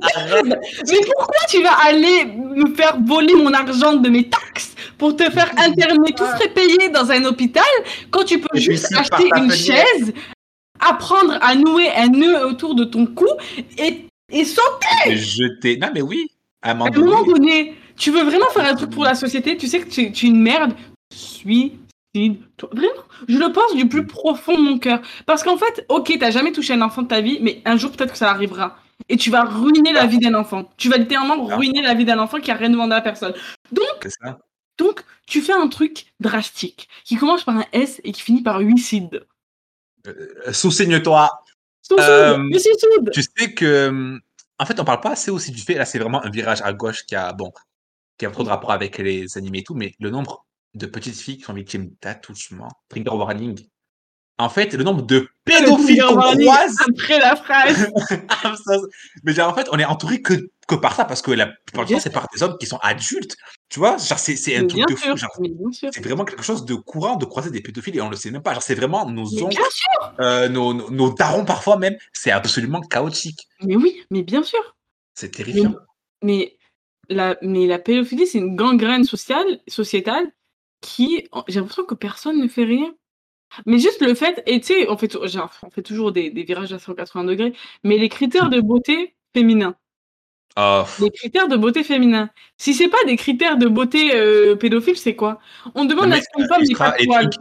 Mais 0.88 1.00
pourquoi 1.16 1.40
tu 1.48 1.60
vas 1.64 1.74
aller 1.84 2.26
me 2.26 2.72
faire 2.76 2.96
voler 3.04 3.34
mon 3.34 3.52
argent 3.52 3.94
de 3.94 4.08
mes 4.08 4.30
taxes 4.30 4.76
pour 4.98 5.16
te 5.16 5.24
faire 5.32 5.50
interner? 5.58 6.12
Tout 6.16 6.24
frais 6.24 6.48
payé 6.48 6.90
dans 6.90 7.10
un 7.10 7.24
hôpital 7.24 7.64
quand 8.12 8.22
tu 8.22 8.38
peux 8.38 8.56
juste 8.56 8.94
acheter 8.94 9.28
une 9.36 9.50
chaise, 9.50 10.12
apprendre 10.78 11.36
à 11.40 11.56
nouer 11.56 11.90
un 11.96 12.06
nœud 12.06 12.46
autour 12.46 12.76
de 12.76 12.84
ton 12.84 13.06
cou 13.06 13.26
et, 13.78 14.06
et 14.34 14.44
sauter 14.44 15.16
jeter 15.16 15.76
non 15.78 15.88
mais 15.94 16.02
oui, 16.02 16.26
à 16.62 16.70
un 16.72 16.74
moment 16.74 16.90
à 16.90 16.96
un 16.96 17.00
moment 17.00 17.22
donné, 17.24 17.64
donné. 17.64 17.74
Tu 17.96 18.10
veux 18.10 18.22
vraiment 18.24 18.48
faire 18.50 18.66
un 18.66 18.74
truc 18.74 18.90
pour 18.90 19.04
la 19.04 19.14
société, 19.14 19.56
tu 19.56 19.68
sais 19.68 19.80
que 19.80 19.88
tu, 19.88 20.10
tu 20.12 20.26
es 20.26 20.28
une 20.28 20.40
merde, 20.40 20.74
suicide-toi. 21.12 22.70
Vraiment, 22.72 23.02
je 23.28 23.38
le 23.38 23.52
pense 23.52 23.74
du 23.74 23.88
plus 23.88 24.06
profond 24.06 24.56
de 24.56 24.62
mon 24.62 24.78
cœur. 24.78 25.00
Parce 25.26 25.42
qu'en 25.42 25.56
fait, 25.56 25.84
ok, 25.88 26.16
t'as 26.18 26.30
jamais 26.30 26.52
touché 26.52 26.72
un 26.74 26.82
enfant 26.82 27.02
de 27.02 27.08
ta 27.08 27.20
vie, 27.20 27.38
mais 27.40 27.62
un 27.64 27.76
jour 27.76 27.90
peut-être 27.92 28.12
que 28.12 28.18
ça 28.18 28.30
arrivera. 28.30 28.78
Et 29.08 29.16
tu 29.16 29.30
vas 29.30 29.44
ruiner 29.44 29.92
la 29.92 30.06
vie 30.06 30.18
d'un 30.18 30.34
enfant. 30.34 30.70
Tu 30.76 30.88
vas 30.88 30.96
littéralement 30.96 31.48
Ah. 31.50 31.56
ruiner 31.56 31.82
la 31.82 31.94
vie 31.94 32.04
d'un 32.04 32.18
enfant 32.18 32.38
qui 32.40 32.50
a 32.50 32.54
rien 32.54 32.70
demandé 32.70 32.94
à 32.94 33.00
personne. 33.00 33.34
ça. 34.22 34.38
Donc, 34.78 35.04
tu 35.26 35.40
fais 35.40 35.52
un 35.52 35.68
truc 35.68 36.06
drastique 36.20 36.88
qui 37.04 37.16
commence 37.16 37.44
par 37.44 37.56
un 37.56 37.64
S 37.72 38.00
et 38.04 38.10
qui 38.12 38.22
finit 38.22 38.42
par 38.42 38.58
huicide. 38.60 39.24
Heu, 40.06 40.32
sous-signe-toi. 40.52 41.30
Suicide, 41.82 42.04
Euh, 42.08 42.48
suicide. 42.50 43.10
Tu 43.12 43.22
sais 43.22 43.52
que, 43.52 43.88
mmh, 43.90 44.20
en 44.58 44.66
fait, 44.66 44.78
on 44.80 44.84
parle 44.84 45.00
pas 45.00 45.12
assez 45.12 45.30
aussi 45.30 45.50
du 45.50 45.60
fait 45.60 45.74
là, 45.74 45.84
c'est 45.84 45.98
vraiment 45.98 46.24
un 46.24 46.30
virage 46.30 46.62
à 46.62 46.72
gauche 46.72 47.04
qui 47.06 47.14
a 47.14 47.32
bon, 47.32 47.52
qui 48.18 48.26
a 48.26 48.30
trop 48.30 48.44
de 48.44 48.48
rapport 48.48 48.72
avec 48.72 48.98
les 48.98 49.36
animés 49.36 49.58
et 49.58 49.64
tout, 49.64 49.74
mais 49.74 49.94
le 49.98 50.10
nombre 50.10 50.46
de 50.74 50.86
petites 50.86 51.16
filles 51.16 51.38
qui 51.38 51.44
sont 51.44 51.52
victimes 51.54 51.90
d'attouchements, 52.02 52.70
trigger 52.88 53.10
warning. 53.10 53.66
En 54.36 54.48
fait, 54.48 54.74
le 54.74 54.82
nombre 54.82 55.02
de 55.02 55.28
pédophiles 55.44 56.02
qu'on 56.02 56.16
croise 56.16 56.76
Après 56.88 57.20
la 57.20 57.36
phrase. 57.36 57.88
Ah, 58.28 58.54
mais 59.22 59.32
genre, 59.32 59.50
en 59.50 59.54
fait, 59.54 59.68
on 59.70 59.78
est 59.78 59.84
entouré 59.84 60.20
que, 60.20 60.50
que 60.66 60.74
par 60.74 60.94
ça, 60.94 61.04
parce 61.04 61.22
que 61.22 61.30
la 61.30 61.46
plupart 61.46 61.84
du 61.84 61.94
temps, 61.94 62.00
c'est 62.00 62.12
par 62.12 62.28
des 62.34 62.42
hommes 62.42 62.56
qui 62.58 62.66
sont 62.66 62.78
adultes. 62.82 63.36
Tu 63.68 63.78
vois, 63.78 63.96
genre, 63.96 64.18
c'est, 64.18 64.56
un 64.56 64.66
truc 64.66 64.88
de 64.88 64.94
fou. 64.94 65.14
C'est 65.72 66.02
vraiment 66.02 66.24
quelque 66.24 66.42
chose 66.42 66.64
de 66.64 66.74
courant 66.74 67.16
de 67.16 67.24
croiser 67.24 67.50
des 67.50 67.60
pédophiles 67.60 67.96
et 67.96 68.00
on 68.00 68.10
le 68.10 68.16
sait 68.16 68.30
même 68.30 68.42
pas. 68.42 68.52
Genre, 68.52 68.62
c'est 68.62 68.74
vraiment 68.74 69.08
nos 69.08 69.28
Mais 69.30 69.42
oncles, 69.42 69.62
euh, 70.20 70.48
nos, 70.48 70.72
nos, 70.72 70.90
nos 70.90 71.12
darons 71.12 71.44
parfois 71.44 71.76
même. 71.76 71.96
C'est 72.12 72.30
absolument 72.30 72.80
chaotique. 72.80 73.48
Mais 73.62 73.76
oui, 73.76 74.02
mais 74.10 74.22
bien 74.22 74.42
sûr. 74.42 74.76
C'est 75.14 75.30
terrifiant. 75.30 75.74
Mais 76.22 76.56
la, 77.08 77.36
mais 77.42 77.66
la 77.66 77.78
pédophilie, 77.78 78.26
c'est 78.26 78.38
une 78.38 78.56
gangrène 78.56 79.04
sociale, 79.04 79.60
sociétale 79.68 80.32
qui, 80.80 81.26
j'ai 81.48 81.60
l'impression 81.60 81.84
que 81.84 81.94
personne 81.94 82.40
ne 82.40 82.48
fait 82.48 82.64
rien. 82.64 82.94
Mais 83.66 83.78
juste 83.78 84.00
le 84.00 84.14
fait, 84.14 84.42
et 84.46 84.60
tu 84.60 84.66
sais, 84.66 84.90
on 84.90 84.96
fait, 84.96 85.12
genre, 85.28 85.52
on 85.62 85.70
fait 85.70 85.82
toujours 85.82 86.12
des, 86.12 86.30
des 86.30 86.42
virages 86.42 86.72
à 86.72 86.78
180 86.78 87.24
degrés, 87.24 87.52
mais 87.84 87.98
les 87.98 88.08
critères 88.08 88.50
de 88.50 88.60
beauté 88.60 89.14
féminin, 89.32 89.76
Oh, 90.56 90.82
pff, 90.84 91.00
les 91.00 91.10
critères 91.10 91.48
de 91.48 91.56
beauté 91.56 91.82
féminin, 91.82 92.30
si 92.58 92.74
c'est 92.74 92.88
pas 92.88 93.02
des 93.06 93.16
critères 93.16 93.56
de 93.56 93.66
beauté 93.66 94.14
euh, 94.14 94.54
pédophile, 94.54 94.96
c'est 94.96 95.16
quoi? 95.16 95.40
On 95.74 95.84
demande 95.84 96.06
non, 96.06 96.12
à 96.12 96.16
mais, 96.16 96.22
ce 96.22 96.26
qu'une 96.32 96.44
euh, 96.44 96.48
femme 96.48 96.62
Isra, 96.62 96.92
pas 96.92 96.96
de 96.96 96.98
les 97.02 97.06
twinks. 97.06 97.34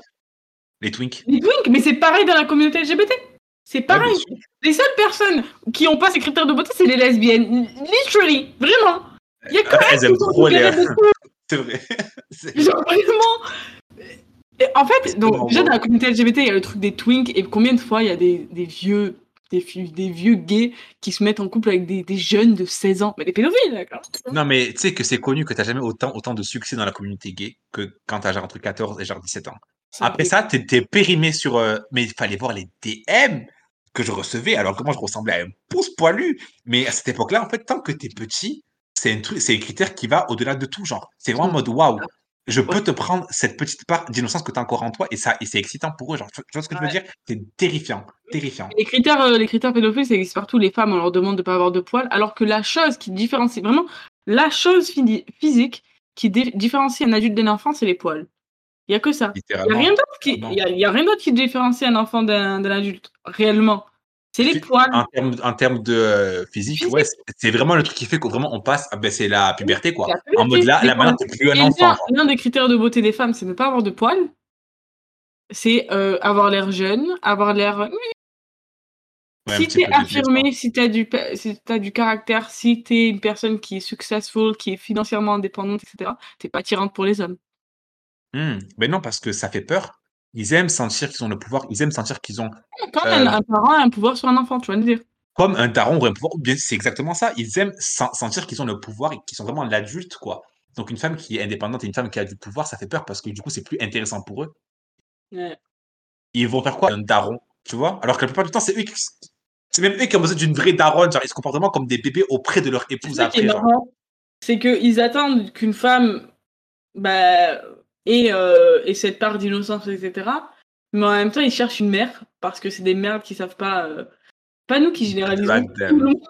Les 0.81 0.91
twinks. 0.91 1.23
Les 1.27 1.39
twinks, 1.39 1.67
mais 1.69 1.79
c'est 1.79 1.93
pareil 1.93 2.25
dans 2.25 2.33
la 2.33 2.45
communauté 2.45 2.81
LGBT. 2.81 3.11
C'est 3.63 3.81
pareil. 3.81 4.15
les 4.61 4.73
seules 4.73 4.85
personnes 4.97 5.43
qui 5.73 5.87
ont 5.87 5.97
pas 5.97 6.11
ces 6.11 6.19
critères 6.19 6.45
de 6.45 6.53
beauté, 6.53 6.71
c'est 6.75 6.85
les 6.85 6.97
lesbiennes. 6.97 7.67
Literally, 8.05 8.53
vraiment. 8.59 9.03
Il 9.49 9.55
y 9.55 9.59
a 9.59 9.63
que 9.63 9.75
Elles 9.91 10.05
aiment 10.05 10.13
qui 10.13 10.19
sont 10.19 10.31
trop 10.31 10.47
les. 10.47 10.71
C'est 11.49 11.57
vrai. 11.57 11.81
Genre 12.55 12.83
vraiment. 12.85 14.07
Et 14.59 14.65
en 14.75 14.85
fait, 14.85 15.17
donc, 15.19 15.49
déjà 15.49 15.63
dans 15.63 15.71
la 15.71 15.79
communauté 15.79 16.09
LGBT, 16.11 16.37
il 16.37 16.45
y 16.45 16.49
a 16.49 16.53
le 16.53 16.61
truc 16.61 16.79
des 16.79 16.93
twinks, 16.93 17.31
et 17.35 17.43
combien 17.43 17.73
de 17.73 17.79
fois 17.79 18.03
il 18.03 18.09
y 18.09 18.11
a 18.11 18.15
des, 18.15 18.47
des 18.51 18.65
vieux, 18.65 19.15
des, 19.61 20.09
vieux 20.09 20.35
gays 20.35 20.73
qui 21.01 21.11
se 21.11 21.23
mettent 21.23 21.39
en 21.39 21.49
couple 21.49 21.69
avec 21.69 21.85
des, 21.85 22.03
des 22.03 22.17
jeunes 22.17 22.55
de 22.55 22.65
16 22.65 23.03
ans, 23.03 23.13
mais 23.17 23.25
des 23.25 23.33
pédophiles, 23.33 23.73
d'accord 23.73 24.01
Non, 24.31 24.45
mais 24.45 24.73
tu 24.73 24.79
sais 24.79 24.93
que 24.93 25.03
c'est 25.03 25.19
connu 25.19 25.45
que 25.45 25.53
t'as 25.53 25.63
jamais 25.63 25.79
autant, 25.79 26.13
autant 26.15 26.33
de 26.33 26.43
succès 26.43 26.75
dans 26.75 26.85
la 26.85 26.91
communauté 26.91 27.33
gay 27.33 27.57
que 27.71 27.97
quand 28.07 28.21
t'as 28.21 28.33
genre 28.33 28.43
entre 28.43 28.59
14 28.59 28.99
et 28.99 29.05
genre 29.05 29.19
17 29.19 29.47
ans. 29.47 29.57
Après 29.99 30.25
ça, 30.25 30.43
t'es 30.43 30.65
t'es 30.65 30.81
périmé 30.81 31.31
sur. 31.31 31.57
euh, 31.57 31.77
mais 31.91 32.03
il 32.03 32.13
fallait 32.17 32.37
voir 32.37 32.53
les 32.53 32.67
DM 32.81 33.41
que 33.93 34.03
je 34.03 34.11
recevais. 34.11 34.55
Alors 34.55 34.75
comment 34.75 34.91
je 34.91 34.99
ressemblais 34.99 35.33
à 35.33 35.43
un 35.43 35.49
pouce 35.69 35.93
poilu. 35.95 36.39
Mais 36.65 36.87
à 36.87 36.91
cette 36.91 37.09
époque-là, 37.09 37.45
en 37.45 37.49
fait, 37.49 37.59
tant 37.59 37.79
que 37.79 37.91
t'es 37.91 38.09
petit, 38.09 38.63
c'est 38.95 39.11
un 39.11 39.21
truc, 39.21 39.39
c'est 39.39 39.55
un 39.55 39.59
critère 39.59 39.93
qui 39.93 40.07
va 40.07 40.25
au-delà 40.29 40.55
de 40.55 40.65
tout. 40.65 40.85
Genre, 40.85 41.09
c'est 41.17 41.33
vraiment 41.33 41.49
en 41.49 41.53
mode 41.53 41.69
waouh. 41.69 41.99
Je 42.47 42.59
peux 42.59 42.81
te 42.83 42.91
prendre 42.91 43.25
cette 43.29 43.57
petite 43.57 43.85
part 43.85 44.05
d'innocence 44.09 44.43
que 44.43 44.51
t'as 44.51 44.61
encore 44.61 44.83
en 44.83 44.91
toi 44.91 45.07
et 45.11 45.15
ça, 45.17 45.37
et 45.39 45.45
c'est 45.45 45.59
excitant 45.59 45.91
pour 45.97 46.13
eux. 46.13 46.17
Genre, 46.17 46.29
tu 46.33 46.41
tu 46.41 46.47
vois 46.53 46.61
ce 46.61 46.67
que 46.69 46.75
je 46.75 46.81
veux 46.81 46.89
dire? 46.89 47.03
C'est 47.27 47.39
terrifiant, 47.55 48.05
terrifiant. 48.31 48.69
Les 48.77 48.83
critères, 48.83 49.21
euh, 49.21 49.37
les 49.37 49.47
critères 49.47 49.71
pédophiles, 49.73 50.05
ça 50.05 50.15
existe 50.15 50.33
partout. 50.35 50.57
Les 50.57 50.71
femmes, 50.71 50.91
on 50.91 50.97
leur 50.97 51.11
demande 51.11 51.37
de 51.37 51.41
pas 51.41 51.53
avoir 51.55 51.71
de 51.71 51.79
poils, 51.79 52.07
alors 52.11 52.33
que 52.35 52.43
la 52.43 52.61
chose 52.61 52.97
qui 52.97 53.11
différencie 53.11 53.63
vraiment, 53.63 53.85
la 54.27 54.49
chose 54.49 54.91
physique 55.39 55.83
qui 56.15 56.29
différencie 56.29 57.07
un 57.07 57.13
adulte 57.13 57.33
d'un 57.35 57.47
enfant, 57.47 57.71
c'est 57.73 57.85
les 57.85 57.95
poils. 57.95 58.27
Il 58.89 58.91
y 58.91 58.95
a 58.95 58.99
que 58.99 59.13
ça. 59.13 59.31
Il 59.35 59.39
y 59.49 59.53
a 59.53 59.63
Littéralement. 59.63 59.79
rien 59.79 59.89
d'autre 59.91 60.19
qui, 60.21 60.39
Non. 60.39 60.49
il 60.51 60.57
y 60.57 60.61
a, 60.61 60.67
il 60.69 60.77
y 60.77 60.85
a 60.85 60.91
rien 60.91 61.05
d'autre 61.05 61.21
qui 61.21 61.31
différencie 61.31 61.89
un 61.89 61.95
enfant 61.95 62.23
d'un 62.23 62.63
adulte, 62.65 63.11
réellement. 63.23 63.85
C'est 64.35 64.43
les 64.43 64.59
poils. 64.59 64.89
En 64.91 65.05
termes, 65.05 65.35
en 65.43 65.53
termes 65.53 65.83
de 65.83 65.93
euh, 65.93 66.45
physique, 66.47 66.79
Physique. 66.79 66.93
ouais, 66.93 67.03
c'est- 67.37 67.51
vraiment 67.51 67.75
le 67.75 67.83
truc 67.83 67.95
qui 67.95 68.05
fait 68.05 68.17
vraiment 68.17 68.53
on 68.53 68.61
passe, 68.61 68.87
ah 68.91 68.97
ben, 68.97 69.11
c'est 69.11 69.27
la 69.27 69.53
puberté 69.53 69.93
quoi. 69.93 70.07
La 70.07 70.41
En 70.41 70.47
mode 70.47 70.63
là, 70.63 70.83
là 70.83 70.95
maintenant 70.95 71.15
t'es 71.15 71.27
plus 71.27 71.51
un 71.51 71.59
enfant. 71.59 71.95
l'un- 72.09 72.25
des 72.25 72.35
critères 72.35 72.67
de 72.67 72.75
beauté 72.75 73.01
des 73.03 73.11
femmes, 73.11 73.33
c'est 73.33 73.45
ne 73.45 73.53
pas 73.53 73.67
avoir 73.67 73.83
de 73.83 73.91
poils. 73.91 74.29
C'est 75.51 75.87
euh, 75.91 76.17
avoir 76.21 76.49
l'air 76.49 76.71
jeune, 76.71 77.05
avoir 77.21 77.53
l'air. 77.53 77.77
Ouais, 79.47 79.57
si 79.57 79.67
t'es 79.67 79.85
affirmé, 79.85 80.51
si 80.51 80.71
t'as 80.71 80.87
du, 80.87 81.07
si 81.35 81.59
t'as 81.63 81.77
du 81.77 81.91
caractère, 81.91 82.49
si 82.49 82.81
t'es 82.81 83.09
une 83.09 83.19
personne 83.19 83.59
qui 83.59 83.77
est 83.77 83.81
successful, 83.81 84.55
qui 84.57 84.73
est 84.73 84.77
financièrement 84.77 85.35
indépendante, 85.35 85.83
etc., 85.83 86.11
t'es 86.39 86.49
pas 86.49 86.59
attirante 86.59 86.95
pour 86.95 87.05
les 87.05 87.21
hommes. 87.21 87.37
Mais 88.33 88.87
non, 88.87 88.99
parce 88.99 89.19
que 89.19 89.31
ça 89.31 89.49
fait 89.49 89.61
peur. 89.61 89.99
Ils 90.33 90.53
aiment 90.53 90.69
sentir 90.69 91.09
qu'ils 91.09 91.23
ont 91.23 91.29
le 91.29 91.37
pouvoir. 91.37 91.65
Ils 91.69 91.81
aiment 91.81 91.91
sentir 91.91 92.19
qu'ils 92.21 92.41
ont, 92.41 92.49
Quand 92.93 93.05
Euh, 93.05 93.25
un, 93.27 93.41
parent 93.41 93.73
a 93.73 93.83
un 93.83 93.89
pouvoir 93.89 94.17
sur 94.17 94.27
un 94.27 94.37
enfant, 94.37 94.59
tu 94.59 94.71
vas 94.71 94.77
le 94.77 94.83
dire. 94.83 94.99
comme 95.35 95.55
un 95.55 95.67
daron 95.67 95.99
ou 95.99 96.05
un 96.05 96.13
pouvoir. 96.13 96.33
Bien, 96.37 96.55
c'est 96.57 96.75
exactement 96.75 97.13
ça. 97.13 97.33
Ils 97.37 97.57
aiment 97.59 97.73
sen- 97.79 98.13
sentir 98.13 98.47
qu'ils 98.47 98.61
ont 98.61 98.65
le 98.65 98.79
pouvoir 98.79 99.13
et 99.13 99.17
qu'ils 99.27 99.35
sont 99.35 99.43
vraiment 99.43 99.63
l'adulte, 99.63 100.15
quoi. 100.15 100.41
Donc 100.75 100.89
une 100.89 100.97
femme 100.97 101.15
qui 101.17 101.37
est 101.37 101.43
indépendante 101.43 101.83
et 101.83 101.87
une 101.87 101.93
femme 101.93 102.09
qui 102.09 102.19
a 102.19 102.25
du 102.25 102.35
pouvoir, 102.35 102.65
ça 102.67 102.77
fait 102.77 102.87
peur 102.87 103.05
parce 103.05 103.21
que 103.21 103.29
du 103.29 103.41
coup, 103.41 103.49
c'est 103.51 103.63
plus 103.63 103.77
intéressant 103.79 104.21
pour 104.23 104.43
eux. 104.43 104.53
Ouais. 105.31 105.57
Ils 106.33 106.47
vont 106.47 106.63
faire 106.63 106.77
quoi? 106.77 106.91
Un 106.91 106.97
daron, 106.99 107.39
tu 107.63 107.75
vois? 107.75 107.99
Alors 108.01 108.17
que 108.17 108.21
la 108.21 108.27
plupart 108.27 108.45
du 108.45 108.51
temps, 108.51 108.59
c'est 108.59 108.77
eux 108.77 108.81
qui. 108.83 108.93
C'est 109.69 109.81
même 109.81 109.93
eux 110.01 110.05
qui 110.05 110.15
ont 110.15 110.19
besoin 110.19 110.35
d'une 110.35 110.53
vraie 110.53 110.73
daronne. 110.73 111.11
Genre, 111.11 111.21
ils 111.23 111.27
se 111.27 111.33
comportent 111.33 111.55
vraiment 111.55 111.69
comme 111.71 111.85
des 111.87 111.97
bébés 111.99 112.23
auprès 112.29 112.61
de 112.61 112.69
leur 112.71 112.85
épouse 112.89 113.19
après. 113.19 113.47
C'est 114.43 114.59
qu'ils 114.59 114.99
attendent 114.99 115.51
qu'une 115.53 115.73
femme 115.73 116.27
bah, 116.95 117.61
euh, 118.07 118.83
ait 118.85 118.93
cette 118.93 119.19
part 119.19 119.37
d'innocence, 119.37 119.87
etc. 119.87 120.29
Mais 120.91 121.05
en 121.05 121.11
même 121.11 121.31
temps, 121.31 121.41
ils 121.41 121.51
cherchent 121.51 121.79
une 121.79 121.89
mère 121.89 122.23
parce 122.41 122.59
que 122.59 122.69
c'est 122.69 122.83
des 122.83 122.95
merdes 122.95 123.23
qui 123.23 123.35
savent 123.35 123.55
pas. 123.55 123.85
euh, 123.85 124.05
Pas 124.67 124.79
nous 124.79 124.91
qui 124.91 125.05
généralisons. 125.05 125.43
Goddamn. 125.45 125.89
tout 125.89 125.97
le 125.99 126.05
monde. 126.05 126.21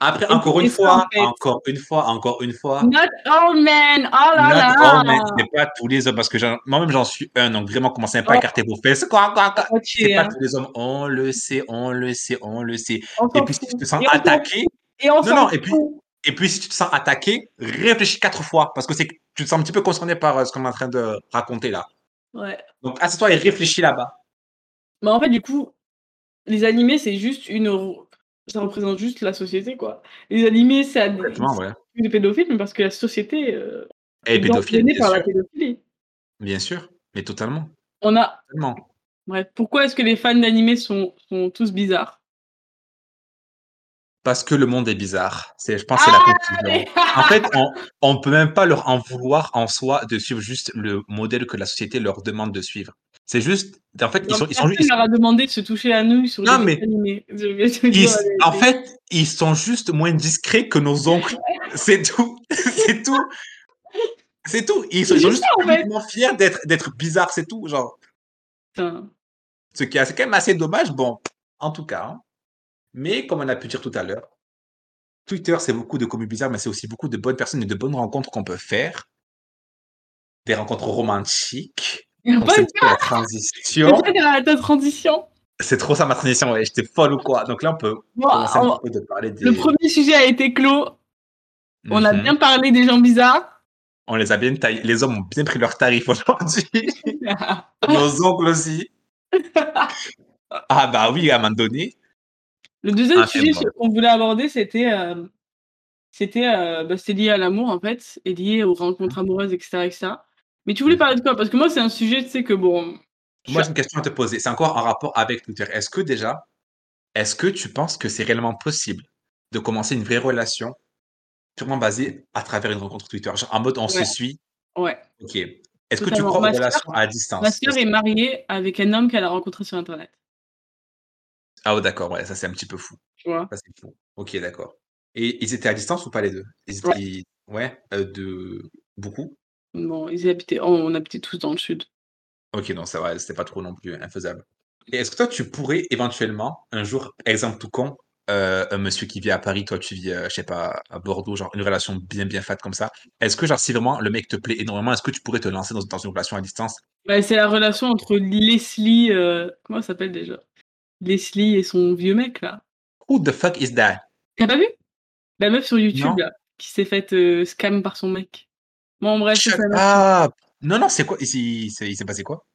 Après, 0.00 0.26
Et 0.28 0.32
encore 0.32 0.60
une 0.60 0.68
fois, 0.68 1.06
encore 1.16 1.62
une 1.66 1.76
fois, 1.76 2.04
encore 2.08 2.42
une 2.42 2.52
fois. 2.52 2.82
Not 2.82 2.98
all 3.24 3.54
men, 3.62 4.06
oh 4.12 4.36
là 4.36 4.74
Not 4.76 4.84
all 4.84 5.06
men, 5.06 5.20
c'est 5.38 5.50
pas 5.56 5.70
tous 5.78 5.86
les 5.86 6.06
hommes, 6.06 6.16
parce 6.16 6.28
que 6.28 6.36
moi-même 6.66 6.90
j'en 6.90 7.04
suis 7.04 7.30
un, 7.36 7.48
donc 7.50 7.70
vraiment 7.70 7.90
commencez 7.90 8.20
pas 8.22 8.32
à 8.32 8.36
Oh. 8.36 8.38
écarter 8.38 8.62
vos 8.66 8.76
fesses. 8.82 9.04
Quoi, 9.06 9.30
quoi, 9.32 9.54
C'est 9.82 10.14
pas 10.14 10.22
hein. 10.22 10.28
tous 10.30 10.40
les 10.40 10.54
hommes, 10.56 10.68
on 10.74 11.06
le 11.06 11.32
sait, 11.32 11.62
on 11.68 11.90
le 11.92 12.12
sait, 12.12 12.36
on 12.42 12.62
le 12.62 12.76
sait. 12.76 13.00
On 13.18 13.28
Et 13.28 13.42
puis 13.42 13.54
si 13.54 13.60
tu 13.60 13.76
te 13.76 13.84
sens 13.86 14.02
Et 14.02 14.06
attaqué, 14.08 14.66
Et 14.98 15.10
on 15.10 15.22
Non, 15.22 15.34
non, 15.36 15.50
et 15.50 15.58
puis-. 15.58 15.72
Et 16.26 16.34
puis 16.34 16.48
si 16.48 16.60
tu 16.60 16.68
te 16.68 16.74
sens 16.74 16.88
attaqué, 16.92 17.50
réfléchis 17.58 18.20
quatre 18.20 18.42
fois, 18.42 18.72
parce 18.74 18.86
que 18.86 18.94
c'est 18.94 19.06
tu 19.34 19.44
te 19.44 19.48
sens 19.48 19.58
un 19.58 19.62
petit 19.62 19.72
peu 19.72 19.82
concerné 19.82 20.14
par 20.16 20.38
euh, 20.38 20.44
ce 20.44 20.52
qu'on 20.52 20.64
est 20.64 20.68
en 20.68 20.72
train 20.72 20.88
de 20.88 21.18
raconter 21.32 21.70
là. 21.70 21.88
Ouais. 22.32 22.58
Donc 22.82 22.98
assieds-toi 23.02 23.32
et 23.32 23.36
réfléchis 23.36 23.80
là-bas. 23.80 24.18
Mais 25.02 25.10
en 25.10 25.20
fait, 25.20 25.28
du 25.28 25.40
coup, 25.40 25.70
les 26.46 26.64
animés, 26.64 26.98
c'est 26.98 27.16
juste 27.16 27.48
une. 27.48 27.96
Ça 28.46 28.60
représente 28.60 28.98
juste 28.98 29.22
la 29.22 29.32
société, 29.32 29.76
quoi. 29.76 30.02
Les 30.30 30.46
animés, 30.46 30.84
ça 30.84 31.08
Complètement, 31.08 31.56
ouais. 31.56 31.72
des 31.96 32.08
pédophiles, 32.10 32.46
mais 32.50 32.58
parce 32.58 32.72
que 32.74 32.82
la 32.82 32.90
société 32.90 33.54
euh, 33.54 33.88
est 34.26 34.38
pédophile, 34.38 34.84
bien 34.84 34.94
la 34.98 35.16
sûr. 35.16 35.24
pédophilie. 35.24 35.80
Bien 36.40 36.58
sûr, 36.58 36.90
mais 37.14 37.22
totalement. 37.22 37.68
On 38.02 38.16
a. 38.16 38.40
Totalement. 38.48 38.76
Bref, 39.26 39.46
pourquoi 39.54 39.86
est-ce 39.86 39.96
que 39.96 40.02
les 40.02 40.16
fans 40.16 40.34
d'animés 40.34 40.76
sont, 40.76 41.14
sont 41.28 41.48
tous 41.50 41.72
bizarres? 41.72 42.20
Parce 44.24 44.42
que 44.42 44.54
le 44.54 44.66
monde 44.66 44.88
est 44.88 44.94
bizarre. 44.94 45.54
C'est, 45.58 45.78
je 45.78 45.84
pense, 45.84 46.00
que 46.00 46.06
c'est 46.06 46.10
la 46.10 46.18
Ah, 46.26 46.32
conclusion. 46.32 46.84
En 47.16 47.22
fait, 47.24 47.44
on, 47.54 47.70
on 48.00 48.20
peut 48.20 48.30
même 48.30 48.52
pas 48.54 48.64
leur 48.66 48.88
en 48.88 48.98
vouloir 48.98 49.50
en 49.52 49.66
soi 49.68 50.04
de 50.06 50.18
suivre 50.18 50.40
juste 50.40 50.72
le 50.74 51.02
modèle 51.08 51.46
que 51.46 51.56
la 51.58 51.66
société 51.66 52.00
leur 52.00 52.22
demande 52.22 52.50
de 52.52 52.62
suivre. 52.62 52.94
C'est 53.26 53.40
juste, 53.40 53.80
en 54.02 54.10
fait, 54.10 54.24
ils 54.28 54.34
sont, 54.34 54.46
ils 54.48 54.54
sont 54.54 54.68
juste, 54.68 54.88
leur 54.90 55.00
a 55.00 55.08
demandé 55.08 55.46
de 55.46 55.50
se 55.50 55.60
toucher 55.60 55.90
la 55.90 56.02
nouille 56.02 56.28
sur 56.28 56.42
Non, 56.42 56.58
les 56.58 56.64
mais- 56.64 56.80
ils- 57.82 58.08
en 58.42 58.52
fait, 58.52 58.98
ils 59.10 59.26
sont 59.26 59.54
juste 59.54 59.90
moins 59.92 60.12
discrets 60.12 60.68
que 60.68 60.78
nos 60.78 61.06
oncles. 61.08 61.36
C'est 61.74 62.02
tout. 62.02 62.38
C'est 62.50 63.02
tout. 63.02 63.24
C'est 64.46 64.66
tout. 64.66 64.84
Ils 64.90 65.06
sont, 65.06 65.14
ils 65.16 65.20
sont 65.20 65.26
C'est 65.28 65.30
juste 65.30 65.42
ça, 65.42 65.48
en 65.62 65.66
fait. 65.66 65.80
uniquement 65.80 66.00
fiers 66.02 66.34
d'être, 66.36 66.60
d'être 66.66 66.94
bizarres, 66.96 67.30
c'est 67.30 67.46
tout. 67.46 67.66
Genre, 67.66 67.98
Putain. 68.74 69.08
ce 69.74 69.84
qui 69.84 69.96
est 69.96 70.04
c'est 70.04 70.14
quand 70.14 70.24
même 70.24 70.34
assez 70.34 70.54
dommage. 70.54 70.92
Bon, 70.92 71.18
en 71.60 71.70
tout 71.70 71.86
cas. 71.86 72.04
hein. 72.10 72.20
Mais 72.94 73.26
comme 73.26 73.40
on 73.40 73.48
a 73.48 73.56
pu 73.56 73.68
dire 73.68 73.80
tout 73.80 73.90
à 73.94 74.02
l'heure, 74.02 74.28
Twitter, 75.26 75.56
c'est 75.58 75.72
beaucoup 75.72 75.98
de 75.98 76.04
communes 76.06 76.28
bizarres, 76.28 76.50
mais 76.50 76.58
c'est 76.58 76.68
aussi 76.68 76.86
beaucoup 76.86 77.08
de 77.08 77.16
bonnes 77.16 77.36
personnes 77.36 77.62
et 77.62 77.66
de 77.66 77.74
bonnes 77.74 77.94
rencontres 77.94 78.30
qu'on 78.30 78.44
peut 78.44 78.56
faire. 78.56 79.08
Des 80.46 80.54
rencontres 80.54 80.84
romantiques. 80.86 82.08
Trop 82.26 82.46
la 82.82 82.96
transition. 82.96 83.96
ça 83.96 84.12
ta, 84.12 84.42
ta 84.42 84.56
transition. 84.56 85.26
C'est 85.60 85.76
trop 85.78 85.94
ça 85.94 86.06
ma 86.06 86.14
transition, 86.14 86.52
ouais. 86.52 86.64
J'étais 86.64 86.84
folle 86.84 87.14
ou 87.14 87.18
quoi. 87.18 87.44
Donc 87.44 87.62
là, 87.62 87.72
on 87.74 87.76
peut 87.76 87.94
Bon, 88.16 88.28
commencer 88.28 88.58
un 88.58 88.62
on- 88.62 88.76
petit 88.78 88.90
peu 88.92 89.00
de 89.00 89.04
parler 89.06 89.30
des. 89.30 89.44
le 89.44 89.52
premier 89.54 89.88
sujet 89.88 90.14
a 90.14 90.24
été 90.24 90.52
clos. 90.52 90.88
On 91.90 92.04
a 92.04 92.12
Mhm. 92.12 92.22
bien 92.22 92.34
parlé 92.36 92.70
des 92.72 92.84
gens 92.86 92.98
bizarres. 92.98 93.62
On 94.06 94.16
les 94.16 94.32
a 94.32 94.36
bien 94.36 94.54
taillés. 94.56 94.82
Les 94.82 95.02
hommes 95.02 95.18
ont 95.18 95.20
bien 95.30 95.44
pris 95.44 95.58
leur 95.58 95.76
tarif 95.78 96.08
aujourd'hui. 96.08 96.88
Nos 97.88 98.22
oncles 98.24 98.46
aussi. 98.48 98.90
Ah 100.68 100.86
bah 100.86 101.10
oui, 101.10 101.30
à 101.30 101.36
un 101.36 101.38
moment 101.38 101.50
donné. 101.54 101.96
Le 102.84 102.92
deuxième 102.92 103.20
Ah, 103.20 103.26
sujet 103.26 103.52
qu'on 103.76 103.88
voulait 103.88 104.08
aborder, 104.08 104.50
c'était 104.50 104.92
euh, 104.92 105.26
c'était 106.10 106.46
euh, 106.46 106.84
bah, 106.84 106.96
lié 107.08 107.30
à 107.30 107.38
l'amour 107.38 107.70
en 107.70 107.80
fait, 107.80 108.20
et 108.26 108.34
lié 108.34 108.62
aux 108.62 108.74
rencontres 108.74 109.18
amoureuses, 109.18 109.54
etc., 109.54 109.86
etc. 109.86 110.12
Mais 110.66 110.74
tu 110.74 110.82
voulais 110.82 110.98
parler 110.98 111.16
de 111.16 111.22
quoi? 111.22 111.34
Parce 111.34 111.48
que 111.48 111.56
moi, 111.56 111.70
c'est 111.70 111.80
un 111.80 111.88
sujet, 111.88 112.22
tu 112.22 112.28
sais 112.28 112.44
que 112.44 112.52
bon. 112.52 112.98
Moi, 113.48 113.62
j'ai 113.62 113.68
une 113.68 113.74
question 113.74 113.98
à 113.98 114.02
te 114.02 114.10
poser. 114.10 114.38
C'est 114.38 114.50
encore 114.50 114.76
en 114.76 114.82
rapport 114.82 115.12
avec 115.16 115.42
Twitter. 115.42 115.64
Est-ce 115.72 115.88
que 115.88 116.02
déjà, 116.02 116.46
est-ce 117.14 117.34
que 117.34 117.46
tu 117.46 117.70
penses 117.70 117.96
que 117.96 118.10
c'est 118.10 118.22
réellement 118.22 118.54
possible 118.54 119.02
de 119.52 119.58
commencer 119.58 119.94
une 119.94 120.04
vraie 120.04 120.18
relation 120.18 120.74
purement 121.56 121.78
basée 121.78 122.26
à 122.34 122.42
travers 122.42 122.70
une 122.70 122.78
rencontre 122.78 123.08
Twitter? 123.08 123.30
Genre 123.34 123.48
en 123.52 123.60
mode 123.60 123.78
on 123.78 123.88
se 123.88 124.04
suit. 124.04 124.38
Ouais. 124.76 124.98
Ok. 125.22 125.36
Est-ce 125.36 126.02
que 126.02 126.10
tu 126.10 126.22
crois 126.22 126.38
aux 126.38 126.52
relations 126.52 126.90
à 126.92 127.06
distance? 127.06 127.42
Ma 127.42 127.50
sœur 127.50 127.78
est 127.78 127.86
mariée 127.86 128.44
avec 128.48 128.78
un 128.78 128.92
homme 128.92 129.10
qu'elle 129.10 129.24
a 129.24 129.30
rencontré 129.30 129.64
sur 129.64 129.78
Internet. 129.78 130.10
Ah, 131.64 131.74
oh, 131.74 131.80
d'accord, 131.80 132.10
ouais, 132.10 132.24
ça 132.24 132.34
c'est 132.34 132.46
un 132.46 132.52
petit 132.52 132.66
peu 132.66 132.76
fou. 132.76 132.96
Tu 133.16 133.28
vois? 133.30 133.48
Ça 133.50 133.56
c'est 133.56 133.78
fou. 133.80 133.96
Ok, 134.16 134.36
d'accord. 134.38 134.76
Et 135.14 135.42
ils 135.44 135.54
étaient 135.54 135.68
à 135.68 135.74
distance 135.74 136.06
ou 136.06 136.10
pas 136.10 136.20
les 136.22 136.30
deux? 136.30 136.44
Ils 136.66 136.78
étaient... 136.78 136.88
Ouais. 136.88 137.02
ils- 137.02 137.24
Ouais, 137.46 137.78
euh, 137.92 138.06
de 138.10 138.70
beaucoup? 138.96 139.36
Bon, 139.74 140.08
ils 140.08 140.26
habitaient, 140.30 140.58
on 140.60 140.94
habitait 140.94 141.20
tous 141.20 141.36
dans 141.38 141.52
le 141.52 141.58
sud. 141.58 141.84
Ok, 142.52 142.70
non, 142.70 142.86
ça 142.86 143.00
va, 143.00 143.18
c'était 143.18 143.34
pas 143.34 143.44
trop 143.44 143.62
non 143.62 143.74
plus 143.74 143.94
infaisable. 143.94 144.44
Et 144.92 144.96
est-ce 144.98 145.10
que 145.10 145.16
toi, 145.16 145.26
tu 145.26 145.50
pourrais 145.50 145.86
éventuellement, 145.90 146.66
un 146.72 146.84
jour, 146.84 147.12
exemple 147.26 147.58
tout 147.58 147.68
con, 147.68 147.96
euh, 148.30 148.66
un 148.70 148.78
monsieur 148.78 149.06
qui 149.06 149.20
vit 149.20 149.30
à 149.30 149.38
Paris, 149.38 149.64
toi, 149.64 149.78
tu 149.78 149.94
vis, 149.94 150.10
euh, 150.10 150.28
je 150.28 150.34
sais 150.34 150.42
pas, 150.44 150.82
à 150.90 150.98
Bordeaux, 151.00 151.36
genre 151.36 151.50
une 151.54 151.62
relation 151.62 151.96
bien, 151.96 152.26
bien 152.26 152.42
fat 152.42 152.56
comme 152.56 152.72
ça. 152.74 152.90
Est-ce 153.20 153.36
que, 153.36 153.46
genre, 153.46 153.58
si 153.58 153.72
vraiment 153.72 154.00
le 154.00 154.10
mec 154.10 154.28
te 154.28 154.36
plaît 154.36 154.56
énormément, 154.60 154.92
est-ce 154.92 155.02
que 155.02 155.10
tu 155.10 155.20
pourrais 155.20 155.40
te 155.40 155.48
lancer 155.48 155.74
dans, 155.74 155.80
dans 155.82 155.98
une 155.98 156.10
relation 156.10 156.36
à 156.36 156.40
distance? 156.40 156.76
Bah, 157.06 157.20
c'est 157.22 157.36
la 157.36 157.48
relation 157.48 157.88
entre 157.88 158.16
Leslie. 158.16 159.10
euh, 159.12 159.50
Comment 159.64 159.78
elle 159.78 159.84
s'appelle 159.84 160.12
déjà? 160.12 160.40
Leslie 161.08 161.56
et 161.56 161.62
son 161.62 161.94
vieux 161.94 162.14
mec 162.14 162.40
là. 162.40 162.62
Who 163.08 163.18
the 163.20 163.32
fuck 163.32 163.60
is 163.60 163.74
that? 163.74 164.00
T'as 164.36 164.46
pas 164.46 164.56
vu? 164.56 164.66
La 165.38 165.50
meuf 165.50 165.66
sur 165.66 165.78
YouTube 165.78 166.04
Non. 166.06 166.16
là, 166.16 166.32
qui 166.58 166.70
s'est 166.70 166.84
faite 166.84 167.12
euh, 167.12 167.44
scam 167.44 167.82
par 167.82 167.96
son 167.96 168.08
mec. 168.08 168.48
Bon, 169.00 169.18
bref, 169.18 169.38
Shut 169.38 169.54
up 169.54 170.32
Non, 170.62 170.78
non, 170.78 170.88
c'est 170.88 171.04
quoi? 171.04 171.16
Il, 171.20 171.70
s'est- 171.70 172.04
passé 172.06 172.22
quoi? 172.22 172.46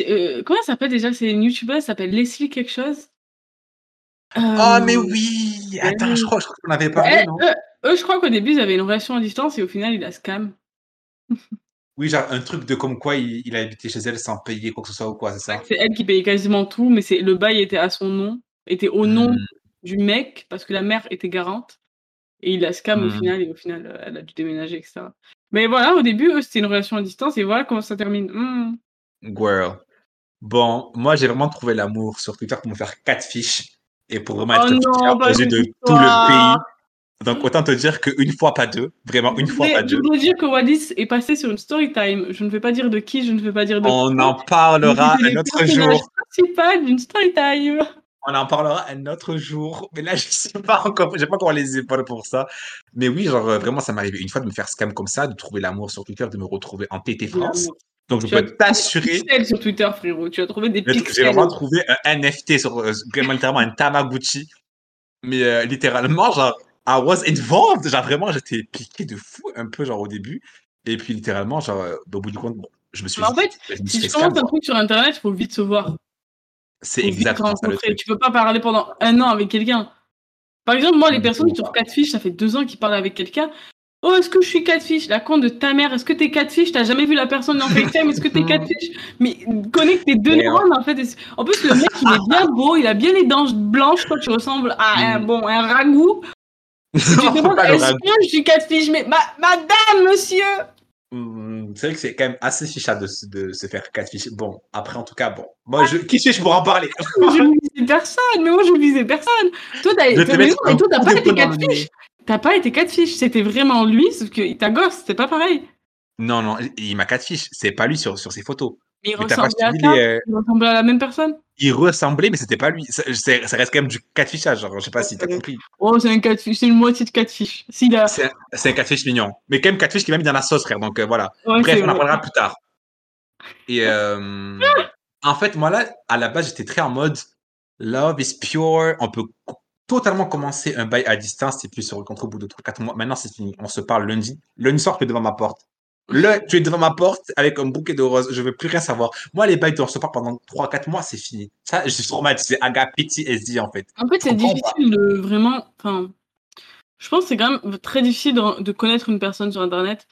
Euh, 0.00 0.42
comment 0.44 0.58
elle 0.60 0.64
s'appelle 0.66 0.90
déjà? 0.90 1.12
C'est 1.12 1.30
une 1.30 1.42
youtubeuse, 1.42 1.76
elle 1.76 1.82
s'appelle 1.82 2.10
Leslie 2.10 2.50
quelque 2.50 2.70
chose. 2.70 3.08
Ah, 4.34 4.78
Euh, 4.80 4.84
mais 4.84 4.96
oui 4.96 5.78
Attends, 5.80 6.14
je 6.14 6.24
crois, 6.24 6.40
je 6.40 6.44
crois 6.44 6.56
qu'on 6.62 6.70
avait 6.72 6.90
parlé, 6.90 7.24
non? 7.26 7.36
eux, 7.42 7.54
eux, 7.90 7.96
je 7.96 8.02
crois 8.02 8.20
qu'au 8.20 8.28
début, 8.28 8.52
ils 8.52 8.60
avaient 8.60 8.74
une 8.74 8.82
relation 8.82 9.14
à 9.16 9.20
distance 9.20 9.58
et 9.58 9.62
au 9.62 9.68
final, 9.68 9.94
il 9.94 10.04
a 10.04 10.12
scam. 10.12 10.52
Oui, 11.98 12.08
genre 12.08 12.26
un 12.30 12.40
truc 12.40 12.66
de 12.66 12.74
comme 12.74 12.98
quoi 12.98 13.16
il, 13.16 13.42
il 13.46 13.56
a 13.56 13.60
habité 13.60 13.88
chez 13.88 14.00
elle 14.00 14.18
sans 14.18 14.38
payer 14.38 14.70
quoi 14.70 14.82
que 14.82 14.88
ce 14.90 14.94
soit 14.94 15.08
ou 15.08 15.14
quoi, 15.14 15.32
c'est 15.32 15.38
ça? 15.38 15.62
C'est 15.66 15.76
elle 15.78 15.94
qui 15.96 16.04
payait 16.04 16.22
quasiment 16.22 16.66
tout, 16.66 16.90
mais 16.90 17.00
c'est 17.00 17.20
le 17.20 17.34
bail 17.34 17.60
était 17.62 17.78
à 17.78 17.88
son 17.88 18.08
nom, 18.08 18.40
était 18.66 18.88
au 18.88 19.06
nom 19.06 19.32
Hmm. 19.32 19.36
du 19.82 19.96
mec 19.98 20.46
parce 20.50 20.64
que 20.64 20.72
la 20.74 20.82
mère 20.82 21.06
était 21.10 21.28
garante 21.28 21.78
et 22.42 22.52
il 22.54 22.64
a 22.66 22.72
scam 22.72 23.02
au 23.02 23.06
Mhm. 23.06 23.10
final 23.18 23.42
et 23.42 23.50
au 23.50 23.54
final 23.54 23.86
euh, 23.86 23.98
elle 24.04 24.16
a 24.18 24.22
dû 24.22 24.34
déménager 24.34 24.76
etc. 24.78 25.00
Mais 25.52 25.66
voilà, 25.68 25.94
au 25.94 26.02
début 26.02 26.28
eux 26.32 26.42
c'était 26.42 26.58
une 26.58 26.66
relation 26.66 26.96
à 26.96 27.02
distance 27.02 27.38
et 27.38 27.44
voilà 27.44 27.64
comment 27.64 27.80
ça 27.80 27.96
termine. 27.96 28.30
Hmm. 28.30 28.76
Girl. 29.22 29.78
Bon, 30.42 30.90
moi 30.94 31.16
j'ai 31.16 31.28
vraiment 31.28 31.48
trouvé 31.48 31.72
l'amour 31.72 32.20
sur 32.20 32.36
Twitter 32.36 32.56
pour 32.60 32.70
me 32.70 32.76
faire 32.76 33.02
quatre 33.04 33.24
fiches 33.24 33.68
et 34.10 34.20
pour 34.20 34.36
vraiment 34.36 34.54
Oh 34.60 34.66
être 34.66 34.74
non, 34.74 35.18
pas 35.18 35.26
aux 35.26 35.28
yeux 35.28 35.34
cette 35.34 35.48
de 35.50 35.62
tout 35.86 35.94
le 35.94 36.26
pays. 36.26 36.56
Donc 37.24 37.42
autant 37.44 37.62
te 37.62 37.70
dire 37.72 38.00
qu'une 38.00 38.32
fois 38.38 38.52
pas 38.54 38.66
deux, 38.66 38.92
vraiment 39.06 39.36
une 39.38 39.46
Je 39.46 39.52
fois 39.52 39.66
pas 39.68 39.80
Je 39.80 39.86
deux. 39.86 39.96
voudrais 39.96 40.18
dire 40.18 40.34
que 40.38 40.44
Wallis 40.46 40.92
est 40.96 41.06
passé 41.06 41.34
sur 41.34 41.50
une 41.50 41.58
story 41.58 41.92
time. 41.92 42.26
Je 42.30 42.44
ne 42.44 42.50
vais 42.50 42.60
pas 42.60 42.72
dire 42.72 42.90
de 42.90 42.98
qui, 42.98 43.26
je 43.26 43.32
ne 43.32 43.40
vais 43.40 43.52
pas 43.52 43.64
dire 43.64 43.80
de 43.80 43.88
On 43.88 44.14
quoi, 44.14 44.24
en 44.24 44.34
parlera 44.44 45.16
un 45.24 45.36
autre 45.36 45.64
jour. 45.64 46.10
principal 46.30 46.84
d'une 46.84 46.98
story 46.98 47.32
time. 47.32 47.78
On 48.28 48.34
en 48.34 48.44
parlera 48.46 48.84
un 48.90 49.06
autre 49.06 49.36
jour. 49.36 49.88
Mais 49.94 50.02
là, 50.02 50.14
je 50.14 50.26
sais 50.28 50.50
pas 50.60 50.82
encore, 50.84 51.16
j'ai 51.16 51.26
pas 51.26 51.36
encore 51.36 51.52
les 51.52 51.78
épaules 51.78 52.04
pour 52.04 52.26
ça. 52.26 52.46
Mais 52.94 53.08
oui, 53.08 53.24
genre 53.24 53.48
euh, 53.48 53.58
vraiment, 53.58 53.80
ça 53.80 53.92
m'est 53.92 54.00
arrivé 54.00 54.18
une 54.18 54.28
fois 54.28 54.40
de 54.42 54.46
me 54.46 54.50
faire 54.52 54.68
scam 54.68 54.92
comme 54.92 55.06
ça, 55.06 55.26
de 55.26 55.34
trouver 55.34 55.60
l'amour 55.60 55.90
sur 55.90 56.04
Twitter, 56.04 56.26
de 56.30 56.36
me 56.36 56.44
retrouver 56.44 56.86
en 56.90 57.00
TT 57.00 57.28
France. 57.28 57.68
Donc 58.08 58.20
je 58.20 58.26
Tu 58.26 58.34
peux 58.34 58.56
t'assurer 58.56 59.20
Pixels 59.20 59.46
sur 59.46 59.58
Twitter, 59.58 59.88
frérot. 59.96 60.28
Tu 60.28 60.42
as 60.42 60.46
trouvé 60.46 60.68
des 60.68 60.82
J'ai 60.86 60.92
j'ai 60.92 61.00
pixels. 61.00 61.24
vraiment 61.26 61.48
trouvé 61.48 61.82
un 62.04 62.16
NFT 62.18 62.58
sur 62.58 62.78
euh, 62.80 62.92
littéralement 63.14 63.58
un 63.60 63.70
Tamagotchi. 63.70 64.48
Mais 65.24 65.42
euh, 65.42 65.64
littéralement, 65.64 66.30
genre, 66.32 66.56
I 66.88 67.00
was 67.02 67.22
involved. 67.28 67.88
Genre, 67.88 68.02
vraiment, 68.02 68.30
j'étais 68.32 68.62
piqué 68.62 69.04
de 69.04 69.16
fou 69.16 69.42
un 69.56 69.66
peu, 69.66 69.84
genre, 69.84 70.00
au 70.00 70.08
début. 70.08 70.40
Et 70.86 70.96
puis, 70.96 71.14
littéralement, 71.14 71.60
genre, 71.60 71.80
euh, 71.82 71.96
au 72.12 72.20
bout 72.20 72.30
du 72.30 72.38
compte, 72.38 72.56
bon, 72.56 72.68
je 72.92 73.02
me 73.02 73.08
suis 73.08 73.20
Mais 73.20 73.28
en 73.28 73.32
dit, 73.32 73.40
fait, 73.40 73.82
me 73.82 73.88
Si 73.88 74.00
tu 74.00 74.08
commences 74.08 74.36
un 74.38 74.40
quoi. 74.42 74.48
truc 74.48 74.64
sur 74.64 74.76
Internet, 74.76 75.16
il 75.16 75.20
faut 75.20 75.32
vite 75.32 75.52
se 75.52 75.60
voir. 75.62 75.96
C'est 76.82 77.04
exactement 77.04 77.56
ça 77.56 77.66
le 77.66 77.72
rencontrer. 77.74 77.88
truc. 77.88 77.98
Tu 77.98 78.06
peux 78.06 78.18
pas 78.18 78.30
parler 78.30 78.60
pendant 78.60 78.88
un 79.00 79.20
an 79.20 79.28
avec 79.28 79.48
quelqu'un. 79.48 79.90
Par 80.64 80.74
exemple, 80.74 80.98
moi, 80.98 81.10
les 81.10 81.18
Mm, 81.18 81.22
personnes 81.22 81.54
sur. 81.54 81.72
Catfish, 81.72 82.10
ça 82.10 82.20
fait 82.20 82.30
deux 82.30 82.56
ans 82.56 82.64
qu'ils 82.64 82.78
parlent 82.78 82.94
avec 82.94 83.14
quelqu'un. 83.14 83.50
Oh, 84.02 84.12
est-ce 84.14 84.28
que 84.30 84.40
je 84.42 84.46
suis 84.46 84.62
Catfish? 84.62 85.08
La 85.08 85.18
con 85.20 85.38
de 85.38 85.48
ta 85.48 85.72
mère, 85.74 85.92
est-ce 85.92 86.04
que 86.04 86.12
t'es 86.12 86.30
Catfish? 86.30 86.70
T'as 86.70 86.84
jamais 86.84 87.06
vu 87.06 87.14
la 87.14 87.26
personne 87.26 87.60
en 87.62 87.68
FaceTime 87.68 88.10
Est-ce 88.10 88.20
que 88.20 88.28
t'es 88.28 88.44
Catfish? 88.46 88.90
Mais 89.18 89.38
connecte 89.72 90.04
tes 90.04 90.16
deux 90.16 90.36
neurones, 90.36 90.72
en 90.72 90.82
fait. 90.82 90.96
En 91.36 91.44
plus, 91.44 91.64
le 91.64 91.74
mec, 91.74 91.90
il 92.02 92.12
est 92.12 92.28
bien 92.28 92.46
beau, 92.46 92.76
il 92.76 92.86
a 92.86 92.94
bien 92.94 93.12
les 93.12 93.24
dents 93.24 93.50
blanches. 93.50 94.06
Toi, 94.06 94.18
tu 94.20 94.30
ressembles 94.30 94.76
à 94.78 94.98
un, 95.14 95.18
Mm. 95.20 95.26
bon, 95.26 95.46
un 95.48 95.62
ragoût. 95.66 96.20
Tu 96.94 97.00
te 97.00 97.36
demandes, 97.36 97.58
est-ce 97.58 97.92
que 97.92 98.22
je 98.22 98.28
suis 98.28 98.44
Catfish 98.44 98.88
Mais 98.90 99.04
ma- 99.04 99.34
madame, 99.38 100.04
monsieur? 100.10 100.42
Hmm, 101.12 101.72
C'est 101.76 101.86
vrai 101.86 101.94
que 101.94 102.00
c'est 102.00 102.14
quand 102.14 102.28
même 102.28 102.38
assez 102.40 102.66
fichard 102.66 102.98
de, 102.98 103.06
se- 103.06 103.26
de 103.26 103.52
se 103.52 103.66
faire 103.68 103.90
catfish. 103.92 104.28
Bon, 104.32 104.60
après, 104.72 104.96
en 104.96 105.02
tout 105.04 105.14
cas, 105.14 105.30
bon. 105.30 105.46
Moi, 105.64 105.84
je, 105.86 105.98
qui 105.98 106.18
suis-je 106.18 106.42
pour 106.42 106.54
en 106.54 106.62
parler? 106.62 106.88
Je 107.20 107.42
ne 107.42 107.52
visais 107.52 107.86
personne, 107.86 108.42
mais 108.42 108.50
moi, 108.50 108.62
je 108.64 108.78
visais 108.78 109.04
personne. 109.04 109.50
Toi, 109.82 109.92
t'as 109.96 110.10
toi, 110.76 110.88
t'as 110.90 111.04
pas 111.04 111.12
été 111.20 111.34
Catfish. 111.34 111.88
T'as 112.26 112.38
pas 112.38 112.56
été 112.56 112.72
catfish, 112.72 113.14
c'était 113.14 113.42
vraiment 113.42 113.84
lui, 113.84 114.12
sauf 114.12 114.30
que 114.30 114.52
ta 114.54 114.68
gosse, 114.70 114.94
c'était 114.94 115.14
pas 115.14 115.28
pareil. 115.28 115.62
Non, 116.18 116.42
non, 116.42 116.56
il 116.76 116.96
m'a 116.96 117.04
catfish. 117.04 117.46
C'est 117.52 117.70
pas 117.70 117.86
lui 117.86 117.96
sur, 117.96 118.18
sur 118.18 118.32
ses 118.32 118.42
photos. 118.42 118.72
Mais 119.06 119.12
il 119.12 119.16
Mais 119.20 119.26
t'as 119.26 119.36
pas 119.36 119.42
ressemblait 119.44 119.64
à 119.64 119.70
suivi 119.70 119.84
ça, 119.86 119.92
les, 119.94 119.98
euh, 120.00 120.20
il 120.26 120.34
ressemblait 120.36 120.68
à 120.68 120.74
la 120.74 120.82
même 120.82 120.98
personne. 120.98 121.34
il 121.58 121.72
ressemblait, 121.72 122.28
mais 122.30 122.36
c'était 122.36 122.56
pas 122.56 122.70
lui. 122.70 122.84
Ça, 122.86 123.02
c'est- 123.14 123.46
ça 123.46 123.56
reste 123.56 123.72
quand 123.72 123.78
même 123.80 123.88
du 123.88 124.00
catfishage. 124.14 124.60
Genre, 124.60 124.78
je 124.78 124.84
sais 124.84 124.90
pas 124.90 125.02
si 125.02 125.16
t'as 125.16 125.26
compris. 125.26 125.56
Oh, 125.78 125.98
c'est 125.98 126.10
un 126.10 126.18
catfish, 126.18 126.58
c'est 126.58 126.66
une 126.66 126.74
moitié 126.74 127.06
de 127.06 127.10
catfish. 127.10 127.64
S'il 127.70 127.94
a... 127.96 128.06
C'est 128.08 128.24
un, 128.24 128.30
c'est 128.52 128.70
un 128.70 128.72
catfish 128.72 129.06
mignon. 129.06 129.32
Mais 129.48 129.60
quand 129.60 129.70
même 129.70 129.78
catfish 129.78 130.04
qui 130.04 130.10
m'a 130.10 130.18
mis 130.18 130.24
dans 130.24 130.32
la 130.32 130.42
sauce, 130.42 130.64
frère. 130.64 130.78
Donc 130.80 130.98
euh, 130.98 131.06
voilà. 131.06 131.32
Ouais, 131.46 131.62
Bref, 131.62 131.80
on 131.84 131.88
en 131.88 131.96
parlera 131.96 132.20
plus 132.20 132.30
tard. 132.32 132.56
Et 133.68 133.86
euh, 133.86 134.58
en 135.22 135.34
fait, 135.34 135.54
moi 135.56 135.70
là, 135.70 135.88
à 136.08 136.16
la 136.16 136.28
base, 136.28 136.48
j'étais 136.48 136.64
très 136.64 136.80
en 136.82 136.90
mode 136.90 137.16
love 137.78 138.20
is 138.20 138.38
pure. 138.40 138.94
On 139.00 139.10
peut 139.10 139.22
co- 139.44 139.58
totalement 139.86 140.26
commencer 140.26 140.74
un 140.76 140.84
bail 140.86 141.04
à 141.06 141.16
distance. 141.16 141.58
C'est 141.60 141.70
plus 141.70 141.82
sur 141.82 141.98
le 141.98 142.04
contre 142.04 142.24
au 142.24 142.28
bout 142.28 142.38
de 142.38 142.46
3-4 142.46 142.82
mois. 142.82 142.94
Maintenant, 142.96 143.16
c'est 143.16 143.32
fini. 143.32 143.54
On 143.58 143.68
se 143.68 143.80
parle 143.80 144.06
lundi. 144.08 144.38
Lundi 144.56 144.82
soir, 144.82 144.98
tu 144.98 145.04
es 145.04 145.06
devant 145.06 145.20
ma 145.20 145.32
porte. 145.32 145.60
Là, 146.08 146.38
tu 146.38 146.56
es 146.56 146.60
devant 146.60 146.78
ma 146.78 146.92
porte 146.92 147.32
avec 147.36 147.58
un 147.58 147.66
bouquet 147.66 147.94
de 147.94 148.02
roses. 148.02 148.28
Je 148.32 148.40
veux 148.42 148.54
plus 148.54 148.68
rien 148.68 148.80
savoir. 148.80 149.10
Moi, 149.34 149.46
les 149.46 149.56
bails 149.56 149.72
de 149.72 149.98
parle 149.98 150.12
pendant 150.12 150.40
3-4 150.52 150.88
mois, 150.88 151.02
c'est 151.02 151.16
fini. 151.16 151.50
Ça, 151.64 151.82
je 151.84 151.90
suis 151.90 152.06
traumatisé. 152.06 152.56
Aga 152.60 152.86
PTSD, 152.96 153.58
en 153.58 153.70
fait. 153.70 153.86
En 153.98 154.06
fait, 154.06 154.22
c'est 154.22 154.34
difficile 154.34 154.90
de 154.90 155.16
vraiment. 155.16 155.66
Enfin, 155.78 156.10
je 156.98 157.08
pense 157.08 157.24
que 157.24 157.28
c'est 157.28 157.36
quand 157.36 157.60
même 157.62 157.78
très 157.78 158.02
difficile 158.02 158.34
de, 158.34 158.62
de 158.62 158.72
connaître 158.72 159.08
une 159.08 159.18
personne 159.18 159.50
sur 159.50 159.60
Internet 159.60 160.06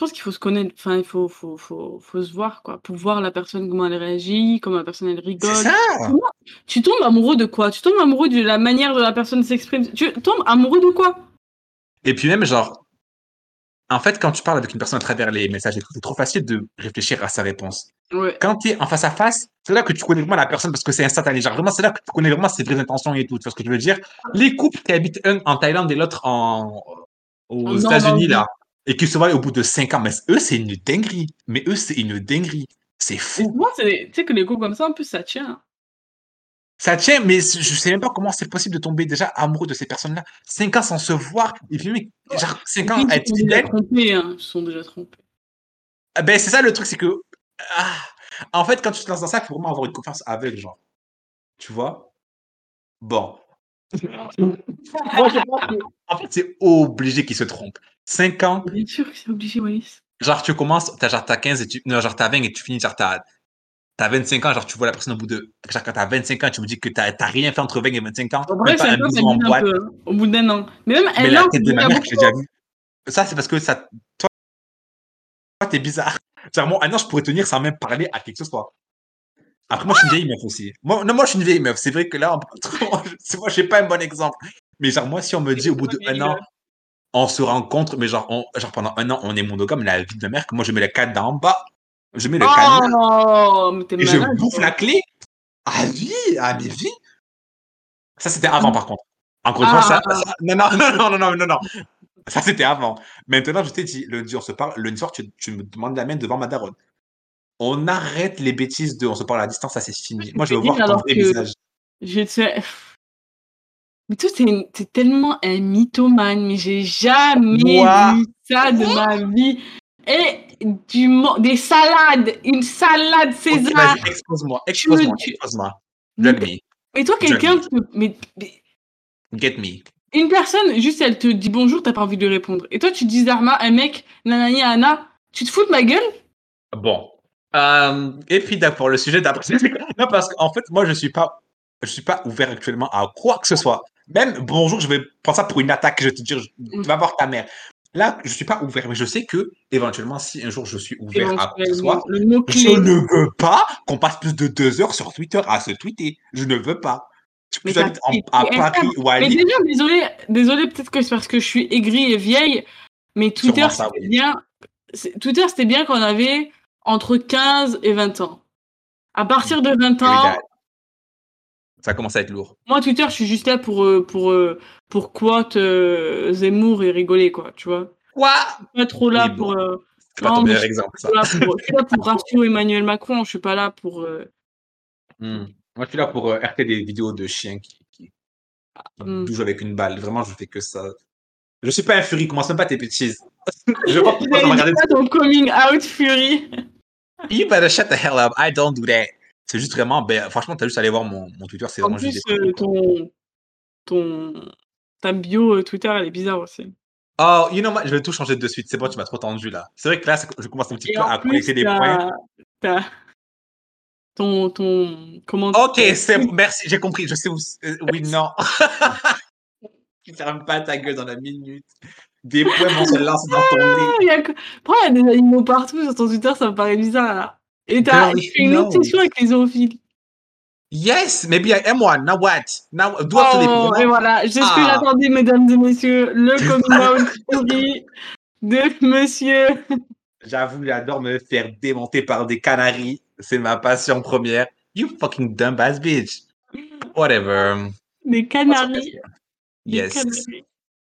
pense 0.00 0.12
qu'il 0.12 0.22
faut 0.22 0.32
se 0.32 0.38
connaître, 0.38 0.74
enfin, 0.76 0.96
il 0.96 1.04
faut, 1.04 1.28
faut, 1.28 1.56
faut, 1.56 2.00
faut 2.00 2.22
se 2.22 2.32
voir, 2.32 2.62
quoi, 2.62 2.78
pour 2.78 2.96
voir 2.96 3.20
la 3.20 3.30
personne, 3.30 3.68
comment 3.68 3.86
elle 3.86 3.94
réagit, 3.94 4.58
comment 4.60 4.78
la 4.78 4.84
personne 4.84 5.08
elle 5.08 5.20
C'est 5.22 5.26
rigole. 5.26 5.54
ça! 5.54 5.74
Tu 6.66 6.82
tombes 6.82 7.02
amoureux 7.02 7.36
de 7.36 7.44
quoi? 7.44 7.70
Tu 7.70 7.82
tombes 7.82 8.00
amoureux 8.00 8.28
de 8.28 8.40
la 8.40 8.58
manière 8.58 8.94
dont 8.94 9.00
la 9.00 9.12
personne 9.12 9.44
s'exprime. 9.44 9.92
Tu 9.92 10.12
tombes 10.14 10.42
amoureux 10.46 10.80
de 10.80 10.90
quoi? 10.90 11.18
Et 12.04 12.14
puis 12.14 12.28
même, 12.28 12.44
genre, 12.46 12.84
en 13.90 13.98
fait, 13.98 14.20
quand 14.20 14.30
tu 14.30 14.42
parles 14.42 14.58
avec 14.58 14.72
une 14.72 14.78
personne 14.78 14.98
à 14.98 15.00
travers 15.00 15.30
les 15.32 15.48
messages 15.48 15.76
et 15.76 15.80
tout, 15.80 15.88
c'est 15.92 16.00
trop 16.00 16.14
facile 16.14 16.44
de 16.44 16.66
réfléchir 16.78 17.22
à 17.24 17.28
sa 17.28 17.42
réponse. 17.42 17.90
Ouais. 18.12 18.36
Quand 18.40 18.56
tu 18.56 18.70
es 18.70 18.80
en 18.80 18.86
face 18.86 19.04
à 19.04 19.10
face, 19.10 19.48
c'est 19.66 19.72
là 19.72 19.82
que 19.82 19.92
tu 19.92 20.04
connais 20.04 20.20
vraiment 20.20 20.36
la 20.36 20.46
personne 20.46 20.70
parce 20.70 20.84
que 20.84 20.92
c'est 20.92 21.04
instantané. 21.04 21.40
Genre, 21.40 21.54
vraiment, 21.54 21.72
c'est 21.72 21.82
là 21.82 21.90
que 21.90 21.98
tu 21.98 22.12
connais 22.12 22.30
vraiment 22.30 22.48
ses 22.48 22.62
vraies 22.62 22.78
intentions 22.78 23.14
et 23.14 23.26
tout. 23.26 23.38
Tu 23.38 23.44
vois 23.44 23.50
ce 23.50 23.56
que 23.56 23.64
je 23.64 23.70
veux 23.70 23.78
dire? 23.78 23.98
Les 24.32 24.54
couples 24.54 24.78
qui 24.78 24.92
habitent 24.92 25.20
un 25.24 25.40
en 25.44 25.56
Thaïlande 25.56 25.90
et 25.90 25.96
l'autre 25.96 26.24
en, 26.24 26.82
aux 27.48 27.78
États-Unis, 27.78 28.28
là, 28.28 28.46
et 28.86 28.96
qui 28.96 29.08
se 29.08 29.18
voient 29.18 29.34
au 29.34 29.40
bout 29.40 29.50
de 29.50 29.62
5 29.62 29.92
ans, 29.94 30.00
mais 30.00 30.10
eux, 30.28 30.38
c'est 30.38 30.56
une 30.56 30.74
dinguerie. 30.84 31.26
Mais 31.48 31.64
eux, 31.66 31.76
c'est 31.76 31.94
une 31.94 32.18
dinguerie. 32.20 32.66
C'est 32.98 33.18
fou. 33.18 33.52
moi, 33.54 33.70
tu 33.76 33.84
sais 34.12 34.24
que 34.24 34.32
les 34.32 34.44
couples 34.44 34.60
comme 34.60 34.74
ça, 34.74 34.86
en 34.86 34.92
plus, 34.92 35.04
ça 35.04 35.22
tient. 35.22 35.60
Ça 36.82 36.96
tient, 36.96 37.20
mais 37.20 37.40
je 37.40 37.74
sais 37.74 37.90
même 37.90 38.00
pas 38.00 38.08
comment 38.08 38.32
c'est 38.32 38.48
possible 38.48 38.74
de 38.76 38.80
tomber 38.80 39.04
déjà 39.04 39.26
amoureux 39.26 39.66
de 39.66 39.74
ces 39.74 39.84
personnes-là. 39.84 40.24
5 40.46 40.74
ans 40.76 40.82
sans 40.82 40.96
se 40.98 41.12
voir. 41.12 41.52
Et 41.70 41.76
puis, 41.76 41.90
mec, 41.90 42.08
genre, 42.38 42.58
5 42.64 42.84
Les 42.84 42.90
ans 42.90 43.06
à 43.08 43.16
être 43.16 43.28
sont 43.28 43.34
déjà 43.34 43.58
fidèle. 43.58 43.66
hein. 44.16 44.30
Ils 44.32 44.40
sont 44.40 44.62
déjà 44.62 44.82
trompés. 44.82 45.18
Ah 46.14 46.22
Ben, 46.22 46.38
c'est 46.38 46.48
ça 46.50 46.62
le 46.62 46.72
truc, 46.72 46.86
c'est 46.86 46.96
que. 46.96 47.20
ah, 47.76 47.94
en 48.54 48.64
fait, 48.64 48.80
quand 48.82 48.92
tu 48.92 49.04
te 49.04 49.10
lances 49.10 49.20
dans 49.20 49.26
ça, 49.26 49.40
il 49.42 49.46
faut 49.46 49.54
vraiment 49.56 49.68
avoir 49.70 49.84
une 49.84 49.92
confiance 49.92 50.22
aveugle, 50.26 50.56
genre. 50.56 50.78
Tu 51.58 51.72
vois? 51.74 52.14
Bon. 53.02 53.38
Moi, 54.02 55.28
je 55.28 55.38
pense 55.44 55.60
que, 55.68 55.74
en 56.08 56.16
fait, 56.18 56.26
c'est 56.32 56.56
obligé 56.60 57.26
qu'ils 57.26 57.36
se 57.36 57.44
trompent. 57.44 57.78
5 58.06 58.42
ans, 58.42 58.64
Bien 58.72 58.86
sûr 58.86 59.10
que 59.10 59.16
c'est 59.16 59.28
obligé, 59.28 59.60
Wallis. 59.60 59.98
genre, 60.20 60.42
tu 60.42 60.54
commences, 60.54 60.96
t'as 60.96 61.08
genre 61.10 61.24
t'as 61.24 61.36
15 61.36 61.60
et 61.60 61.66
tu. 61.66 61.82
Non, 61.84 62.00
genre 62.00 62.16
t'as 62.16 62.28
20 62.30 62.42
et 62.44 62.52
tu 62.52 62.62
finis, 62.62 62.80
genre 62.80 62.96
t'as. 62.96 63.20
T'as 64.00 64.08
25 64.08 64.42
ans, 64.46 64.54
genre 64.54 64.64
tu 64.64 64.78
vois 64.78 64.86
la 64.86 64.92
personne 64.94 65.12
au 65.12 65.16
bout 65.18 65.26
de. 65.26 65.52
Genre 65.68 65.82
quand 65.82 65.92
t'as 65.92 66.06
25 66.06 66.42
ans, 66.44 66.48
tu 66.48 66.62
me 66.62 66.66
dis 66.66 66.80
que 66.80 66.88
t'as 66.88 67.12
t'as 67.12 67.26
rien 67.26 67.52
fait 67.52 67.60
entre 67.60 67.82
20 67.82 67.92
et 67.92 68.00
25 68.00 68.32
ans. 68.32 68.46
En 68.48 68.56
vrai, 68.56 68.74
pas 68.74 68.84
c'est 68.84 68.88
un 68.92 68.96
peu, 68.96 69.04
en 69.22 69.34
un 69.34 69.36
boîte. 69.36 69.64
au 70.06 70.14
bout 70.14 70.26
d'un 70.26 70.48
an. 70.48 70.64
Mais 70.86 70.94
même 70.94 71.12
Mais 71.18 71.28
un 71.28 71.30
la 71.32 71.44
an, 71.44 71.48
tête 71.50 71.62
de 71.62 71.70
il 71.70 71.72
y 71.72 71.76
ma 71.76 71.84
a 71.84 71.88
mère 71.88 71.98
beaucoup 71.98 72.08
que 72.08 72.14
j'ai 72.14 72.16
déjà 72.16 72.32
vue. 72.34 72.48
Ça, 73.08 73.26
c'est 73.26 73.34
parce 73.34 73.46
que 73.46 73.58
ça. 73.58 73.74
Toi, 74.16 74.28
toi, 75.60 75.68
t'es 75.68 75.80
bizarre. 75.80 76.16
Genre, 76.56 76.66
moi, 76.66 76.78
un 76.80 76.90
an, 76.94 76.96
je 76.96 77.04
pourrais 77.08 77.20
tenir 77.20 77.46
sans 77.46 77.60
même 77.60 77.76
parler 77.78 78.08
à 78.10 78.20
qui 78.20 78.32
que 78.32 78.38
ce 78.38 78.46
soit. 78.46 78.72
Après, 79.68 79.84
moi, 79.84 79.94
je 79.94 79.98
suis 79.98 80.08
une 80.08 80.14
vieille 80.14 80.30
meuf 80.30 80.42
aussi. 80.46 80.72
Moi, 80.82 81.04
non, 81.04 81.12
moi, 81.12 81.26
je 81.26 81.30
suis 81.32 81.38
une 81.38 81.44
vieille 81.44 81.60
meuf. 81.60 81.76
C'est 81.76 81.90
vrai 81.90 82.08
que 82.08 82.16
là, 82.16 82.38
on. 82.38 82.40
C'est 83.18 83.36
moi, 83.38 83.50
suis 83.50 83.64
pas 83.64 83.82
un 83.82 83.86
bon 83.86 84.00
exemple. 84.00 84.38
Mais 84.78 84.90
genre, 84.90 85.08
moi, 85.08 85.20
si 85.20 85.36
on 85.36 85.42
me 85.42 85.54
dit 85.54 85.68
au 85.68 85.74
bout 85.74 85.88
d'un 85.88 86.18
an, 86.22 86.36
on 87.12 87.28
se 87.28 87.42
rencontre, 87.42 87.98
mais 87.98 88.08
genre, 88.08 88.24
on, 88.30 88.46
genre 88.58 88.72
pendant 88.72 88.94
un 88.96 89.10
an, 89.10 89.20
on 89.24 89.36
est 89.36 89.42
monogame, 89.42 89.82
la 89.82 90.02
vie 90.04 90.16
de 90.16 90.26
ma 90.26 90.30
mère, 90.30 90.46
que 90.46 90.54
moi, 90.54 90.64
je 90.64 90.72
mets 90.72 90.80
le 90.80 90.88
cadre 90.88 91.22
en 91.22 91.34
bas. 91.34 91.66
Je 92.14 92.28
mets 92.28 92.38
le 92.38 92.46
Oh, 92.46 93.72
mais 93.72 93.84
t'es 93.84 93.96
et 93.96 94.06
je 94.06 94.18
bouffe 94.36 94.58
la 94.58 94.70
clé. 94.72 95.00
À 95.64 95.84
vie, 95.86 96.12
à 96.38 96.54
mes 96.54 96.68
vies. 96.68 96.88
Ça, 98.18 98.30
c'était 98.30 98.48
avant, 98.48 98.72
par 98.72 98.86
contre. 98.86 99.04
Encore 99.44 99.62
une 99.62 99.68
fois, 99.70 99.82
ça, 99.82 100.00
Ah. 100.06 100.14
ça- 100.14 100.34
Non, 100.40 100.54
non, 100.56 100.70
non, 100.76 100.78
non, 100.96 101.10
non, 101.10 101.18
non, 101.18 101.36
non, 101.36 101.46
non. 101.46 101.58
Ça, 102.26 102.42
c'était 102.42 102.64
avant. 102.64 102.98
Maintenant, 103.28 103.62
je 103.64 103.70
t'ai 103.70 103.84
dit, 103.84 104.04
lundi, 104.08 104.36
on 104.36 104.40
se 104.40 104.52
parle. 104.52 104.74
Lundi 104.76 104.98
soir, 104.98 105.12
tu, 105.12 105.30
tu 105.38 105.52
me 105.52 105.62
demandes 105.62 105.96
la 105.96 106.04
main 106.04 106.16
devant 106.16 106.36
ma 106.36 106.46
daronne. 106.46 106.74
On 107.58 107.86
arrête 107.88 108.40
les 108.40 108.52
bêtises 108.52 108.98
de 108.98 109.06
on 109.06 109.14
se 109.14 109.22
parle 109.24 109.40
à 109.42 109.46
distance, 109.46 109.74
ça, 109.74 109.80
c'est 109.80 109.94
fini. 109.96 110.32
Moi, 110.34 110.46
je 110.46 110.54
veux 110.54 110.60
Mais 110.60 110.66
voir 110.68 110.78
ton 110.88 110.96
vrai 110.96 111.14
visage. 111.14 111.52
Je 112.00 112.24
sais. 112.26 112.62
Mais 114.08 114.16
toi, 114.16 114.28
t'es 114.72 114.84
tellement 114.86 115.38
un 115.44 115.60
mythomane, 115.60 116.46
mais 116.46 116.56
j'ai 116.56 116.82
jamais 116.82 117.58
vu 118.14 118.26
ça 118.42 118.72
de 118.72 118.94
ma 118.94 119.16
vie. 119.32 119.62
Et 120.10 120.66
du 120.88 121.08
des 121.38 121.56
salades, 121.56 122.38
une 122.44 122.62
salade 122.62 123.32
César. 123.32 123.72
vas-y, 123.74 124.10
expose-moi, 124.10 124.60
expose-moi, 124.66 125.14
expose-moi. 125.26 125.80
me, 126.18 126.32
mais 126.94 127.04
toi, 127.04 127.14
quelqu'un, 127.20 127.58
peut- 127.58 127.86
mais, 127.94 128.16
get 129.36 129.56
me. 129.58 129.82
une 130.12 130.28
personne, 130.28 130.80
juste 130.80 131.00
elle 131.00 131.18
te 131.18 131.28
dit 131.28 131.48
bonjour, 131.48 131.82
t'as 131.82 131.92
pas 131.92 132.02
envie 132.02 132.16
de 132.16 132.28
répondre. 132.28 132.66
Et 132.70 132.78
toi, 132.78 132.90
tu 132.90 133.04
dis 133.04 133.24
Zarma, 133.24 133.56
un 133.60 133.70
mec, 133.70 134.04
nanani, 134.24 134.62
Anna, 134.62 135.06
tu 135.32 135.44
te 135.44 135.50
fous 135.50 135.64
de 135.64 135.70
ma 135.70 135.82
gueule? 135.82 136.02
Bon. 136.76 137.08
Euh, 137.54 138.12
et 138.28 138.40
puis 138.40 138.56
d'accord, 138.58 138.88
le 138.88 138.96
sujet 138.96 139.20
d'après. 139.20 139.54
non, 139.98 140.06
parce 140.10 140.28
qu'en 140.28 140.52
fait, 140.52 140.64
moi, 140.70 140.84
je 140.84 140.92
suis 140.92 141.10
pas, 141.10 141.40
je 141.82 141.88
suis 141.88 142.02
pas 142.02 142.22
ouvert 142.24 142.50
actuellement 142.50 142.88
à 142.90 143.10
quoi 143.14 143.38
que 143.38 143.46
ce 143.46 143.56
soit. 143.56 143.82
Même 144.12 144.38
bonjour, 144.40 144.80
je 144.80 144.88
vais 144.88 145.00
prendre 145.22 145.36
ça 145.36 145.44
pour 145.44 145.60
une 145.60 145.70
attaque. 145.70 145.98
Je 146.00 146.06
vais 146.08 146.14
te 146.14 146.22
dire, 146.22 146.38
je- 146.40 146.80
va 146.82 146.96
voir 146.96 147.16
ta 147.16 147.26
mère. 147.26 147.46
Là, 147.92 148.18
je 148.24 148.28
suis 148.32 148.44
pas 148.44 148.62
ouvert, 148.62 148.88
mais 148.88 148.94
je 148.94 149.04
sais 149.04 149.24
que 149.24 149.50
éventuellement, 149.72 150.20
si 150.20 150.44
un 150.44 150.50
jour 150.50 150.64
je 150.64 150.78
suis 150.78 150.96
ouvert 151.00 151.32
à 151.40 151.48
quoi 151.48 151.64
que 151.64 151.72
ce 151.72 151.74
soit, 151.74 152.02
je 152.08 152.18
ne 152.18 152.94
veux 153.12 153.30
pas 153.36 153.66
qu'on 153.86 153.98
passe 153.98 154.20
plus 154.20 154.34
de 154.34 154.46
deux 154.46 154.80
heures 154.80 154.94
sur 154.94 155.12
Twitter 155.12 155.40
à 155.48 155.58
se 155.58 155.72
tweeter. 155.72 156.16
Je 156.32 156.44
ne 156.44 156.54
veux 156.56 156.80
pas. 156.80 157.08
Mais 157.64 157.72
t'es- 157.72 157.82
à 158.30 158.44
Paris 158.44 158.88
ou 158.96 159.10
à 159.10 159.18
Lille. 159.18 159.44
déjà, 159.44 159.56
désolé, 159.64 160.02
désolé, 160.28 160.68
peut-être 160.68 160.90
que 160.90 161.02
c'est 161.02 161.10
parce 161.10 161.26
que 161.26 161.40
je 161.40 161.44
suis 161.44 161.66
aigrie 161.72 162.12
et 162.12 162.16
vieille, 162.16 162.64
mais 163.16 163.32
Twitter, 163.32 163.66
c'était 163.70 163.88
oui. 164.00 164.08
bien. 164.08 164.40
Twitter, 165.20 165.48
c'était 165.48 165.64
bien 165.64 165.84
quand 165.84 165.98
on 165.98 166.02
avait 166.02 166.52
entre 166.82 167.16
15 167.16 167.80
et 167.82 167.92
20 167.92 168.20
ans. 168.20 168.42
À 169.14 169.24
partir 169.24 169.62
de 169.62 169.70
20 169.70 170.02
ans. 170.02 170.36
Ça 171.82 171.94
commence 171.94 172.16
à 172.16 172.20
être 172.20 172.30
lourd. 172.30 172.56
moi, 172.66 172.80
Twitter, 172.80 173.04
je 173.06 173.12
suis 173.12 173.26
juste 173.26 173.46
là 173.46 173.56
pour, 173.58 173.84
euh, 173.84 174.04
pour, 174.06 174.30
euh, 174.32 174.58
pour 174.88 175.12
quote 175.12 175.56
euh, 175.56 176.32
Zemmour 176.32 176.82
et 176.84 176.90
rigoler, 176.90 177.32
quoi, 177.32 177.52
tu 177.56 177.68
vois. 177.68 177.92
Quoi? 178.14 178.32
Je 178.38 178.54
suis 178.56 178.66
pas 178.76 178.86
trop 178.86 179.10
là 179.10 179.28
bon. 179.28 179.36
pour. 179.36 179.52
euh, 179.58 179.76
C'est 180.16 180.24
pas 180.24 180.34
ton 180.34 180.42
meilleur 180.42 180.60
je- 180.60 180.66
exemple, 180.66 180.98
ça. 180.98 181.08
là 181.14 181.22
pour- 181.22 181.58
je 181.58 181.64
suis 181.64 181.74
là 181.74 181.84
pour 181.84 182.04
ratio 182.06 182.44
Emmanuel 182.44 182.84
Macron, 182.84 183.24
je 183.24 183.28
suis 183.30 183.38
pas 183.38 183.54
là 183.54 183.70
pour. 183.70 184.02
euh, 184.02 184.24
Hmm. 185.18 185.46
Moi, 185.76 185.84
je 185.84 185.88
suis 185.90 185.98
là 185.98 186.06
pour 186.08 186.32
RT 186.32 186.64
des 186.64 186.82
vidéos 186.82 187.12
de 187.12 187.26
chiens 187.26 187.58
qui, 187.58 187.78
qui, 187.92 188.04
qui 188.06 188.12
Hmm. 188.98 189.24
bougent 189.24 189.40
avec 189.40 189.60
une 189.60 189.74
balle. 189.74 189.98
Vraiment, 190.00 190.22
je 190.24 190.34
fais 190.34 190.46
que 190.46 190.60
ça. 190.60 190.84
Je 191.62 191.70
suis 191.70 191.82
pas 191.82 191.96
un 191.96 192.02
furie, 192.02 192.26
commence 192.26 192.48
même 192.48 192.56
pas 192.56 192.64
tes 192.66 192.76
bêtises. 192.78 193.18
je 193.66 193.72
Tu 193.86 193.94
ça 193.94 194.02
m'a 194.46 194.52
regardé. 194.52 194.72
pas 194.72 194.86
ton 194.88 195.06
coming 195.06 195.50
out 195.50 195.82
Fury. 195.82 196.50
You 197.30 197.46
better 197.48 197.68
shut 197.68 197.88
the 197.88 197.94
hell 198.02 198.18
up. 198.18 198.32
I 198.38 198.50
don't 198.50 198.74
do 198.74 198.86
that. 198.86 199.06
C'est 199.50 199.58
juste 199.58 199.72
vraiment, 199.72 200.00
ben, 200.02 200.30
franchement, 200.30 200.54
t'as 200.54 200.66
juste 200.66 200.78
à 200.78 200.80
aller 200.80 200.90
voir 200.90 201.02
mon, 201.02 201.28
mon 201.40 201.46
Twitter, 201.48 201.66
c'est 201.68 201.82
En 201.82 201.86
vraiment 201.86 201.98
juste 201.98 202.24
plus, 202.24 202.38
des 202.38 202.50
euh, 202.50 202.52
ton, 202.52 203.10
ton, 203.84 204.48
ta 205.00 205.12
bio 205.12 205.54
euh, 205.56 205.64
Twitter, 205.64 205.88
elle 205.88 206.06
est 206.06 206.12
bizarre 206.12 206.38
aussi. 206.38 206.72
Oh, 207.20 207.48
you 207.50 207.60
know 207.60 207.72
what, 207.72 207.84
je 207.84 207.90
vais 207.90 208.00
tout 208.00 208.12
changer 208.12 208.36
de 208.36 208.46
suite. 208.46 208.68
C'est 208.70 208.76
bon, 208.76 208.86
tu 208.86 208.96
m'as 208.96 209.02
trop 209.02 209.18
tendu 209.18 209.50
là. 209.50 209.66
C'est 209.74 209.88
vrai 209.88 210.00
que 210.00 210.06
là, 210.06 210.14
je 210.38 210.46
commence 210.46 210.70
un 210.70 210.76
petit 210.76 210.92
Et 210.92 210.94
peu 210.94 211.00
à 211.00 211.18
plus, 211.18 211.30
collecter 211.30 211.54
des 211.54 211.64
points. 211.64 212.10
t'as, 212.60 212.84
ton, 214.14 214.50
ton, 214.50 215.20
comment 215.26 215.48
Ok, 215.48 215.80
c'est 215.96 216.18
merci, 216.32 216.68
j'ai 216.68 216.78
compris. 216.78 217.08
Je 217.08 217.16
sais 217.16 217.28
où. 217.28 217.36
euh, 217.64 217.76
oui, 217.90 218.02
non. 218.02 218.28
tu 220.04 220.14
fermes 220.14 220.44
pas 220.44 220.60
ta 220.60 220.76
gueule 220.76 220.94
dans 220.94 221.06
la 221.06 221.16
minute. 221.16 221.66
Des 222.22 222.44
points 222.44 222.68
vont 222.68 222.84
se 222.84 222.98
lancer 222.98 223.28
dans 223.28 223.42
ton 223.50 223.56
nez. 223.56 223.64
Ah, 223.66 223.96
il 224.00 224.06
y 224.06 224.10
a... 224.10 224.22
Pourquoi 224.62 224.86
il 224.86 224.96
y 224.96 225.00
a 225.00 225.02
des 225.02 225.10
animaux 225.10 225.42
partout 225.42 225.82
sur 225.82 225.94
ton 225.96 226.06
Twitter 226.06 226.32
Ça 226.38 226.52
me 226.52 226.54
paraît 226.54 226.76
bizarre 226.76 227.16
là. 227.16 227.39
Et 227.68 227.82
t'as 227.82 228.12
une 228.36 228.52
no. 228.52 228.66
obsession 228.66 228.98
avec 228.98 229.18
les 229.20 229.28
zoophiles. 229.28 229.78
Yes, 230.72 231.26
maybe 231.28 231.48
I 231.48 231.60
am 231.66 231.82
one. 231.82 232.04
Now 232.04 232.16
what? 232.20 232.44
Now, 232.72 233.02
do 233.02 233.18
I 233.18 233.22
have 233.22 233.32
to 233.32 233.38
leave? 233.40 233.48
Oh, 233.50 233.74
et 233.80 233.86
voilà, 233.86 234.22
c'est 234.22 234.34
ce 234.34 234.38
que 234.38 234.60
Ah. 234.60 234.72
j'attendais, 234.74 235.08
mesdames 235.08 235.48
et 235.50 235.56
messieurs. 235.56 236.12
Le 236.14 236.36
coming 236.48 236.78
out 236.80 237.86
de 238.42 238.86
monsieur. 238.86 239.48
J'avoue, 240.24 240.64
j'adore 240.64 241.00
me 241.00 241.18
faire 241.18 241.50
démonter 241.60 242.02
par 242.02 242.26
des 242.26 242.40
canaris. 242.40 243.02
C'est 243.18 243.38
ma 243.38 243.56
passion 243.56 244.00
première. 244.00 244.46
You 244.74 244.88
fucking 245.00 245.34
dumb 245.34 245.58
ass 245.58 245.80
bitch. 245.80 246.22
Whatever. 246.94 247.70
Des 248.04 248.26
canaris. 248.28 248.92
Des 249.66 249.76
Yes. 249.76 250.26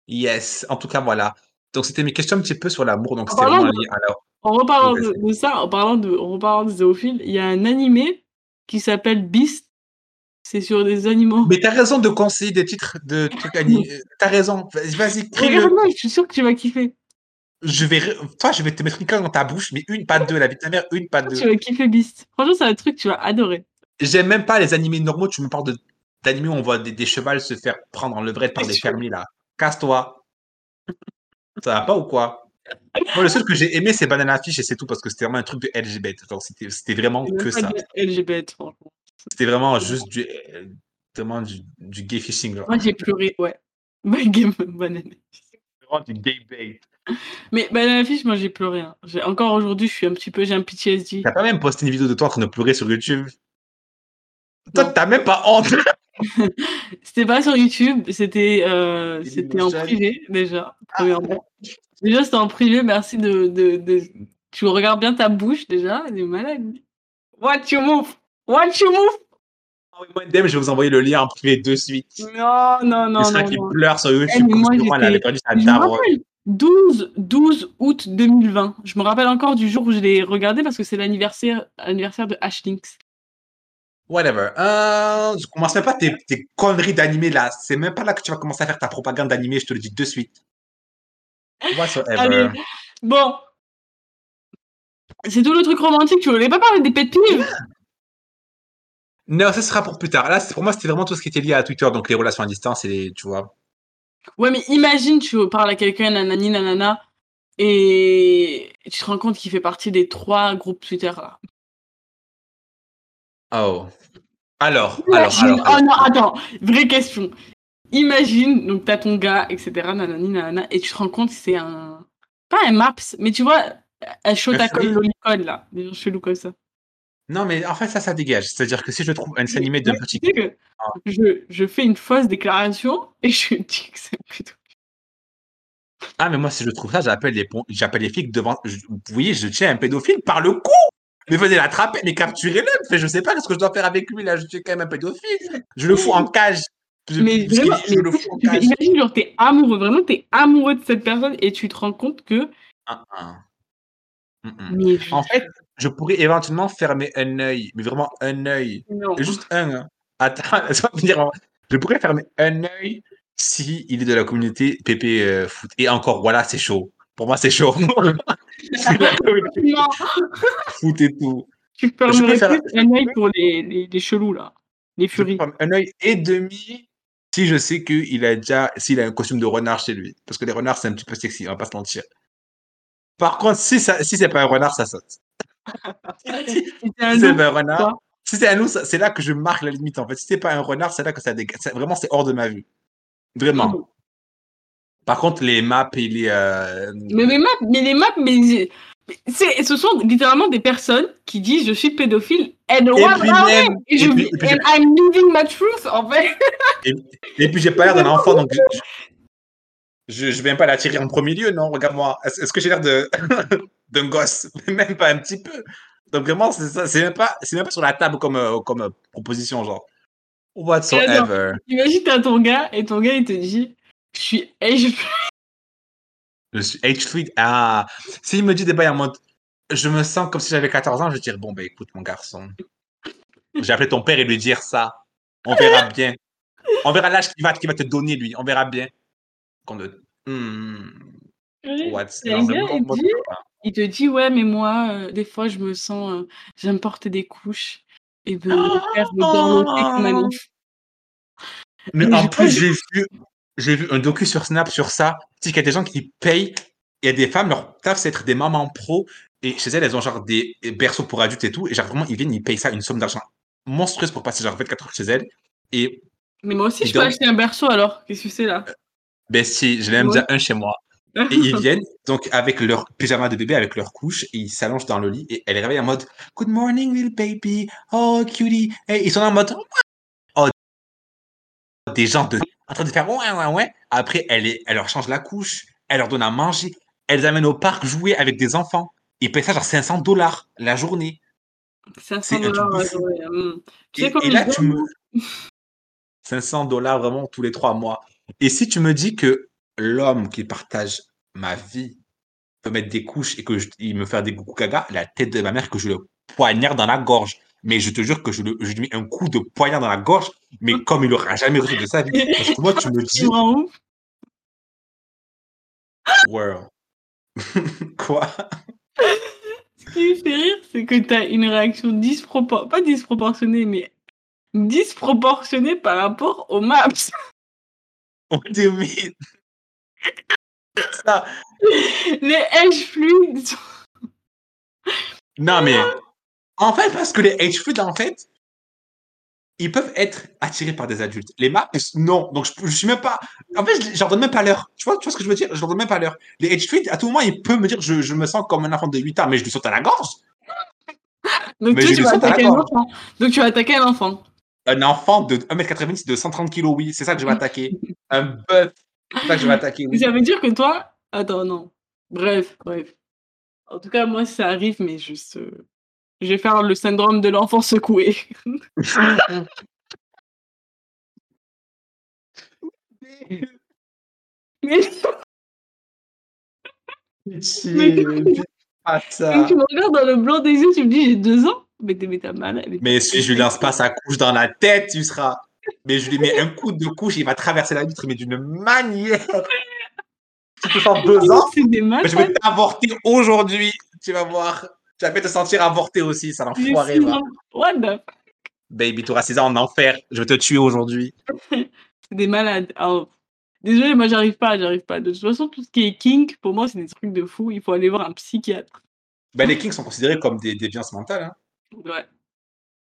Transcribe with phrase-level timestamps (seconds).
[0.09, 0.67] Yes.
[0.69, 1.35] En tout cas, voilà.
[1.73, 3.17] Donc, c'était mes questions un petit peu sur l'amour.
[3.17, 3.87] Donc, c'était vraiment lié.
[3.91, 7.39] Alors, En reparlant de, de ça, en parlant de, en reparlant des zoophiles, il y
[7.39, 8.25] a un animé
[8.67, 9.71] qui s'appelle Beast.
[10.43, 11.47] C'est sur des animaux.
[11.49, 13.89] mais t'as raison de conseiller des titres de trucs animés.
[14.19, 14.69] T'as raison.
[14.75, 15.31] Vas-y.
[15.35, 16.95] Regarde-moi, je suis sûre que tu vas kiffer.
[17.63, 18.01] Je vais,
[18.39, 20.39] toi, je vais te mettre une canne dans ta bouche, mais une, pas deux.
[20.39, 21.49] La vie de ta mère, une, pas Tu deux.
[21.49, 22.27] vas kiffer Beast.
[22.33, 23.65] Franchement, c'est un truc que tu vas adorer.
[24.01, 25.29] J'aime même pas les animés normaux.
[25.29, 25.77] Tu me parles de,
[26.23, 29.09] d'animés où on voit des, des chevals se faire prendre en levrette par des fermiers,
[29.09, 29.25] là.
[29.57, 30.27] Casse-toi.
[31.63, 32.44] Ça va pas ou quoi?
[33.15, 35.25] Moi, le seul que j'ai aimé, c'est Banana Fish et c'est tout parce que c'était
[35.27, 36.29] vraiment un truc de LGBT.
[36.29, 37.71] Genre, c'était, c'était vraiment que ça.
[37.97, 38.93] LGBT, franchement.
[39.31, 40.23] C'était vraiment juste du,
[40.53, 40.67] euh,
[41.17, 42.57] vraiment du, du gay fishing.
[42.57, 42.67] Genre.
[42.69, 43.55] Moi, j'ai pleuré, ouais.
[44.05, 45.15] My game banane.
[45.89, 46.81] vraiment du gay bait.
[47.53, 48.81] Mais dans l'affiche, moi j'ai pleuré.
[48.81, 48.97] hein.
[49.05, 51.21] J'ai- Encore aujourd'hui, je suis un petit peu, j'ai un PTSD.
[51.23, 53.27] T'as pas même posté une vidéo de toi en train de pleurer sur YouTube?
[54.75, 54.93] Toi, Non.
[54.95, 55.67] t'as même pas honte
[57.03, 61.47] C'était pas sur YouTube, c'était euh, c'était en privé déjà, premièrement.
[62.05, 64.03] Déjà, c'était en privé, merci de, de, de-
[64.51, 66.75] Tu regardes bien ta bouche déjà, elle est malade.
[67.41, 68.15] What you move?
[68.47, 69.19] What you move?
[69.93, 72.23] Envoyez-moi une DM, je vais vous envoyer le lien en privé de suite.
[72.37, 73.49] Non, non, non, sera non.
[73.49, 78.09] qui pleure sur YouTube Eh, moi, Laurent, elle avait perdu sa rappelle, 12, 12 août
[78.09, 78.77] 2020.
[78.85, 82.27] Je me rappelle encore du jour où je l'ai regardé parce que c'est l'anniversaire anniversaire
[82.27, 82.99] de Ashlinks.
[84.09, 84.51] Whatever.
[84.59, 87.51] Euh, je commence même pas tes, tes conneries d'animé là.
[87.63, 89.73] C'est même pas là que tu vas commencer à faire ta propagande d'animé, je te
[89.75, 90.43] le dis de suite.
[91.77, 92.17] Whatsoever.
[92.19, 92.49] Allez,
[93.03, 93.35] bon.
[95.29, 97.47] C'est tout le truc romantique, tu voulais pas parler des pet peeves
[99.29, 100.29] Non, ça sera pour plus tard.
[100.29, 102.43] Là, pour moi, c'était vraiment tout ce qui était lié à Twitter, donc les relations
[102.43, 103.57] à distance et les, tu vois.
[104.39, 107.01] Ouais, mais imagine, tu parles à quelqu'un, nanani, nanana,
[107.59, 111.39] et tu te rends compte qu'il fait partie des trois groupes Twitter là.
[113.53, 113.87] Oh.
[114.61, 115.59] Alors, alors, alors.
[115.59, 115.83] oh alors.
[115.83, 117.31] non, attends, vraie question.
[117.95, 121.57] Imagine, donc t'as ton gars, etc., nanani, nanana, et tu te rends compte que c'est
[121.57, 122.05] un.
[122.49, 123.63] Pas un maps, mais tu vois,
[124.25, 124.89] un fruit.
[124.89, 126.53] lolicon là, des gens chelous comme ça.
[127.29, 128.49] Non, mais en fait, ça, ça dégage.
[128.49, 130.21] C'est-à-dire que si je trouve un animé d'un petit.
[130.21, 130.91] que Ah.
[131.07, 134.53] je, je fais une fausse déclaration et je dis que c'est plutôt.
[136.19, 138.59] Ah, mais moi, si je trouve ça, j'appelle les, pon- j'appelle les flics devant.
[138.65, 140.71] je- Vous voyez, je tiens un pédophile par le cou.
[141.31, 142.99] Mais venez l'attraper, mais capturez-le.
[142.99, 144.37] Je sais pas ce que je dois faire avec lui là.
[144.37, 145.65] Je suis quand même un pédophile.
[145.77, 146.61] Je le fous en cage.
[147.11, 148.11] Mais vraiment, je le
[148.43, 152.25] imagine, genre, t'es amoureux, vraiment, t'es amoureux de cette personne et tu te rends compte
[152.25, 152.49] que.
[152.87, 153.37] Ah, ah.
[154.45, 154.71] Mm, mm.
[154.73, 158.85] Mais En fait, je pourrais éventuellement fermer un œil, mais vraiment un œil.
[159.19, 159.71] Juste un.
[159.75, 159.89] hein.
[160.19, 161.31] Attends, laisse-moi finir.
[161.71, 163.03] Je pourrais fermer un œil
[163.37, 165.71] si il est de la communauté PP euh, foot.
[165.79, 166.91] Et encore, voilà, c'est chaud.
[167.17, 167.73] Pour moi, c'est chaud.
[170.69, 171.47] Foot et tout.
[171.77, 174.53] tu fermerais faire- un œil pour les, les, les chelous là,
[174.97, 175.39] les furies.
[175.61, 176.89] un œil et demi
[177.35, 180.15] si je sais qu'il a déjà, s'il a un costume de renard chez lui.
[180.25, 182.05] Parce que les renards, c'est un petit peu sexy, on va pas se mentir.
[183.19, 185.19] Par contre, si, ça, si c'est pas un renard, ça saute.
[186.25, 189.73] si c'est pas un renard, si c'est un loup, c'est là que je marque la
[189.73, 190.15] limite en fait.
[190.15, 191.59] Si c'est pas un renard, c'est là que ça dégage.
[191.75, 192.67] Vraiment, c'est hors de ma vue.
[193.35, 193.89] Vraiment.
[195.05, 196.29] Par contre, les maps et les.
[196.29, 198.69] euh, Mais les maps, mais les maps, mais
[199.29, 203.99] ce sont littéralement des personnes qui disent je suis pédophile and what puis même- et,
[203.99, 206.29] je, et puis- et puis and I'm living my truth en fait.
[207.39, 208.61] Et puis j'ai pas l'air d'un enfant, donc je,
[210.09, 212.19] je, je viens pas l'attirer en premier lieu, non Regarde-moi.
[212.25, 213.11] Est-ce est-ce que j'ai l'air de
[213.91, 214.49] d'un gosse?
[214.69, 215.65] Même pas un petit peu.
[216.13, 216.87] Donc vraiment, c'est ça.
[216.87, 219.85] C'est même pas, c'est même pas sur la table comme euh, comme euh, proposition, genre.
[220.55, 221.53] Whatsoever.
[221.67, 223.75] Imagine t'as ton gars et ton gars il te dit
[224.17, 224.55] je suis
[226.55, 227.31] Je suis age free.
[227.37, 227.87] Ah,
[228.23, 229.17] s'il me dit des bails en mode,
[229.71, 232.03] je me sens comme si j'avais 14 ans, je vais dire bon ben écoute mon
[232.03, 232.49] garçon,
[233.61, 234.95] j'ai appelé ton père et lui dire ça.
[235.47, 236.15] On verra bien.
[236.85, 238.35] On verra l'âge qu'il va, te donner lui.
[238.39, 238.87] On verra bien.
[239.67, 240.89] Qu'on ne- Hmm.
[241.93, 243.11] What's il dit-
[243.65, 247.11] Il te dit ouais mais moi euh, des fois je me sens euh, j'aime porter
[247.11, 247.81] des couches
[248.27, 250.39] et me faire me dorloter comme un enfant.
[251.93, 253.07] Mais Mais en plus, j'ai vu,
[253.57, 255.17] j'ai vu un docu sur Snap sur ça.
[255.41, 256.55] Tu sais qu'il y a des gens qui payent.
[257.03, 259.07] Il y a des femmes, leur taf, c'est être des mamans pro.
[259.43, 261.69] Et chez elles, elles ont genre des berceaux pour adultes et tout.
[261.69, 263.21] Et genre vraiment, ils viennent, ils payent ça une somme d'argent
[263.67, 265.27] monstrueuse pour passer genre 24 heures chez elles.
[265.73, 266.03] Et
[266.43, 268.65] Mais moi aussi je peux donc- acheter un berceau alors qu'est-ce que c'est là?
[269.31, 270.75] Ben si, je l'ai même déjà un chez moi.
[271.17, 274.87] Et ils viennent donc avec leur pyjama de bébé, avec leur couche, et ils s'allongent
[274.87, 276.05] dans le lit et elle les réveille en mode
[276.37, 277.69] Good morning, little baby.
[277.93, 278.73] Oh, cutie.
[278.89, 279.55] Et ils sont en mode
[280.37, 280.49] Oh,
[281.95, 282.39] des gens de
[282.69, 283.73] en train de faire ouais, ouais, ouais.
[283.91, 286.73] Après, elle, est, elle leur change la couche, elle leur donne à manger,
[287.07, 288.93] elle les amène au parc jouer avec des enfants.
[289.21, 291.21] Ils payent ça genre 500 dollars la journée.
[292.01, 293.21] 500 C'est un truc dollars la journée.
[293.93, 294.77] Tu Et, et là, tu me.
[296.27, 298.01] 500 dollars vraiment tous les trois mois.
[298.41, 301.03] Et si tu me dis que l'homme qui partage
[301.35, 301.99] ma vie
[302.63, 305.31] peut mettre des couches et que je- il me fait des coucou gaga, la tête
[305.31, 307.39] de ma mère que je le poignarde dans la gorge.
[307.63, 309.89] Mais je te jure que je, le, je lui mets un coup de poignard dans
[309.89, 312.11] la gorge, mais comme il aura jamais reçu de sa vie.
[312.37, 313.27] Parce que moi, tu me Tu dis,
[316.29, 316.69] world.
[317.99, 318.31] Quoi?
[319.77, 323.93] Ce qui me fait rire, c'est que t'as une réaction disproportionnée, pas disproportionnée, mais
[324.55, 326.89] disproportionnée par rapport aux maps.
[328.31, 329.15] On dit oui.
[331.05, 331.25] Ça.
[332.21, 333.49] Les edge fluides
[335.39, 335.77] Non, mais
[336.57, 338.29] en fait, parce que les H-Food, en fait,
[339.59, 341.29] ils peuvent être attirés par des adultes.
[341.39, 342.31] Les Maps, non.
[342.33, 343.21] Donc, je, je suis même pas.
[343.57, 344.71] En fait, je, je leur donne même pas l'heure.
[344.77, 345.49] Tu vois, tu vois ce que je veux dire?
[345.55, 346.17] Je leur donne même pas l'heure.
[346.41, 348.65] Les Edge Street, à tout moment, ils peuvent me dire je, je me sens comme
[348.65, 350.09] un enfant de 8 ans, mais je lui saute à la gorge.
[351.61, 352.87] Donc, toi, tu vas attaquer un enfant.
[353.21, 354.23] Donc, tu vas attaquer un enfant.
[354.67, 356.93] Un enfant de 1m90 de 130 kg, oui.
[356.93, 357.79] C'est ça que je vais attaquer.
[358.11, 358.73] Un bœuf.
[359.15, 359.99] C'est ça que je vais attaquer, oui.
[359.99, 360.93] Ça veut dire que toi.
[361.13, 361.71] Attends, non.
[362.11, 362.95] Bref, bref.
[363.69, 365.37] En tout cas, moi, ça arrive, mais juste.
[365.37, 365.67] euh,
[366.25, 368.17] Je vais faire le syndrome de l'enfant secoué.
[374.63, 374.81] Mais
[377.27, 378.05] Pitié,
[378.85, 379.33] pas ça.
[379.33, 381.65] quand tu me regardes dans le blanc des yeux, tu me dis j'ai deux ans.
[381.83, 382.65] Mais t'es mal.
[382.69, 385.37] mais- Mais si je lui lance pas sa couche dans la tête, tu seras.
[385.87, 388.37] Mais je lui mets un coup de couche, il va traverser la vitre, mais d'une
[388.37, 389.27] manière.
[390.63, 393.73] Tu peux faire deux ans, mais je vais t'avorter aujourd'hui.
[394.03, 394.67] Tu vas voir.
[395.09, 396.99] Vas peut-être te sentir avorté aussi, ça l'enfoiré,
[397.53, 398.01] What the f-
[398.71, 399.99] Baby, tu auras 6 ans en enfer.
[400.11, 401.15] Je vais te tuer aujourd'hui.
[401.51, 401.69] C'est
[402.13, 402.73] des malades.
[402.77, 403.09] Alors,
[403.63, 405.01] désolé, moi j'arrive pas, j'arrive pas.
[405.01, 407.51] De toute façon, tout ce qui est kink, pour moi, c'est des trucs de fou.
[407.51, 408.83] Il faut aller voir un psychiatre.
[409.35, 411.23] Ben, les kings sont considérés comme des déviances mentales.
[411.25, 411.35] Hein.
[411.85, 412.05] Ouais.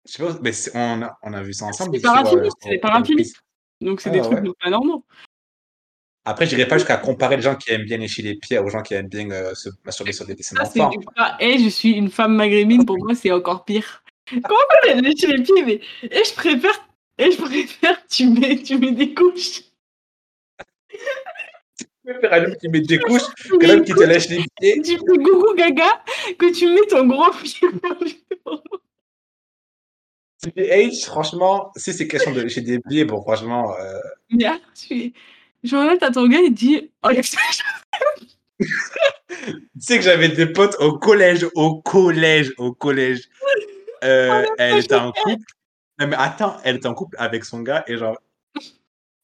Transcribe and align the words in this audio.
Je 0.09 0.13
sais 0.13 0.23
pas, 0.25 0.39
mais 0.43 0.53
on 0.75 1.03
a, 1.03 1.19
on 1.23 1.33
a 1.33 1.43
vu 1.43 1.53
ça 1.53 1.65
ensemble. 1.67 1.97
euh, 1.97 2.49
c'est 2.63 2.79
paraphilistes. 2.79 3.37
quiz. 3.37 3.43
Donc 3.89 4.01
c'est 4.01 4.11
Ah, 4.11 4.13
des 4.13 4.21
trucs 4.21 4.39
ouais. 4.45 4.51
pas 4.61 4.71
normaux. 4.71 5.05
Après, 6.29 6.45
je 6.45 6.57
dirais 6.57 6.67
pas 6.67 6.77
jusqu'à 6.77 6.97
comparer 6.97 7.37
les 7.37 7.43
gens 7.43 7.55
qui 7.55 7.71
aiment 7.71 7.85
bien 7.85 7.99
lécher 7.99 8.21
les 8.21 8.35
pieds 8.35 8.59
aux 8.59 8.69
gens 8.69 8.83
qui 8.83 8.95
aiment 8.95 9.07
bien 9.07 9.31
euh, 9.31 9.55
se 9.55 9.69
masturber 9.85 10.11
sur 10.13 10.27
des 10.27 10.35
dessins 10.35 10.57
Ça, 10.57 10.65
d'enfants. 10.65 10.89
du 10.89 10.99
pas. 11.15 11.37
Et 11.39 11.57
je 11.57 11.69
suis 11.69 11.93
une 11.93 12.11
femme 12.11 12.35
maghrébine, 12.35 12.85
pour 12.85 12.99
moi, 12.99 13.15
c'est 13.15 13.31
encore 13.31 13.65
pire. 13.65 14.03
Comment 14.29 14.59
as 14.91 15.01
léché 15.01 15.29
les 15.29 15.41
pieds 15.45 15.63
mais... 15.65 15.81
Et 16.03 16.25
je 16.25 16.35
préfère. 16.35 16.89
Et 17.19 17.31
je 17.31 17.41
préfère, 17.41 18.05
tu 18.09 18.29
mets, 18.29 18.61
tu 18.61 18.77
mets 18.77 18.91
des 18.91 19.15
couches. 19.15 19.63
Je 22.05 22.13
préfère 22.13 22.33
un 22.33 22.45
homme 22.47 22.57
qui 22.57 22.69
met 22.71 22.81
des 22.81 22.99
couches 22.99 23.33
que 23.61 23.65
l'homme 23.65 23.85
qui 23.85 23.95
te 23.95 24.03
lèche 24.03 24.29
les 24.29 24.45
pieds. 24.61 24.83
tu 24.83 24.99
fais 24.99 25.19
gougou 25.19 25.55
gaga, 25.55 26.03
que 26.39 26.53
tu 26.53 26.67
mets 26.67 26.87
ton 26.89 27.07
gros 27.07 27.31
pied. 27.43 27.69
Age, 30.73 31.05
franchement, 31.05 31.71
si 31.77 31.93
c'est 31.93 32.09
question 32.09 32.33
de 32.33 32.41
lécher 32.41 32.63
des 32.63 32.81
pieds, 32.81 33.05
bon, 33.05 33.23
franchement, 33.23 33.77
euh, 33.79 34.01
Mais 34.31 34.47
ah, 34.47 34.59
tu 34.75 35.13
Je 35.67 35.77
regarde 35.77 36.03
à 36.03 36.11
ton 36.11 36.27
gars, 36.29 36.41
il 36.41 36.55
dit 36.55 36.91
Oh, 37.03 37.09
tu 37.13 37.23
sais 39.81 39.99
que 39.99 40.05
j'avais 40.05 40.29
des 40.29 40.47
potes 40.47 40.77
au 40.81 40.99
collège, 40.99 41.47
au 41.55 41.81
collège, 41.83 42.53
au 42.59 42.73
collège. 42.73 43.29
Euh, 44.05 44.45
elle 44.59 44.79
était 44.79 44.95
en 44.95 45.13
couple. 45.13 45.43
Non, 45.99 46.07
mais 46.07 46.17
attends, 46.19 46.57
elle 46.65 46.77
était 46.77 46.87
en 46.87 46.95
couple 46.95 47.17
avec 47.19 47.45
son 47.45 47.61
gars 47.61 47.85
et 47.87 47.97
genre, 47.97 48.17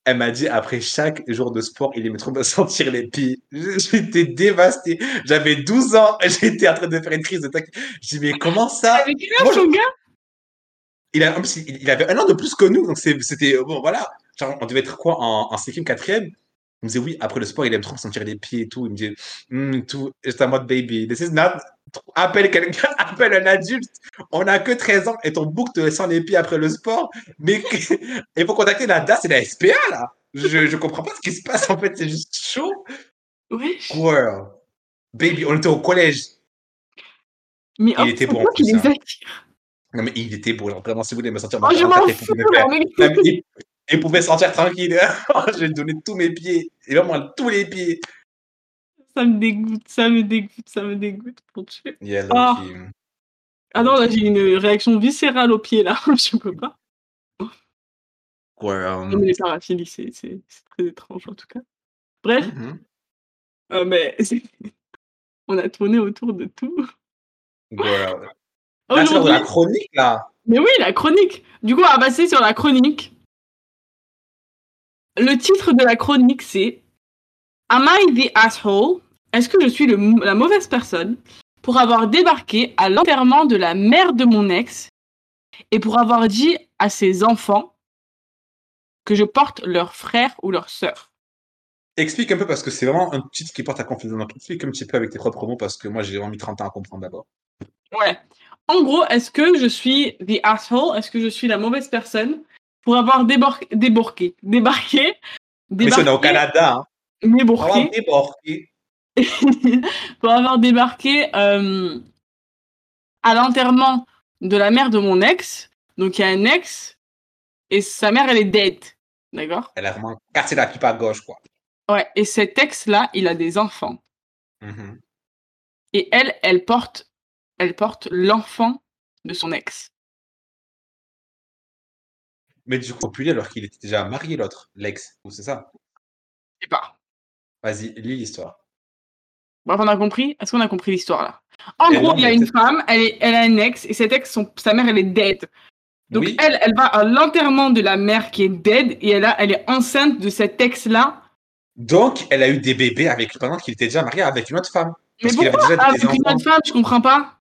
elle 0.04 0.16
m'a 0.16 0.30
dit 0.30 0.48
après 0.48 0.80
chaque 0.80 1.22
jour 1.28 1.52
de 1.52 1.60
sport, 1.60 1.92
il 1.94 2.06
aimait 2.06 2.18
trop 2.18 2.32
me 2.32 2.42
sentir 2.42 2.90
les 2.90 3.06
pieds. 3.06 3.40
J'étais 3.52 4.24
dévasté. 4.24 4.98
J'avais 5.24 5.56
12 5.56 5.94
ans, 5.94 6.18
j'étais 6.22 6.68
en 6.68 6.74
train 6.74 6.88
de 6.88 7.00
faire 7.00 7.12
une 7.12 7.22
crise 7.22 7.40
de 7.40 7.48
tac. 7.48 7.68
Je 8.02 8.08
dis, 8.08 8.20
mais 8.20 8.32
comment 8.32 8.68
ça? 8.68 8.96
Avec 8.96 9.18
quel 9.18 9.46
âge, 9.46 9.54
ton 9.54 9.70
gars? 9.70 9.80
Il, 11.14 11.22
a, 11.22 11.36
il 11.66 11.90
avait 11.90 12.10
un 12.10 12.18
an 12.18 12.24
de 12.24 12.32
plus 12.32 12.54
que 12.54 12.64
nous, 12.64 12.86
donc 12.86 12.98
c'était 12.98 13.58
bon, 13.58 13.80
voilà. 13.80 14.10
Genre, 14.42 14.58
on 14.60 14.66
devait 14.66 14.80
être 14.80 14.96
quoi 14.96 15.16
en, 15.20 15.52
en 15.52 15.56
cinquième, 15.56 15.84
quatrième? 15.84 16.24
Il 16.24 16.86
me 16.86 16.88
disait 16.88 16.98
oui, 16.98 17.16
après 17.20 17.38
le 17.38 17.46
sport, 17.46 17.64
il 17.64 17.72
aime 17.74 17.80
trop 17.80 17.92
me 17.92 17.98
sentir 17.98 18.24
les 18.24 18.34
pieds 18.34 18.62
et 18.62 18.68
tout. 18.68 18.86
Il 18.86 18.90
me 18.92 18.96
disait, 18.96 19.14
Hum, 19.52 19.84
tout, 19.86 20.10
j'étais 20.24 20.42
en 20.44 20.48
mode 20.48 20.66
baby. 20.66 21.06
This 21.06 21.20
is 21.20 21.30
not. 21.30 21.52
Appelle 22.16 22.50
quelqu'un, 22.50 22.88
appelle 22.98 23.34
un 23.34 23.46
adulte. 23.46 23.90
On 24.32 24.46
a 24.48 24.58
que 24.58 24.72
13 24.72 25.08
ans 25.08 25.16
et 25.22 25.32
ton 25.32 25.46
bouc 25.46 25.72
te 25.72 25.88
sent 25.90 26.06
les 26.08 26.22
pieds 26.22 26.36
après 26.36 26.58
le 26.58 26.68
sport. 26.68 27.08
Mais 27.38 27.62
il 28.36 28.46
faut 28.46 28.54
contacter 28.54 28.86
la 28.86 29.00
DAS 29.00 29.20
et 29.24 29.28
la 29.28 29.44
SPA 29.44 29.66
là. 29.90 30.12
Je, 30.34 30.66
je 30.66 30.76
comprends 30.76 31.02
pas 31.02 31.14
ce 31.14 31.20
qui 31.20 31.32
se 31.36 31.42
passe 31.42 31.68
en 31.70 31.78
fait, 31.78 31.96
c'est 31.96 32.08
juste 32.08 32.34
chaud. 32.34 32.84
Ouais. 33.50 33.76
Girl. 33.92 34.48
Baby, 35.14 35.44
on 35.44 35.54
était 35.56 35.68
au 35.68 35.78
collège. 35.78 36.22
Mais 37.78 37.94
Il 37.98 38.08
était 38.08 38.26
bon, 38.26 38.40
hein. 38.40 38.44
Non 39.94 40.02
mais 40.02 40.12
il 40.16 40.32
était 40.32 40.54
beau, 40.54 40.70
genre 40.70 40.82
vraiment 40.82 41.02
si 41.04 41.14
vous 41.14 41.18
voulez 41.18 41.30
me 41.30 41.38
sentir 41.38 41.60
Oh, 41.62 41.68
je 41.76 41.84
m'en 41.84 42.08
fous, 42.08 42.34
mais- 42.34 43.44
Il 43.92 44.00
pouvait 44.00 44.22
sentir 44.22 44.52
tranquille. 44.52 44.98
J'ai 45.58 45.68
donné 45.68 45.94
tous 46.04 46.14
mes 46.14 46.30
pieds. 46.30 46.70
Et 46.86 46.94
vraiment 46.94 47.28
tous 47.36 47.48
les 47.48 47.66
pieds. 47.66 48.00
Ça 49.14 49.24
me 49.24 49.38
dégoûte, 49.38 49.86
ça 49.88 50.08
me 50.08 50.22
dégoûte, 50.22 50.68
ça 50.68 50.82
me 50.82 50.96
dégoûte 50.96 51.38
pour 51.52 51.66
tuer. 51.66 51.96
Yeah, 52.00 52.26
Ah. 52.30 52.56
Ah 53.74 53.82
non, 53.82 53.96
là 53.96 54.08
j'ai 54.08 54.26
une 54.26 54.56
réaction 54.58 54.98
viscérale 54.98 55.50
au 55.52 55.58
pied 55.58 55.82
là, 55.82 55.98
je 56.16 56.36
peux 56.36 56.54
pas. 56.54 56.76
Non, 59.06 59.18
mais 59.18 59.26
les 59.26 59.34
paraphilies, 59.34 59.86
c'est 59.86 60.10
c'est- 60.12 60.40
c'est 60.48 60.64
très 60.70 60.86
étrange 60.88 61.24
en 61.28 61.34
tout 61.34 61.46
cas. 61.46 61.60
Bref, 62.22 62.46
Mhm. 62.54 62.78
euh, 63.72 63.84
mais 63.84 64.14
c'est- 64.20 64.42
on 65.48 65.58
a 65.58 65.68
tourné 65.68 65.98
autour 65.98 66.32
de 66.32 66.44
tout. 66.46 66.86
Là, 67.72 69.06
c'est 69.06 69.14
la 69.24 69.40
chronique, 69.40 69.90
là. 69.94 70.28
mais 70.46 70.58
oui, 70.58 70.68
la 70.78 70.92
chronique. 70.92 71.44
Du 71.62 71.74
coup, 71.74 71.80
on 71.82 71.86
va 71.92 71.98
passer 71.98 72.28
sur 72.28 72.40
la 72.40 72.52
chronique. 72.54 73.14
Le 75.18 75.36
titre 75.36 75.72
de 75.72 75.84
la 75.84 75.96
chronique, 75.96 76.42
c'est 76.42 76.82
Am 77.68 77.86
I 77.88 78.14
the 78.14 78.32
asshole? 78.34 79.00
Est-ce 79.32 79.48
que 79.48 79.60
je 79.62 79.68
suis 79.68 79.86
le 79.86 79.96
la 80.24 80.34
mauvaise 80.34 80.68
personne 80.68 81.16
pour 81.60 81.78
avoir 81.78 82.08
débarqué 82.08 82.74
à 82.76 82.88
l'enterrement 82.88 83.44
de 83.44 83.56
la 83.56 83.74
mère 83.74 84.14
de 84.14 84.24
mon 84.24 84.48
ex 84.48 84.88
et 85.70 85.78
pour 85.80 85.98
avoir 85.98 86.28
dit 86.28 86.56
à 86.78 86.88
ses 86.88 87.24
enfants 87.24 87.76
que 89.04 89.14
je 89.14 89.24
porte 89.24 89.60
leur 89.66 89.94
frère 89.94 90.34
ou 90.42 90.50
leur 90.50 90.70
sœur? 90.70 91.12
Explique 91.98 92.32
un 92.32 92.38
peu 92.38 92.46
parce 92.46 92.62
que 92.62 92.70
c'est 92.70 92.86
vraiment 92.86 93.12
un 93.12 93.20
titre 93.32 93.52
qui 93.52 93.62
porte 93.62 93.80
à 93.80 93.84
confusion. 93.84 94.16
Donc, 94.16 94.34
explique 94.34 94.64
un 94.64 94.70
petit 94.70 94.86
peu 94.86 94.96
avec 94.96 95.10
tes 95.10 95.18
propres 95.18 95.46
mots 95.46 95.56
parce 95.56 95.76
que 95.76 95.88
moi, 95.88 96.02
j'ai 96.02 96.16
vraiment 96.16 96.30
mis 96.30 96.38
30 96.38 96.62
ans 96.62 96.66
à 96.66 96.70
comprendre 96.70 97.02
d'abord. 97.02 97.26
Ouais. 97.98 98.18
En 98.66 98.82
gros, 98.82 99.04
est-ce 99.06 99.30
que 99.30 99.58
je 99.58 99.66
suis 99.66 100.16
the 100.26 100.40
asshole? 100.42 100.96
Est-ce 100.96 101.10
que 101.10 101.20
je 101.20 101.28
suis 101.28 101.48
la 101.48 101.58
mauvaise 101.58 101.88
personne 101.88 102.42
pour 102.82 102.96
avoir 102.96 103.24
débor- 103.24 103.66
déborqué, 103.72 104.34
débarqué, 104.42 105.14
Mais 105.70 105.90
ça, 105.90 106.00
on 106.02 106.06
est 106.06 106.10
au 106.10 106.18
Canada. 106.18 106.74
Hein. 106.74 106.86
débarqué, 107.22 107.72
On 107.72 107.84
va 107.84 107.88
débarquer. 107.90 108.68
pour 110.20 110.30
avoir 110.30 110.58
débarqué 110.58 111.34
euh, 111.36 111.98
à 113.22 113.34
l'enterrement 113.34 114.06
de 114.40 114.56
la 114.56 114.70
mère 114.70 114.90
de 114.90 114.98
mon 114.98 115.20
ex. 115.20 115.70
Donc 115.98 116.18
il 116.18 116.22
y 116.22 116.24
a 116.24 116.28
un 116.28 116.44
ex 116.44 116.96
et 117.70 117.80
sa 117.82 118.10
mère 118.10 118.28
elle 118.28 118.38
est 118.38 118.44
dead, 118.44 118.82
d'accord? 119.32 119.70
Elle 119.76 119.86
a 119.86 119.92
vraiment 119.92 120.18
cassé 120.32 120.54
la 120.54 120.66
pipe 120.66 120.82
à 120.84 120.92
gauche, 120.94 121.20
quoi. 121.20 121.38
Ouais. 121.90 122.08
Et 122.16 122.24
cet 122.24 122.58
ex 122.58 122.86
là, 122.86 123.10
il 123.14 123.28
a 123.28 123.34
des 123.34 123.58
enfants 123.58 124.02
Mhm. 124.62 125.00
et 125.92 126.08
elle, 126.12 126.34
elle 126.42 126.64
porte, 126.64 127.10
elle 127.58 127.74
porte 127.74 128.08
l'enfant 128.10 128.82
de 129.24 129.34
son 129.34 129.52
ex. 129.52 129.91
Mais 132.66 132.78
du 132.78 132.92
coup, 132.92 133.00
populaire 133.00 133.34
alors 133.34 133.48
qu'il 133.48 133.64
était 133.64 133.78
déjà 133.82 134.04
marié, 134.04 134.36
l'autre, 134.36 134.70
l'ex. 134.76 135.18
Ou 135.24 135.30
C'est 135.30 135.42
ça? 135.42 135.70
Je 136.60 136.66
sais 136.66 136.68
pas. 136.68 136.96
Vas-y, 137.62 137.92
lis 138.00 138.16
l'histoire. 138.16 138.58
Bref, 139.66 139.80
on 139.80 139.88
a 139.88 139.96
compris? 139.96 140.36
Est-ce 140.40 140.50
qu'on 140.52 140.60
a 140.60 140.68
compris 140.68 140.92
l'histoire 140.92 141.22
là? 141.22 141.40
En 141.78 141.90
gros, 141.92 142.02
non, 142.02 142.14
il 142.16 142.22
y 142.22 142.26
a 142.26 142.32
une 142.32 142.46
femme, 142.46 142.82
elle, 142.88 143.00
est, 143.02 143.18
elle 143.20 143.34
a 143.36 143.42
un 143.42 143.56
ex, 143.58 143.84
et 143.84 143.92
cet 143.92 144.12
ex, 144.12 144.30
son- 144.32 144.52
sa 144.56 144.74
mère, 144.74 144.88
elle 144.88 144.98
est 144.98 145.02
dead. 145.04 145.48
Donc 146.10 146.24
oui, 146.24 146.36
elle, 146.40 146.58
elle 146.60 146.74
va 146.76 146.86
à 146.86 147.04
l'enterrement 147.04 147.70
de 147.70 147.80
la 147.80 147.96
mère 147.96 148.32
qui 148.32 148.42
est 148.44 148.48
dead, 148.48 148.98
et 149.00 149.10
elle, 149.10 149.24
a, 149.24 149.40
elle 149.40 149.52
est 149.52 149.64
enceinte 149.70 150.18
de 150.20 150.28
cet 150.28 150.60
ex-là. 150.60 151.22
donc 151.76 152.26
elle 152.30 152.42
a 152.42 152.48
eu 152.48 152.58
des 152.58 152.74
bébés 152.74 153.08
avec 153.08 153.38
pendant 153.38 153.56
qu'il 153.56 153.74
était 153.74 153.86
déjà 153.86 154.02
marié 154.02 154.22
avec 154.22 154.50
une 154.50 154.58
autre 154.58 154.70
femme. 154.72 154.92
Mais 155.22 155.28
Parce 155.28 155.36
qu'il 155.36 155.46
avait 155.48 155.56
pourquoi 155.56 155.76
déjà 155.76 155.88
avec 155.88 156.02
une 156.02 156.08
enfants. 156.08 156.34
autre 156.34 156.44
femme? 156.44 156.60
Je 156.66 156.72
comprends 156.72 157.00
pas. 157.00 157.38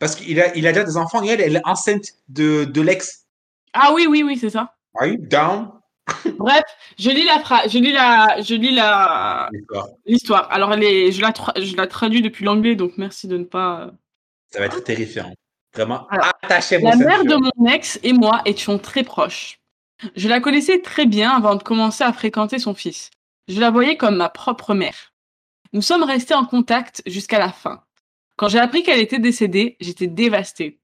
Parce 0.00 0.16
qu'il 0.16 0.40
a, 0.40 0.54
il 0.56 0.66
a 0.66 0.72
déjà 0.72 0.84
des 0.84 0.96
enfants 0.96 1.22
et 1.22 1.28
elle, 1.28 1.40
elle 1.40 1.56
est 1.56 1.66
enceinte 1.66 2.06
de, 2.28 2.64
de 2.64 2.80
l'ex. 2.80 3.21
Ah 3.72 3.92
oui, 3.94 4.06
oui, 4.08 4.22
oui, 4.22 4.36
c'est 4.36 4.50
ça. 4.50 4.74
Are 4.94 5.06
you 5.06 5.16
down? 5.18 5.70
Bref, 6.36 6.62
je 6.98 7.10
lis 7.10 7.24
la 7.24 7.38
phrase, 7.38 7.70
je 7.70 7.78
lis 7.78 7.92
la, 7.92 8.40
je 8.42 8.54
lis 8.54 8.74
la 8.74 9.48
L'histoire. 9.52 9.88
l'histoire. 10.04 10.48
Alors 10.52 10.72
je 10.72 11.20
la, 11.20 11.30
tra- 11.30 11.62
je 11.62 11.76
la 11.76 11.86
traduis 11.86 12.22
depuis 12.22 12.44
l'anglais, 12.44 12.74
donc 12.74 12.94
merci 12.98 13.28
de 13.28 13.36
ne 13.38 13.44
pas. 13.44 13.90
Ça 14.50 14.58
va 14.58 14.66
être 14.66 14.82
terrifiant. 14.82 15.32
Vraiment, 15.74 16.06
Alors, 16.08 16.32
attachez 16.42 16.76
vos 16.76 16.88
La 16.88 16.96
mère 16.96 17.24
de 17.24 17.34
mon 17.34 17.66
ex 17.72 17.98
et 18.02 18.12
moi 18.12 18.42
étions 18.44 18.78
très 18.78 19.04
proches. 19.04 19.58
Je 20.16 20.28
la 20.28 20.40
connaissais 20.40 20.80
très 20.82 21.06
bien 21.06 21.30
avant 21.30 21.54
de 21.54 21.62
commencer 21.62 22.04
à 22.04 22.12
fréquenter 22.12 22.58
son 22.58 22.74
fils. 22.74 23.10
Je 23.48 23.58
la 23.58 23.70
voyais 23.70 23.96
comme 23.96 24.16
ma 24.16 24.28
propre 24.28 24.74
mère. 24.74 25.12
Nous 25.72 25.80
sommes 25.82 26.02
restés 26.02 26.34
en 26.34 26.44
contact 26.44 27.02
jusqu'à 27.06 27.38
la 27.38 27.50
fin. 27.52 27.82
Quand 28.36 28.48
j'ai 28.48 28.58
appris 28.58 28.82
qu'elle 28.82 28.98
était 29.00 29.18
décédée, 29.20 29.76
j'étais 29.80 30.08
dévastée. 30.08 30.80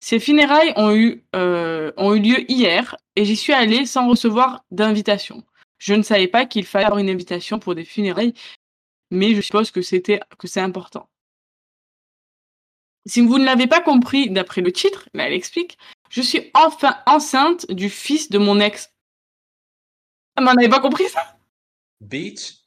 Ses 0.00 0.18
funérailles 0.18 0.72
ont 0.76 0.94
eu, 0.94 1.22
euh, 1.36 1.92
ont 1.98 2.14
eu 2.14 2.20
lieu 2.20 2.50
hier 2.50 2.96
et 3.16 3.24
j'y 3.26 3.36
suis 3.36 3.52
allée 3.52 3.84
sans 3.84 4.08
recevoir 4.08 4.64
d'invitation. 4.70 5.44
Je 5.78 5.94
ne 5.94 6.02
savais 6.02 6.28
pas 6.28 6.46
qu'il 6.46 6.64
fallait 6.64 6.86
avoir 6.86 6.98
une 6.98 7.10
invitation 7.10 7.58
pour 7.58 7.74
des 7.74 7.84
funérailles, 7.84 8.34
mais 9.10 9.34
je 9.34 9.40
suppose 9.42 9.70
que 9.70 9.82
c'était 9.82 10.20
que 10.38 10.46
c'est 10.48 10.60
important. 10.60 11.08
Si 13.06 13.20
vous 13.20 13.38
ne 13.38 13.44
l'avez 13.44 13.66
pas 13.66 13.80
compris 13.80 14.30
d'après 14.30 14.60
le 14.60 14.72
titre, 14.72 15.08
là 15.14 15.26
elle 15.26 15.32
explique, 15.34 15.78
je 16.10 16.22
suis 16.22 16.50
enfin 16.54 16.98
enceinte 17.06 17.70
du 17.70 17.88
fils 17.90 18.30
de 18.30 18.38
mon 18.38 18.60
ex. 18.60 18.92
Ah, 20.36 20.42
mais 20.42 20.50
on 20.50 20.54
n'avait 20.54 20.68
pas 20.68 20.80
compris 20.80 21.08
ça? 21.08 21.36
Beach. 22.00 22.58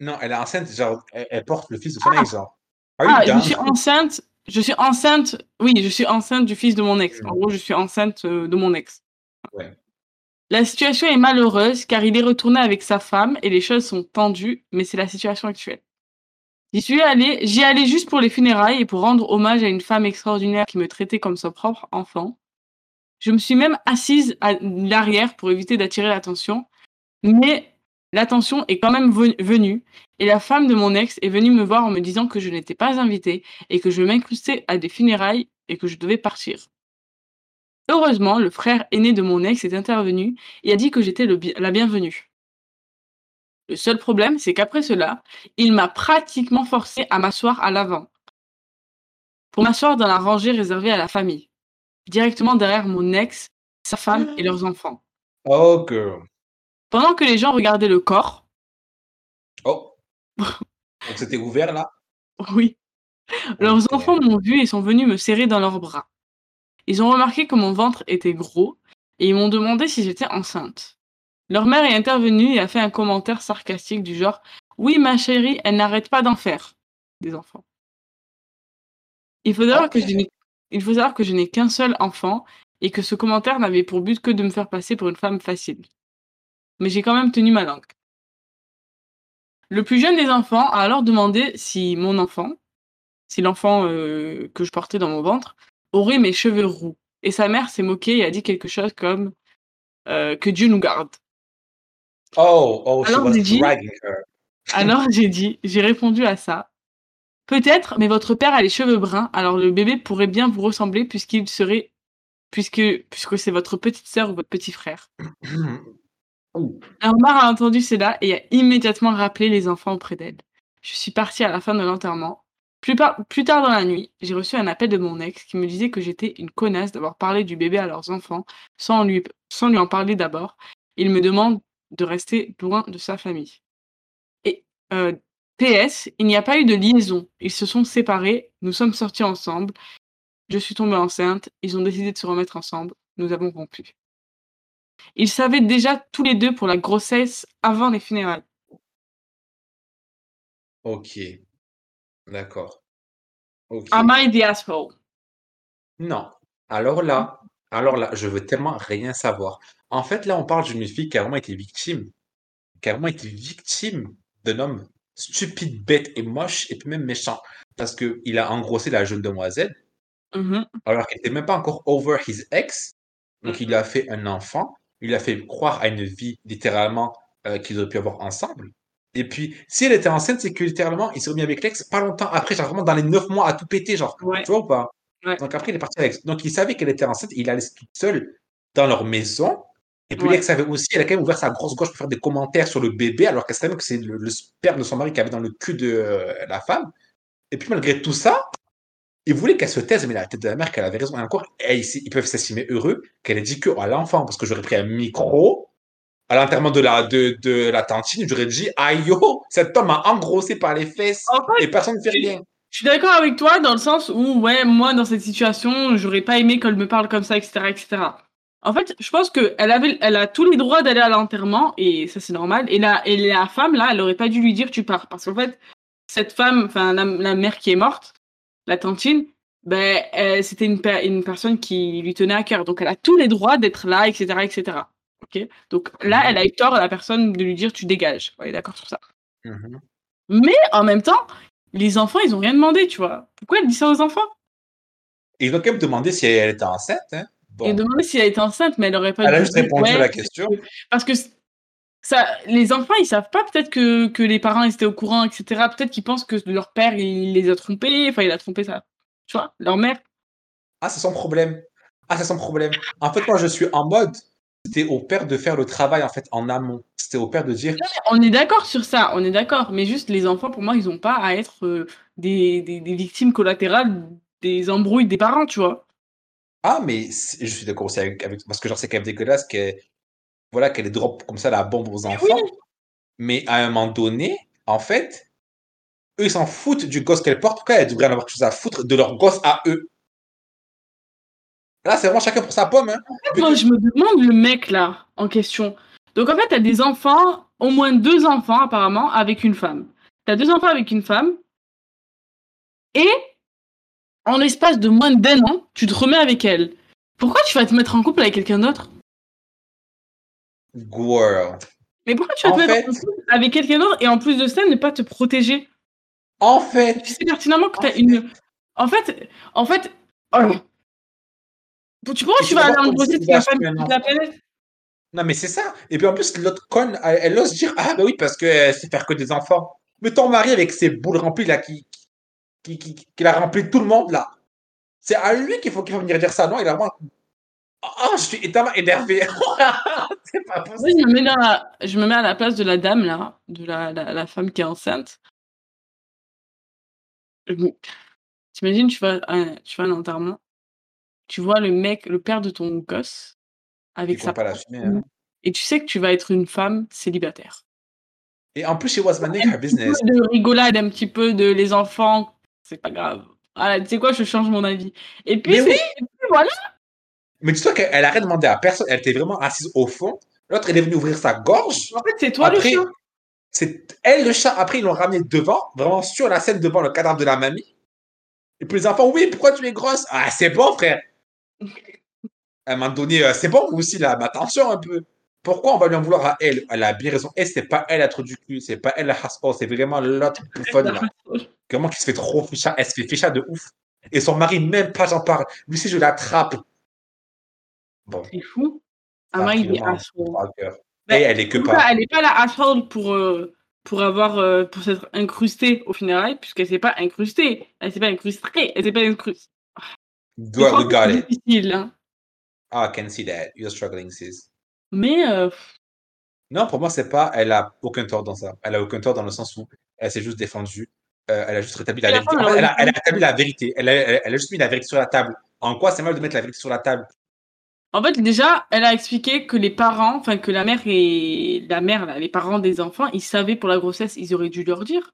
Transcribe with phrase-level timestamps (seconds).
[0.00, 2.20] Non, elle est enceinte, genre, elle, elle porte le fils de son Ah.
[2.20, 2.58] ex, genre.
[2.98, 4.20] Ah, je suis enceinte.
[4.48, 5.36] Je suis enceinte.
[5.60, 7.20] Oui, je suis enceinte du fils de mon ex.
[7.24, 7.38] En Mm.
[7.38, 9.02] gros, je suis enceinte euh, de mon ex.
[9.52, 9.76] Ouais.
[10.50, 14.02] La situation est malheureuse car il est retourné avec sa femme et les choses sont
[14.04, 15.80] tendues, mais c'est la situation actuelle.
[16.72, 19.80] J'y suis allée, j'y allais juste pour les funérailles et pour rendre hommage à une
[19.80, 22.38] femme extraordinaire qui me traitait comme son propre enfant.
[23.20, 26.66] Je me suis même assise à l'arrière pour éviter d'attirer l'attention,
[27.22, 27.73] mais
[28.14, 29.84] l'attention est quand même ven- venue
[30.18, 32.48] et la femme de mon ex est venue me voir en me disant que je
[32.48, 36.58] n'étais pas invitée et que je m'incrustais à des funérailles et que je devais partir.
[37.90, 41.70] Heureusement, le frère aîné de mon ex est intervenu et a dit que j'étais la
[41.70, 42.30] bienvenue.
[43.68, 45.22] Le seul problème, c'est qu'après cela,
[45.56, 48.06] il m'a pratiquement forcé à m'asseoir à l'avant.
[49.50, 51.48] Pour m'asseoir dans la rangée réservée à la famille,
[52.08, 53.48] directement derrière mon ex,
[53.82, 55.02] sa femme et leurs enfants.
[55.44, 56.26] Oh, girl.
[56.94, 58.46] Pendant que les gens regardaient le corps,
[59.64, 59.96] Oh.
[60.38, 61.90] Donc c'était ouvert là?
[62.54, 62.76] oui,
[63.58, 66.08] leurs enfants m'ont vu et sont venus me serrer dans leurs bras.
[66.86, 68.78] Ils ont remarqué que mon ventre était gros
[69.18, 70.96] et ils m'ont demandé si j'étais enceinte.
[71.48, 74.40] Leur mère est intervenue et a fait un commentaire sarcastique du genre
[74.78, 76.74] Oui, ma chérie, elle n'arrête pas d'en faire.
[77.20, 77.64] Des enfants.
[79.42, 80.06] Il faut savoir que Ok.
[80.08, 80.30] je n'ai-
[80.70, 82.44] il faut savoir que je n'ai qu'un seul enfant
[82.80, 85.40] et que ce commentaire n'avait pour but que de me faire passer pour une femme
[85.40, 85.82] facile.
[86.80, 87.84] Mais j'ai quand même tenu ma langue.
[89.68, 92.52] Le plus jeune des enfants a alors demandé si mon enfant,
[93.28, 95.56] si l'enfant euh, que je portais dans mon ventre,
[95.92, 96.96] aurait mes cheveux roux.
[97.22, 99.32] Et sa mère s'est moquée et a dit quelque chose comme
[100.08, 101.08] euh, que Dieu nous garde.
[102.36, 103.62] Oh, oh, Alors, j'ai dit-.
[104.72, 106.70] Alors j'ai dit, j'ai répondu à ça.
[107.46, 111.04] Peut-être, mais votre père a les cheveux bruns, alors le bébé pourrait bien vous ressembler
[111.04, 111.90] puisqu'il serait,
[112.50, 115.10] puisque, puisque c'est votre petite sœur ou votre petit frère.
[116.54, 116.78] Ouh.
[117.00, 120.38] Alors Mar a entendu cela et a immédiatement rappelé les enfants auprès d'elle.
[120.82, 122.44] Je suis partie à la fin de l'enterrement.
[122.80, 125.90] Plus, tard dans la nuit, j'ai reçu un appel de mon ex qui me disait
[125.90, 128.44] que j'étais une connasse d'avoir parlé du bébé à leurs enfants
[128.76, 130.58] sans lui, sans lui en parler d'abord.
[130.98, 131.60] Il me demande
[131.92, 133.60] de rester loin de sa famille.
[134.44, 135.14] Et euh,
[135.56, 137.28] PS, il n'y a pas eu de liaison.
[137.40, 139.72] Ils se sont séparés, nous sommes sortis ensemble.
[140.50, 142.94] Je suis tombée enceinte, ils ont décidé de se remettre ensemble.
[143.16, 143.94] Nous avons rompu.
[145.16, 148.42] Ils savaient déjà tous les deux pour la grossesse avant les funérailles.
[150.82, 151.18] Ok.
[152.26, 152.82] D'accord.
[153.70, 153.88] Ok.
[153.92, 154.94] Am I the asshole?
[155.98, 156.30] Non.
[156.68, 157.40] Alors là,
[157.70, 159.58] alors là, je veux tellement rien savoir.
[159.90, 162.10] En fait, là, on parle d'une fille qui a vraiment été victime,
[162.80, 164.14] qui a vraiment été victime
[164.44, 167.40] d'un homme stupide, bête et moche, et puis même méchant.
[167.76, 169.74] Parce que il a engrossé la jeune demoiselle,
[170.34, 170.66] Mhm.
[170.84, 172.92] alors qu'elle n'était même pas encore over his ex.
[173.42, 174.74] Donc, il a fait un enfant,
[175.04, 178.70] il a fait croire à une vie, littéralement, euh, qu'ils auraient pu avoir ensemble.
[179.14, 182.00] Et puis, si elle était enceinte, c'est que littéralement, il s'est remis avec l'ex pas
[182.00, 184.16] longtemps après, genre vraiment dans les neuf mois à tout péter, genre.
[184.22, 184.42] Ouais.
[184.42, 184.90] Tu vois ou pas?
[185.24, 185.36] Ouais.
[185.36, 186.24] Donc après, il est parti avec.
[186.24, 188.34] Donc il savait qu'elle était enceinte, il la laissé toute seule
[188.74, 189.62] dans leur maison.
[190.10, 190.34] Et puis Ouais.
[190.34, 192.68] l'ex savait aussi, elle a quand même ouvert sa grosse gauche pour faire des commentaires
[192.68, 195.12] sur le bébé, alors qu'elle savait même que c'est le, le sperme de son mari
[195.12, 196.90] qui avait dans le cul de euh, la femme.
[197.50, 198.43] Et puis malgré tout ça,
[199.26, 201.18] il voulait qu'elle se taise, mais la tête de la mère, qu'elle avait raison.
[201.18, 204.62] Et encore, ils peuvent s'estimer heureux qu'elle ait dit que à l'enfant, parce que j'aurais
[204.62, 205.68] pris un micro
[206.28, 210.02] à l'enterrement de la, de, de la tantine, j'aurais dit, aïe yo, cet homme m'a
[210.06, 212.40] engrossé par les fesses En fait, et personne ne fait rien.
[212.70, 216.22] je suis d'accord avec toi dans le sens où, ouais, moi, dans cette situation, j'aurais
[216.22, 217.96] pas aimé qu'elle me parle comme ça, etc., etc.
[218.62, 222.06] En fait, je pense qu'elle avait, elle a tous les droits d'aller à l'enterrement, et
[222.08, 222.64] ça, c'est normal.
[222.68, 225.06] Et la, et la femme, là, elle aurait pas dû lui dire tu pars.
[225.08, 225.58] Parce qu'en fait,
[226.10, 228.14] cette femme, enfin, la, la mère qui est morte,
[228.66, 229.26] la tantine,
[229.64, 232.64] ben, euh, c'était une, per- une personne qui lui tenait à cœur.
[232.64, 234.78] Donc, elle a tous les droits d'être là, etc., etc.
[235.22, 235.48] Ok?
[235.70, 238.34] Donc là, elle a eu tort à la personne de lui dire tu dégages.
[238.38, 239.00] On est d'accord sur ça.
[239.44, 239.80] Mhm.
[240.28, 241.26] Mais en même temps,
[241.72, 243.28] les enfants, ils ont rien demandé, tu vois.
[243.36, 244.20] Pourquoi elle dit ça aux enfants?
[245.40, 247.00] Ils ont quand même demandé si elle était enceinte.
[247.12, 247.24] Hein.
[247.50, 247.66] Bon.
[247.66, 249.98] Et demandé si elle était enceinte, mais elle aurait pas Elle a juste répondu à
[249.98, 250.48] la question.
[250.90, 251.12] Parce que
[252.04, 255.68] ça, les enfants, ils savent pas peut-être que, que les parents étaient au courant, etc.
[255.70, 258.08] Peut-être qu'ils pensent que leur père, il les a trompés.
[258.10, 258.84] Enfin, il a trompé ça.
[259.26, 259.98] tu vois, leur mère.
[260.80, 261.62] Ah, c'est son problème.
[262.08, 262.72] Ah, c'est son problème.
[263.00, 264.14] En fait, moi, je suis en mode,
[264.64, 266.84] c'était au père de faire le travail, en fait, en amont.
[266.96, 267.76] C'était au père de dire,
[268.10, 269.72] On est d'accord sur ça, on est d'accord.
[269.72, 271.86] Mais juste, les enfants, pour moi, ils ont pas à être euh,
[272.16, 274.08] des, des, des victimes collatérales
[274.42, 275.86] des embrouilles des parents, tu vois.
[276.62, 279.46] ah, mais je suis d'accord aussi avec, avec- parce que genre, c'est quand même dégueulasse
[280.54, 282.26] voilà, qu'elle drop comme ça la bombe aux Mais enfants.
[282.42, 282.50] oui.
[283.18, 284.36] Mais à un moment donné,
[284.66, 285.30] en fait,
[286.18, 287.58] eux, ils s'en foutent du gosse qu'elle porte.
[287.58, 289.88] Pourquoi elles devraient en avoir quelque chose à foutre de leur gosse à eux?
[291.84, 292.98] Là, c'est vraiment chacun pour sa pomme, hein.
[293.36, 295.76] Moi, je me demande le mec là en question.
[296.14, 299.86] Donc en fait, t'as des enfants, au moins deux enfants apparemment, avec une femme.
[300.24, 301.36] T'as deux enfants avec une femme,
[302.94, 303.10] et
[304.24, 306.72] en l'espace de moins d'un an, tu te remets avec elle.
[307.18, 308.88] Pourquoi tu vas te mettre en couple avec quelqu'un d'autre?
[310.74, 311.58] Girl.
[312.06, 314.18] Mais pourquoi tu vas En te mettre fait- en couple avec quelqu'un d'autre et en
[314.18, 315.68] plus de ça, ne pas te protéger?
[316.40, 318.28] En fait, Tu sais pertinemment que t'as fait- une.
[318.76, 319.90] En fait, en fait.
[320.34, 320.38] oh.
[322.14, 323.58] Tu pourquoi tu tu vas aller en grossesse la tu
[324.00, 324.40] planète?
[325.14, 325.72] Non, mais c'est ça.
[325.90, 328.74] Et puis en plus, l'autre conne, elle, elle ose dire Ah, ben oui, parce qu'elle
[328.74, 329.76] sait faire que des enfants.
[330.02, 331.86] Mais ton mari, avec ses boules remplies, là, qui,
[332.62, 334.28] qui, qui, qui, qui a rempli tout le monde, là,
[335.00, 336.46] c'est à lui qu'il faut, qu'il faut venir dire ça.
[336.48, 336.92] Non, il a vraiment.
[338.04, 339.20] Oh, je suis tellement énervé.
[340.24, 341.00] c'est pas possible.
[341.00, 341.70] je me, mets dans la...
[341.82, 344.50] je me mets à la place de la dame, là, de la, la, la femme
[344.50, 345.20] qui est enceinte.
[347.48, 347.76] Me-
[348.52, 350.40] T'imagines, tu vas, à un- tu vas à un enterrement,
[351.28, 353.36] tu vois le mec, le père de ton gosse,
[353.96, 354.52] Ils avec vont sa pas.
[354.72, 355.02] Hein.
[355.42, 357.62] et tu sais que tu vas être une femme célibataire.
[358.54, 359.28] Et en plus, she was Un
[359.58, 359.98] business.
[360.04, 363.26] de rigolade, un petit peu de les enfants, c'est pas grave.
[363.56, 364.92] Ah, tu sais quoi, je change mon avis.
[365.26, 365.74] Et puis, Mais c'est- oui.
[365.96, 366.50] et puis voilà.
[367.44, 368.86] Mais dis-toi qu'elle elle a rien demandé à personne.
[368.88, 370.18] Elle était vraiment assise au fond.
[370.48, 371.92] L'autre, elle est venue ouvrir sa gorge.
[371.94, 372.88] En fait, c'est toi Après, le chat.
[373.50, 374.54] c'est elle le chat.
[374.58, 377.76] Après, ils l'ont ramené devant, vraiment sur la scène devant le cadavre de la mamie.
[378.60, 380.06] Et puis les enfants, oui, pourquoi tu es grosse?
[380.08, 381.00] Ah, c'est bon, frère.
[382.66, 385.02] Un moment donné, euh, c'est bon, vous aussi, là, mais attention un peu.
[385.42, 386.64] Pourquoi on va lui en vouloir à elle?
[386.70, 387.30] Elle a bien raison.
[387.36, 390.00] Et c'est pas elle la trou du cul, c'est pas elle la haspo, c'est vraiment
[390.00, 391.02] l'autre bouffonne, là.
[391.68, 392.74] Comment qui se fait trop ficha?
[392.78, 393.68] Elle se fait ficha de ouf.
[394.12, 395.44] Et son mari, même pas, j'en parle.
[395.68, 396.56] Lui, si je l'attrape.
[398.06, 398.82] Bon, C'est fou.
[399.32, 400.34] Ama, pris il est asshole.
[401.06, 401.76] Ben, Et elle est que pas.
[401.76, 403.52] cas, elle n'est pas la asshole pour, euh,
[403.82, 407.68] pour avoir euh, pour s'être incrustée au funérailles, puisqu'elle s'est pas incrustée.
[407.80, 408.72] Elle s'est pas incrustée.
[408.74, 409.48] Elle s'est pas incrustée.
[410.36, 411.28] Do we got it.
[411.28, 411.94] difficile, hein.
[412.70, 413.50] Ah, I can see that.
[413.54, 414.48] You're struggling, sis.
[414.90, 415.50] Mais euh,
[416.50, 417.30] Non, pour moi, c'est pas.
[417.34, 418.54] Elle a aucun tort dans ça.
[418.62, 420.90] Elle a aucun tort dans le sens où elle s'est juste défendue.
[421.30, 422.36] Euh, elle a juste rétabli la vérité.
[422.38, 423.72] elle a a, elle a rétabli la vérité.
[423.76, 425.34] Elle a, elle- elle a juste mis la vérité sur la table.
[425.60, 427.06] En quoi c'est mal de mettre la vérité sur la table?
[427.94, 431.80] En fait, déjà, elle a expliqué que les parents, enfin que la mère et la
[431.80, 434.82] mère, là, les parents des enfants, ils savaient pour la grossesse, ils auraient dû leur
[434.84, 435.12] dire.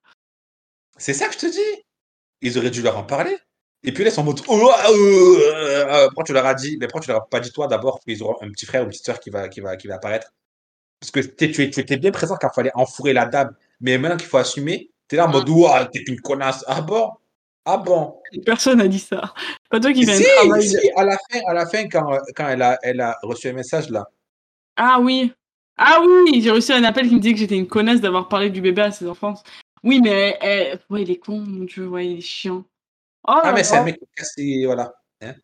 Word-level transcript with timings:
C'est 0.97 1.13
ça 1.13 1.27
que 1.29 1.35
je 1.35 1.39
te 1.41 1.47
dis. 1.47 1.83
Ils 2.41 2.57
auraient 2.57 2.71
dû 2.71 2.81
leur 2.81 2.97
en 2.97 3.05
parler. 3.05 3.37
Et 3.83 3.93
puis 3.93 4.03
là, 4.03 4.09
ils 4.09 4.13
sont 4.15 4.23
en 4.23 4.25
mode. 4.25 4.41
Oh, 4.49 4.71
euh, 4.89 5.87
euh, 5.89 6.07
pourquoi 6.07 6.25
tu 6.25 6.33
leur 6.33 6.47
as 6.47 6.55
dit 6.55 6.79
Mais 6.81 6.87
pourquoi 6.87 7.03
tu 7.03 7.09
leur 7.11 7.19
as 7.23 7.27
pas 7.27 7.41
dit 7.41 7.53
toi 7.53 7.67
d'abord 7.67 8.01
qu'ils 8.01 8.23
auront 8.23 8.37
un 8.41 8.51
petit 8.51 8.65
frère 8.65 8.81
ou 8.81 8.85
une 8.85 8.91
petite 8.91 9.05
soeur 9.05 9.21
qui 9.21 9.29
va, 9.29 9.51
qui 9.51 9.61
va, 9.61 9.77
qui 9.77 9.87
va 9.87 9.97
apparaître 9.97 10.33
Parce 11.01 11.11
que 11.11 11.21
tu, 11.21 11.45
es- 11.45 11.71
tu 11.71 11.81
étais 11.81 11.99
bien 11.99 12.13
présent 12.13 12.37
quand 12.41 12.49
il 12.51 12.55
fallait 12.55 12.73
enfourrer 12.75 13.13
la 13.13 13.27
dame. 13.27 13.55
Mais 13.83 13.99
maintenant 13.99 14.17
qu'il 14.17 14.27
faut 14.29 14.39
assumer, 14.39 14.91
t'es 15.07 15.17
là 15.17 15.27
en 15.27 15.31
mode 15.31 15.49
Ouah, 15.51 15.85
t'es 15.85 16.03
une 16.07 16.21
connasse. 16.23 16.65
Ah 16.67 16.81
bon 16.81 17.11
Ah 17.65 17.77
bon? 17.77 18.21
Personne 18.45 18.79
n'a 18.79 18.89
dit 18.89 18.99
ça. 18.99 19.35
Pas 19.69 19.81
toi 19.81 19.93
qui 19.93 20.05
viens 20.05 20.15
si, 20.15 20.25
travailler. 20.37 20.69
si, 20.69 20.91
à 20.97 21.05
la 21.05 21.17
fin, 21.31 21.41
à 21.47 21.55
la 21.55 21.67
fin 21.67 21.89
quand, 21.89 22.13
euh, 22.13 22.19
quand 22.35 22.49
elle, 22.49 22.63
a, 22.63 22.79
elle 22.83 23.01
a 23.01 23.19
reçu 23.23 23.49
un 23.49 23.53
message 23.53 23.91
là. 23.91 24.07
Ah 24.77 24.99
oui. 25.01 25.33
Ah 25.77 26.01
oui, 26.03 26.41
j'ai 26.43 26.51
reçu 26.51 26.73
un 26.73 26.85
appel 26.85 27.09
qui 27.09 27.15
me 27.15 27.21
disait 27.21 27.35
que 27.35 27.41
j'étais 27.41 27.57
une 27.57 27.67
connasse 27.67 28.01
d'avoir 28.01 28.29
parlé 28.29 28.51
du 28.51 28.61
bébé 28.61 28.83
à 28.83 28.91
ses 28.93 29.07
enfants. 29.07 29.35
Oui, 29.83 30.01
mais 30.03 30.39
eh, 30.43 30.75
ouais, 30.93 31.03
il 31.03 31.11
est 31.11 31.17
con, 31.17 31.39
mon 31.39 31.65
dieu, 31.65 31.89
ouais, 31.89 32.07
il 32.07 32.19
est 32.19 32.23
chiant. 32.23 32.65
Oh 33.27 33.33
Ah, 33.43 33.43
là 33.47 33.53
mais 33.53 33.65
c'est 33.65 33.75
un 33.77 33.79
là. 33.79 33.85
mec 33.85 34.01
cassé, 34.15 34.63
voilà. 34.67 34.93
Hein 35.23 35.35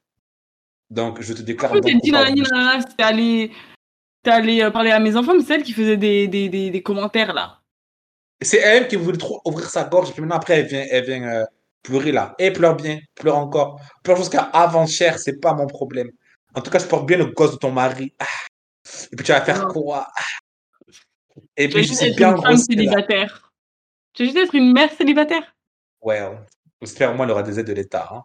Donc, 0.91 1.21
je 1.23 1.33
te 1.33 1.43
déclare 1.43 1.73
bon 1.73 1.81
dit 2.03 2.11
nanani 2.11 2.43
nanana, 2.43 2.83
t'es 2.85 3.03
allé, 3.03 3.51
allé 4.27 4.63
euh, 4.63 4.71
parler 4.71 4.91
à 4.91 5.01
mes 5.01 5.17
enfants, 5.17 5.35
mais 5.35 5.43
c'est 5.43 5.55
elle 5.55 5.63
qui 5.63 5.73
faisait 5.73 5.97
des, 5.97 6.29
des, 6.29 6.49
des, 6.51 6.71
des 6.71 6.83
commentaires 6.83 7.33
là. 7.33 7.61
C'est 8.43 8.59
elle 8.59 8.89
qui 8.89 8.97
voulait 8.97 9.17
trop 9.17 9.41
ouvrir 9.47 9.71
sa 9.71 9.85
gorge, 9.85 10.11
et 10.11 10.13
puis 10.13 10.21
maintenant, 10.21 10.37
après, 10.37 10.59
elle 10.61 10.67
vient, 10.67 10.85
elle 10.91 11.05
vient 11.07 11.23
euh, 11.23 11.45
pleurer 11.83 12.13
là. 12.13 12.35
Et 12.39 12.47
elle 12.47 12.53
pleure 12.53 12.77
bien, 12.77 13.01
pleure 13.15 13.37
encore. 13.37 13.81
Pleure 14.03 14.17
jusqu'à 14.17 14.43
avant-cher, 14.43 15.19
c'est 15.19 15.41
pas 15.41 15.55
mon 15.55 15.67
problème. 15.67 16.11
En 16.55 16.61
tout 16.61 16.71
cas, 16.71 16.79
je 16.79 16.87
porte 16.87 17.07
bien 17.07 17.19
le 17.19 17.27
gosse 17.27 17.53
de 17.53 17.57
ton 17.57 17.71
mari. 17.71 18.15
Ah. 18.19 18.25
Et 19.13 19.17
puis, 19.17 19.25
tu 19.25 19.33
vas 19.33 19.41
faire 19.43 19.67
quoi? 19.69 20.07
Ah. 20.17 20.23
Et 21.57 21.69
Tu 21.69 21.75
puis, 21.75 21.77
vas 21.77 21.83
je 21.83 21.89
juste 21.89 22.01
suis 22.01 22.11
être 22.11 22.17
bien 22.17 22.35
une 22.35 22.43
femme 22.43 22.57
célibataire. 22.57 23.53
Tu 24.15 24.23
vas 24.23 24.33
juste 24.33 24.45
être 24.45 24.55
une 24.55 24.73
mère 24.73 24.91
célibataire? 24.93 25.55
Well, 26.03 26.47
j'espère 26.81 27.13
au 27.13 27.15
moins 27.15 27.27
elle 27.27 27.33
aura 27.33 27.43
des 27.43 27.59
aides 27.59 27.67
de 27.67 27.73
l'État. 27.73 28.09
Hein. 28.11 28.23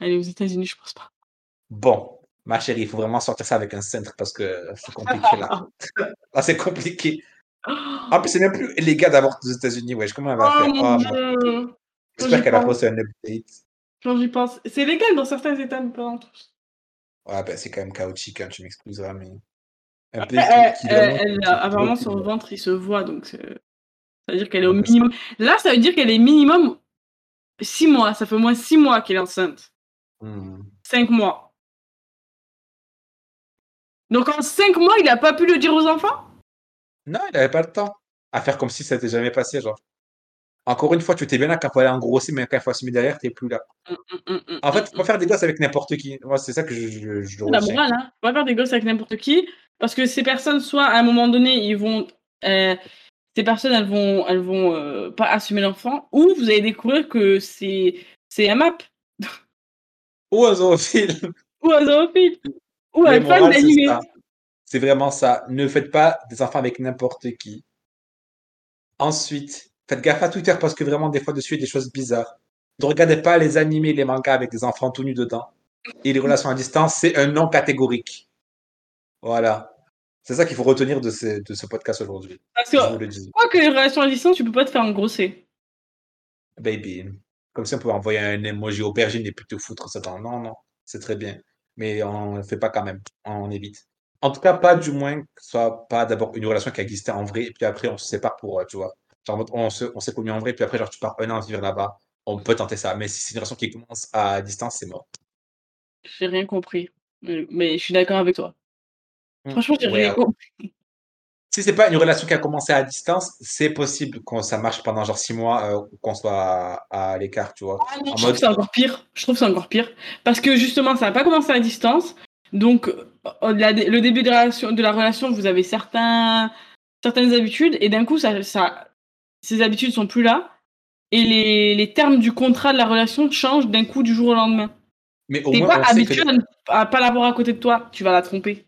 Elle 0.00 0.12
est 0.12 0.16
aux 0.16 0.22
États-Unis, 0.22 0.66
je 0.66 0.76
pense 0.76 0.92
pas. 0.92 1.10
Bon, 1.70 2.18
ma 2.44 2.60
chérie, 2.60 2.82
il 2.82 2.88
faut 2.88 2.96
vraiment 2.96 3.20
sortir 3.20 3.46
ça 3.46 3.56
avec 3.56 3.74
un 3.74 3.82
centre 3.82 4.14
parce 4.16 4.32
que 4.32 4.70
c'est 4.76 4.94
compliqué 4.94 5.36
là. 5.38 5.66
Là, 6.34 6.42
c'est 6.42 6.56
compliqué. 6.56 7.22
En 7.66 8.20
plus, 8.20 8.30
c'est 8.30 8.40
même 8.40 8.52
plus 8.52 8.74
illégal 8.76 9.10
d'avoir 9.12 9.38
aux 9.42 9.48
États-Unis. 9.48 9.94
Wesh, 9.94 10.12
comment 10.12 10.32
elle 10.32 10.38
va 10.38 10.52
Oh 10.66 10.74
faire? 10.74 11.12
Oh. 11.12 11.66
Quand 11.66 11.74
J'espère 12.18 12.42
qu'elle 12.44 12.54
a 12.54 12.60
posté 12.64 12.88
un 12.88 12.96
update. 12.98 13.44
Quand 14.02 14.16
j'y 14.18 14.28
pense. 14.28 14.60
C'est 14.66 14.84
légal 14.84 15.14
dans 15.16 15.24
certains 15.24 15.56
États, 15.58 15.80
mais 15.80 15.92
pas 15.92 16.02
dans 16.02 16.18
tous. 16.18 16.54
Ouais, 17.26 17.42
ben, 17.42 17.56
c'est 17.56 17.70
quand 17.70 17.80
même 17.80 17.92
chaotique, 17.92 18.40
hein, 18.40 18.48
tu 18.48 18.62
m'excuseras, 18.62 19.14
mais. 19.14 19.30
Un 20.12 20.26
elle, 20.30 20.38
euh, 20.38 20.70
qui- 20.80 20.88
apparemment, 21.46 21.96
son 21.96 22.20
ventre, 22.20 22.52
il 22.52 22.58
se 22.58 22.70
voit, 22.70 23.02
donc 23.02 23.26
c'est- 23.26 23.38
ça 23.42 24.32
veut 24.32 24.36
dire 24.38 24.48
qu'elle 24.48 24.62
est 24.64 24.68
au 24.68 24.72
minimum. 24.74 25.10
Là, 25.38 25.58
ça 25.58 25.72
veut 25.72 25.78
dire 25.78 25.94
qu'elle 25.94 26.10
est 26.10 26.18
minimum 26.18 26.78
6 27.60 27.88
mois. 27.88 28.14
Ça 28.14 28.24
fait 28.26 28.36
au 28.36 28.38
moins 28.38 28.54
6 28.54 28.76
mois 28.76 29.00
qu'elle 29.00 29.16
est 29.16 29.20
enceinte. 29.20 29.72
Hmm. 30.20 30.62
5 30.84 31.10
mois. 31.10 31.52
Donc 34.10 34.28
en 34.28 34.42
5 34.42 34.76
mois, 34.76 34.94
il 35.00 35.08
a 35.08 35.16
pas 35.16 35.32
pu 35.32 35.46
le 35.46 35.58
dire 35.58 35.74
aux 35.74 35.86
enfants? 35.86 36.28
Non, 37.06 37.20
il 37.28 37.34
n'avait 37.34 37.50
pas 37.50 37.62
le 37.62 37.72
temps 37.72 37.96
à 38.32 38.40
faire 38.40 38.56
comme 38.58 38.70
si 38.70 38.84
ça 38.84 38.94
n'était 38.94 39.08
jamais 39.08 39.30
passé, 39.30 39.60
genre. 39.60 39.78
Encore 40.66 40.94
une 40.94 41.00
fois, 41.02 41.14
tu 41.14 41.24
étais 41.24 41.36
bien 41.36 41.48
là 41.48 41.58
quand 41.58 41.68
il 41.68 41.74
fallait 41.74 41.90
engrosser, 41.90 42.32
mais 42.32 42.46
quand 42.46 42.56
il 42.56 42.60
faut 42.62 42.70
assumer 42.70 42.90
derrière, 42.90 43.18
tu 43.18 43.26
n'es 43.26 43.32
plus 43.34 43.48
là. 43.48 43.60
Hum, 43.90 43.96
hum, 44.28 44.40
hum, 44.48 44.58
En 44.62 44.72
fait, 44.72 44.88
faut 44.90 44.96
pas 44.96 45.04
faire 45.04 45.18
des 45.18 45.26
gosses 45.26 45.42
avec 45.42 45.60
n'importe 45.60 45.96
qui. 45.96 46.18
Moi, 46.24 46.38
c'est 46.38 46.54
ça 46.54 46.62
que 46.62 46.74
je, 46.74 46.88
je, 46.88 47.22
je. 47.22 47.44
La 47.44 47.60
morale, 47.60 47.92
hein. 47.92 48.10
Faut 48.14 48.28
pas 48.28 48.32
faire 48.32 48.44
des 48.44 48.54
gosses 48.54 48.72
avec 48.72 48.84
n'importe 48.84 49.16
qui. 49.16 49.46
Parce 49.78 49.94
que 49.94 50.06
ces 50.06 50.22
personnes, 50.22 50.60
soit 50.60 50.84
à 50.86 50.98
un 50.98 51.02
moment 51.02 51.28
donné, 51.28 51.66
ils 51.66 51.76
vont. 51.76 52.06
euh, 52.44 52.76
ces 53.36 53.42
personnes, 53.42 53.72
elles 53.72 53.88
vont, 53.88 54.26
elles 54.28 54.38
vont 54.38 54.74
euh, 54.74 55.10
pas 55.10 55.26
assumer 55.26 55.60
l'enfant, 55.60 56.08
ou 56.12 56.32
vous 56.36 56.44
allez 56.44 56.60
découvrir 56.60 57.08
que 57.08 57.40
c'est 57.40 57.96
c'est 58.28 58.48
un 58.48 58.54
map. 58.54 58.78
Ou 60.30 60.46
un 60.46 60.54
zoophile. 60.54 61.14
Ou 61.62 61.72
un 61.72 61.84
zoophile. 61.84 62.38
Ou 62.94 63.06
un 63.06 63.20
fan 63.20 63.50
d'animé. 63.50 63.86
C'est 64.64 64.78
vraiment 64.78 65.10
ça. 65.10 65.44
Ne 65.48 65.68
faites 65.68 65.90
pas 65.90 66.18
des 66.30 66.40
enfants 66.42 66.58
avec 66.58 66.78
n'importe 66.78 67.26
qui. 67.38 67.64
Ensuite, 68.98 69.70
faites 69.88 70.00
gaffe 70.00 70.22
à 70.22 70.28
Twitter 70.28 70.54
parce 70.60 70.74
que 70.74 70.84
vraiment, 70.84 71.08
des 71.08 71.20
fois, 71.20 71.32
dessus, 71.32 71.54
il 71.54 71.58
y 71.58 71.62
a 71.62 71.66
des 71.66 71.70
choses 71.70 71.90
bizarres. 71.92 72.38
Ne 72.80 72.86
regardez 72.86 73.16
pas 73.22 73.38
les 73.38 73.56
animés, 73.56 73.92
les 73.92 74.04
mangas 74.04 74.34
avec 74.34 74.50
des 74.50 74.64
enfants 74.64 74.90
tout 74.90 75.04
nus 75.04 75.14
dedans. 75.14 75.46
Et 76.02 76.12
les 76.12 76.20
relations 76.20 76.48
à 76.48 76.54
distance, 76.54 76.94
c'est 76.94 77.16
un 77.16 77.26
non 77.26 77.48
catégorique. 77.48 78.28
Voilà. 79.22 79.74
C'est 80.22 80.34
ça 80.34 80.46
qu'il 80.46 80.56
faut 80.56 80.62
retenir 80.62 81.00
de 81.00 81.10
ce, 81.10 81.42
de 81.42 81.54
ce 81.54 81.66
podcast 81.66 82.00
aujourd'hui. 82.00 82.40
Parce 82.54 82.70
Je 82.70 82.96
que, 82.98 83.04
dis. 83.04 83.30
quoi 83.30 83.48
que 83.48 83.58
les 83.58 83.68
relations 83.68 84.00
à 84.00 84.08
distance, 84.08 84.36
tu 84.36 84.44
peux 84.44 84.52
pas 84.52 84.64
te 84.64 84.70
faire 84.70 84.82
engrosser. 84.82 85.46
Baby. 86.58 87.04
Comme 87.52 87.66
si 87.66 87.74
on 87.74 87.78
pouvait 87.78 87.94
envoyer 87.94 88.18
un 88.18 88.42
emoji 88.42 88.82
aubergine 88.82 89.26
et 89.26 89.32
puis 89.32 89.46
te 89.46 89.58
foutre 89.58 89.88
ça 89.88 90.00
dans. 90.00 90.18
Non, 90.18 90.40
non, 90.40 90.54
c'est 90.84 90.98
très 91.00 91.16
bien. 91.16 91.38
Mais 91.76 92.02
on 92.02 92.36
ne 92.38 92.42
fait 92.42 92.56
pas 92.56 92.70
quand 92.70 92.82
même. 92.82 93.00
On 93.24 93.50
évite. 93.50 93.86
En 94.22 94.30
tout 94.30 94.40
cas, 94.40 94.54
pas 94.54 94.74
du 94.74 94.90
moins 94.90 95.20
que 95.20 95.42
ce 95.42 95.50
soit 95.50 95.86
pas 95.88 96.06
d'abord 96.06 96.32
une 96.34 96.46
relation 96.46 96.70
qui 96.70 96.80
existait 96.80 97.12
en 97.12 97.24
vrai, 97.24 97.42
et 97.44 97.52
puis 97.52 97.66
après 97.66 97.88
on 97.88 97.98
se 97.98 98.06
sépare 98.06 98.36
pour, 98.36 98.58
euh, 98.58 98.64
tu 98.64 98.76
vois. 98.78 98.94
Genre, 99.26 99.44
on 99.52 99.70
se- 99.70 99.90
on 99.94 100.00
s'est 100.00 100.12
connu 100.12 100.30
en 100.30 100.38
vrai, 100.38 100.52
puis 100.52 100.64
après, 100.64 100.78
genre, 100.78 100.90
tu 100.90 100.98
pars 100.98 101.14
un 101.18 101.30
an 101.30 101.40
vivre 101.40 101.60
là-bas. 101.60 101.98
On 102.26 102.38
peut 102.38 102.54
tenter 102.54 102.76
ça. 102.76 102.94
Mais 102.94 103.08
si 103.08 103.20
c'est 103.20 103.32
une 103.34 103.38
relation 103.38 103.56
qui 103.56 103.70
commence 103.70 104.08
à 104.12 104.40
distance, 104.42 104.76
c'est 104.78 104.86
mort. 104.86 105.06
J'ai 106.04 106.26
rien 106.26 106.46
compris. 106.46 106.90
Mais, 107.22 107.78
je 107.78 107.82
suis 107.82 107.94
d'accord 107.94 108.18
avec 108.18 108.34
toi. 108.36 108.54
Franchement, 109.48 109.76
j'ai 109.80 109.88
Ouais, 109.88 110.04
rien 110.04 110.14
compris. 110.14 110.48
Si 111.54 111.62
c'est 111.62 111.74
pas 111.74 111.88
une 111.88 111.96
relation 111.96 112.26
qui 112.26 112.34
a 112.34 112.38
commencé 112.38 112.72
à 112.72 112.82
distance, 112.82 113.32
c'est 113.40 113.70
possible 113.70 114.20
que 114.24 114.42
ça 114.42 114.58
marche 114.58 114.82
pendant 114.82 115.04
genre 115.04 115.16
six 115.18 115.32
mois 115.32 115.64
euh, 115.70 115.86
ou 115.92 115.96
qu'on 116.02 116.14
soit 116.14 116.32
à, 116.90 117.12
à 117.12 117.18
l'écart, 117.18 117.54
tu 117.54 117.64
vois. 117.64 117.78
Ah 117.92 117.98
non, 118.04 118.12
En 118.12 118.16
je 118.16 118.22
trouve 118.22 118.22
mode, 118.26 118.32
que 118.34 118.38
c'est 118.40 118.46
encore 118.46 118.70
pire. 118.72 119.06
Je 119.14 119.22
trouve 119.22 119.36
c'est 119.38 119.44
encore 119.44 119.68
pire. 119.68 119.88
Parce 120.24 120.40
que 120.40 120.56
justement, 120.56 120.96
ça 120.96 121.06
n'a 121.06 121.12
pas 121.12 121.22
commencé 121.24 121.52
à 121.52 121.60
distance. 121.60 122.16
Donc, 122.52 122.90
la- 123.42 123.72
le 123.72 124.00
début 124.00 124.22
de 124.22 124.30
la 124.30 124.40
relation, 124.42 124.72
de 124.72 124.82
la 124.82 124.92
relation, 124.92 125.30
vous 125.30 125.46
avez 125.46 125.62
certains, 125.62 126.50
certaines 127.02 127.32
habitudes. 127.32 127.76
Et 127.80 127.88
d'un 127.88 128.04
coup, 128.04 128.18
ça, 128.18 128.42
ça, 128.42 128.88
ces 129.44 129.62
habitudes 129.62 129.92
sont 129.92 130.06
plus 130.06 130.22
là. 130.22 130.50
Et 131.12 131.22
les, 131.22 131.74
les 131.76 131.92
termes 131.92 132.18
du 132.18 132.32
contrat 132.32 132.72
de 132.72 132.78
la 132.78 132.86
relation 132.86 133.30
changent 133.30 133.68
d'un 133.68 133.84
coup 133.84 134.02
du 134.02 134.14
jour 134.14 134.28
au 134.28 134.34
lendemain. 134.34 134.74
mais 135.28 135.44
au 135.44 135.52
T'es 135.52 135.58
moins, 135.58 135.68
pas 135.68 135.80
on 135.80 135.84
sait 135.84 135.90
habitué 135.92 136.16
que. 136.22 136.28
à, 136.28 136.32
ne- 136.32 136.40
à 136.68 136.86
pas 136.86 137.00
l'avoir 137.00 137.26
à 137.26 137.32
côté 137.34 137.52
de 137.52 137.58
toi. 137.58 137.88
Tu 137.92 138.02
vas 138.02 138.10
la 138.12 138.22
tromper. 138.22 138.66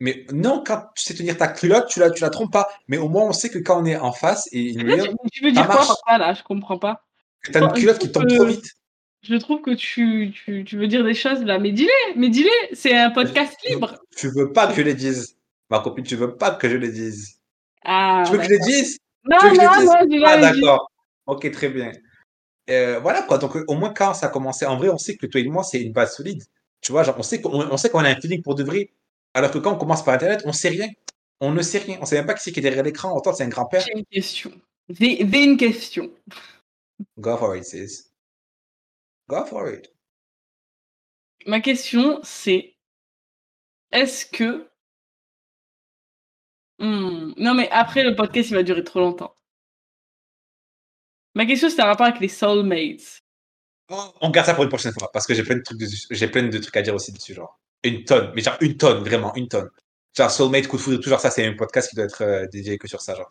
Mais 0.00 0.24
non, 0.32 0.62
quand 0.66 0.82
tu 0.96 1.04
sais 1.04 1.14
tenir 1.14 1.36
ta 1.36 1.48
culotte, 1.48 1.88
tu 1.88 2.00
la, 2.00 2.10
tu 2.10 2.22
la 2.22 2.30
trompes 2.30 2.52
pas. 2.52 2.68
Mais 2.88 2.96
au 2.98 3.08
moins, 3.08 3.24
on 3.24 3.32
sait 3.32 3.48
que 3.50 3.58
quand 3.58 3.80
on 3.82 3.84
est 3.84 3.96
en 3.96 4.12
face 4.12 4.48
et 4.52 4.72
Là, 4.72 5.02
tu, 5.04 5.10
tu 5.32 5.44
veux 5.44 5.52
dire 5.52 5.66
quoi 5.66 5.76
par 5.76 5.96
ça, 6.06 6.18
là? 6.18 6.34
Je 6.34 6.42
comprends 6.42 6.78
pas. 6.78 7.04
que 7.42 7.52
t'as 7.52 7.60
une 7.60 7.72
culotte 7.72 7.98
qui 7.98 8.10
tombe 8.10 8.26
que- 8.28 8.34
trop 8.34 8.44
vite. 8.46 8.66
Je 9.22 9.36
trouve 9.36 9.62
que 9.62 9.70
tu, 9.74 10.32
tu, 10.34 10.64
tu 10.64 10.76
veux 10.76 10.86
dire 10.86 11.02
des 11.02 11.14
choses 11.14 11.42
là. 11.44 11.58
Mais 11.58 11.70
dis-les, 11.72 12.14
mais 12.16 12.28
dis-les. 12.28 12.74
C'est 12.74 12.94
un 12.96 13.10
podcast 13.10 13.56
libre. 13.68 13.94
Tu 14.16 14.28
veux 14.28 14.52
pas 14.52 14.66
que 14.66 14.74
je 14.74 14.82
les 14.82 14.94
dise. 14.94 15.36
Ma 15.70 15.80
copine, 15.80 16.04
tu 16.04 16.16
veux 16.16 16.36
pas 16.36 16.50
que 16.50 16.68
je 16.68 16.76
les 16.76 16.90
dise. 16.90 17.40
Ah, 17.84 18.22
tu 18.26 18.32
veux 18.32 18.38
que 18.38 18.44
je 18.44 18.50
les 18.50 18.58
dise? 18.58 18.98
Non, 19.24 19.38
Tu 19.40 19.46
je 19.48 19.54
non, 19.54 19.84
non, 19.84 20.10
j'ai 20.10 20.24
Ah, 20.24 20.40
jamais 20.40 20.52
dit. 20.52 20.60
d'accord. 20.60 20.90
Ok, 21.26 21.50
très 21.50 21.68
bien. 21.70 21.92
Euh, 22.70 22.98
voilà 23.00 23.22
quoi. 23.22 23.38
Donc, 23.38 23.56
euh, 23.56 23.64
au 23.68 23.74
moins, 23.74 23.92
quand 23.92 24.14
ça 24.14 24.26
a 24.26 24.28
commencé, 24.30 24.66
en 24.66 24.76
vrai, 24.76 24.88
on 24.88 24.98
sait 24.98 25.16
que 25.16 25.26
toi 25.26 25.40
et 25.40 25.44
moi, 25.48 25.64
c'est 25.64 25.80
une 25.82 25.92
base 25.92 26.14
solide. 26.16 26.42
Tu 26.80 26.92
vois, 26.92 27.02
genre, 27.02 27.16
on 27.18 27.22
sait 27.22 27.40
qu'on 27.40 27.50
on 27.52 27.76
sait 27.76 27.90
qu'on 27.90 28.00
a 28.04 28.08
un 28.10 28.20
feeling 28.20 28.42
pour 28.42 28.54
de 28.54 28.64
vrai. 28.64 28.90
Alors 29.34 29.50
que 29.50 29.58
quand 29.58 29.72
on 29.72 29.78
commence 29.78 30.04
par 30.04 30.14
Internet, 30.14 30.42
on 30.44 30.52
sait 30.52 30.68
rien. 30.68 30.88
On 31.40 31.50
ne 31.52 31.62
sait 31.62 31.78
rien. 31.78 31.98
On 32.00 32.04
sait 32.04 32.16
même 32.16 32.26
pas 32.26 32.34
qui 32.34 32.42
c'est 32.42 32.52
qui 32.52 32.60
est 32.60 32.62
derrière 32.62 32.84
l'écran. 32.84 33.14
Autant 33.16 33.32
c'est 33.34 33.44
un 33.44 33.48
grand-père. 33.48 33.80
J'ai 33.82 33.98
une 33.98 34.04
question. 34.06 34.52
J'ai 34.88 35.22
une 35.22 35.56
question. 35.56 36.10
Go 37.18 37.36
for 37.36 37.56
it, 37.56 37.64
sis. 37.64 38.10
Go 39.28 39.44
for 39.46 39.68
it. 39.68 39.90
Ma 41.46 41.60
question, 41.60 42.20
c'est 42.22 42.74
est-ce 43.92 44.24
que. 44.26 44.66
Hmm, 46.78 47.32
Non, 47.36 47.54
mais 47.54 47.68
après, 47.70 48.02
le 48.02 48.14
podcast, 48.14 48.50
il 48.50 48.54
va 48.54 48.62
durer 48.62 48.84
trop 48.84 49.00
longtemps. 49.00 49.34
Ma 51.34 51.46
question, 51.46 51.68
c'est 51.68 51.80
un 51.80 51.86
rapport 51.86 52.06
avec 52.06 52.20
les 52.20 52.28
soulmates. 52.28 53.20
On 53.88 54.30
garde 54.30 54.46
ça 54.46 54.54
pour 54.54 54.64
une 54.64 54.70
prochaine 54.70 54.92
fois 54.92 55.10
parce 55.12 55.26
que 55.26 55.34
j'ai 55.34 55.42
plein 55.42 55.56
de 55.56 55.62
trucs, 55.62 55.78
j'ai 56.10 56.28
plein 56.28 56.44
de 56.44 56.58
trucs 56.58 56.76
à 56.76 56.80
dire 56.82 56.94
aussi 56.94 57.12
dessus, 57.12 57.34
genre 57.34 57.58
une 57.82 58.02
tonne, 58.04 58.32
mais 58.34 58.40
genre 58.40 58.56
une 58.60 58.76
tonne, 58.78 59.04
vraiment 59.04 59.34
une 59.34 59.46
tonne. 59.48 59.68
Genre 60.16 60.30
Soulmate, 60.30 60.68
coup 60.68 60.76
de 60.78 60.82
foudre, 60.82 61.00
tout 61.00 61.10
genre 61.10 61.20
ça, 61.20 61.30
c'est 61.30 61.44
un 61.46 61.54
podcast 61.54 61.90
qui 61.90 61.96
doit 61.96 62.06
être 62.06 62.22
euh, 62.22 62.46
dédié 62.46 62.78
que 62.78 62.88
sur 62.88 63.02
ça, 63.02 63.14
genre. 63.14 63.28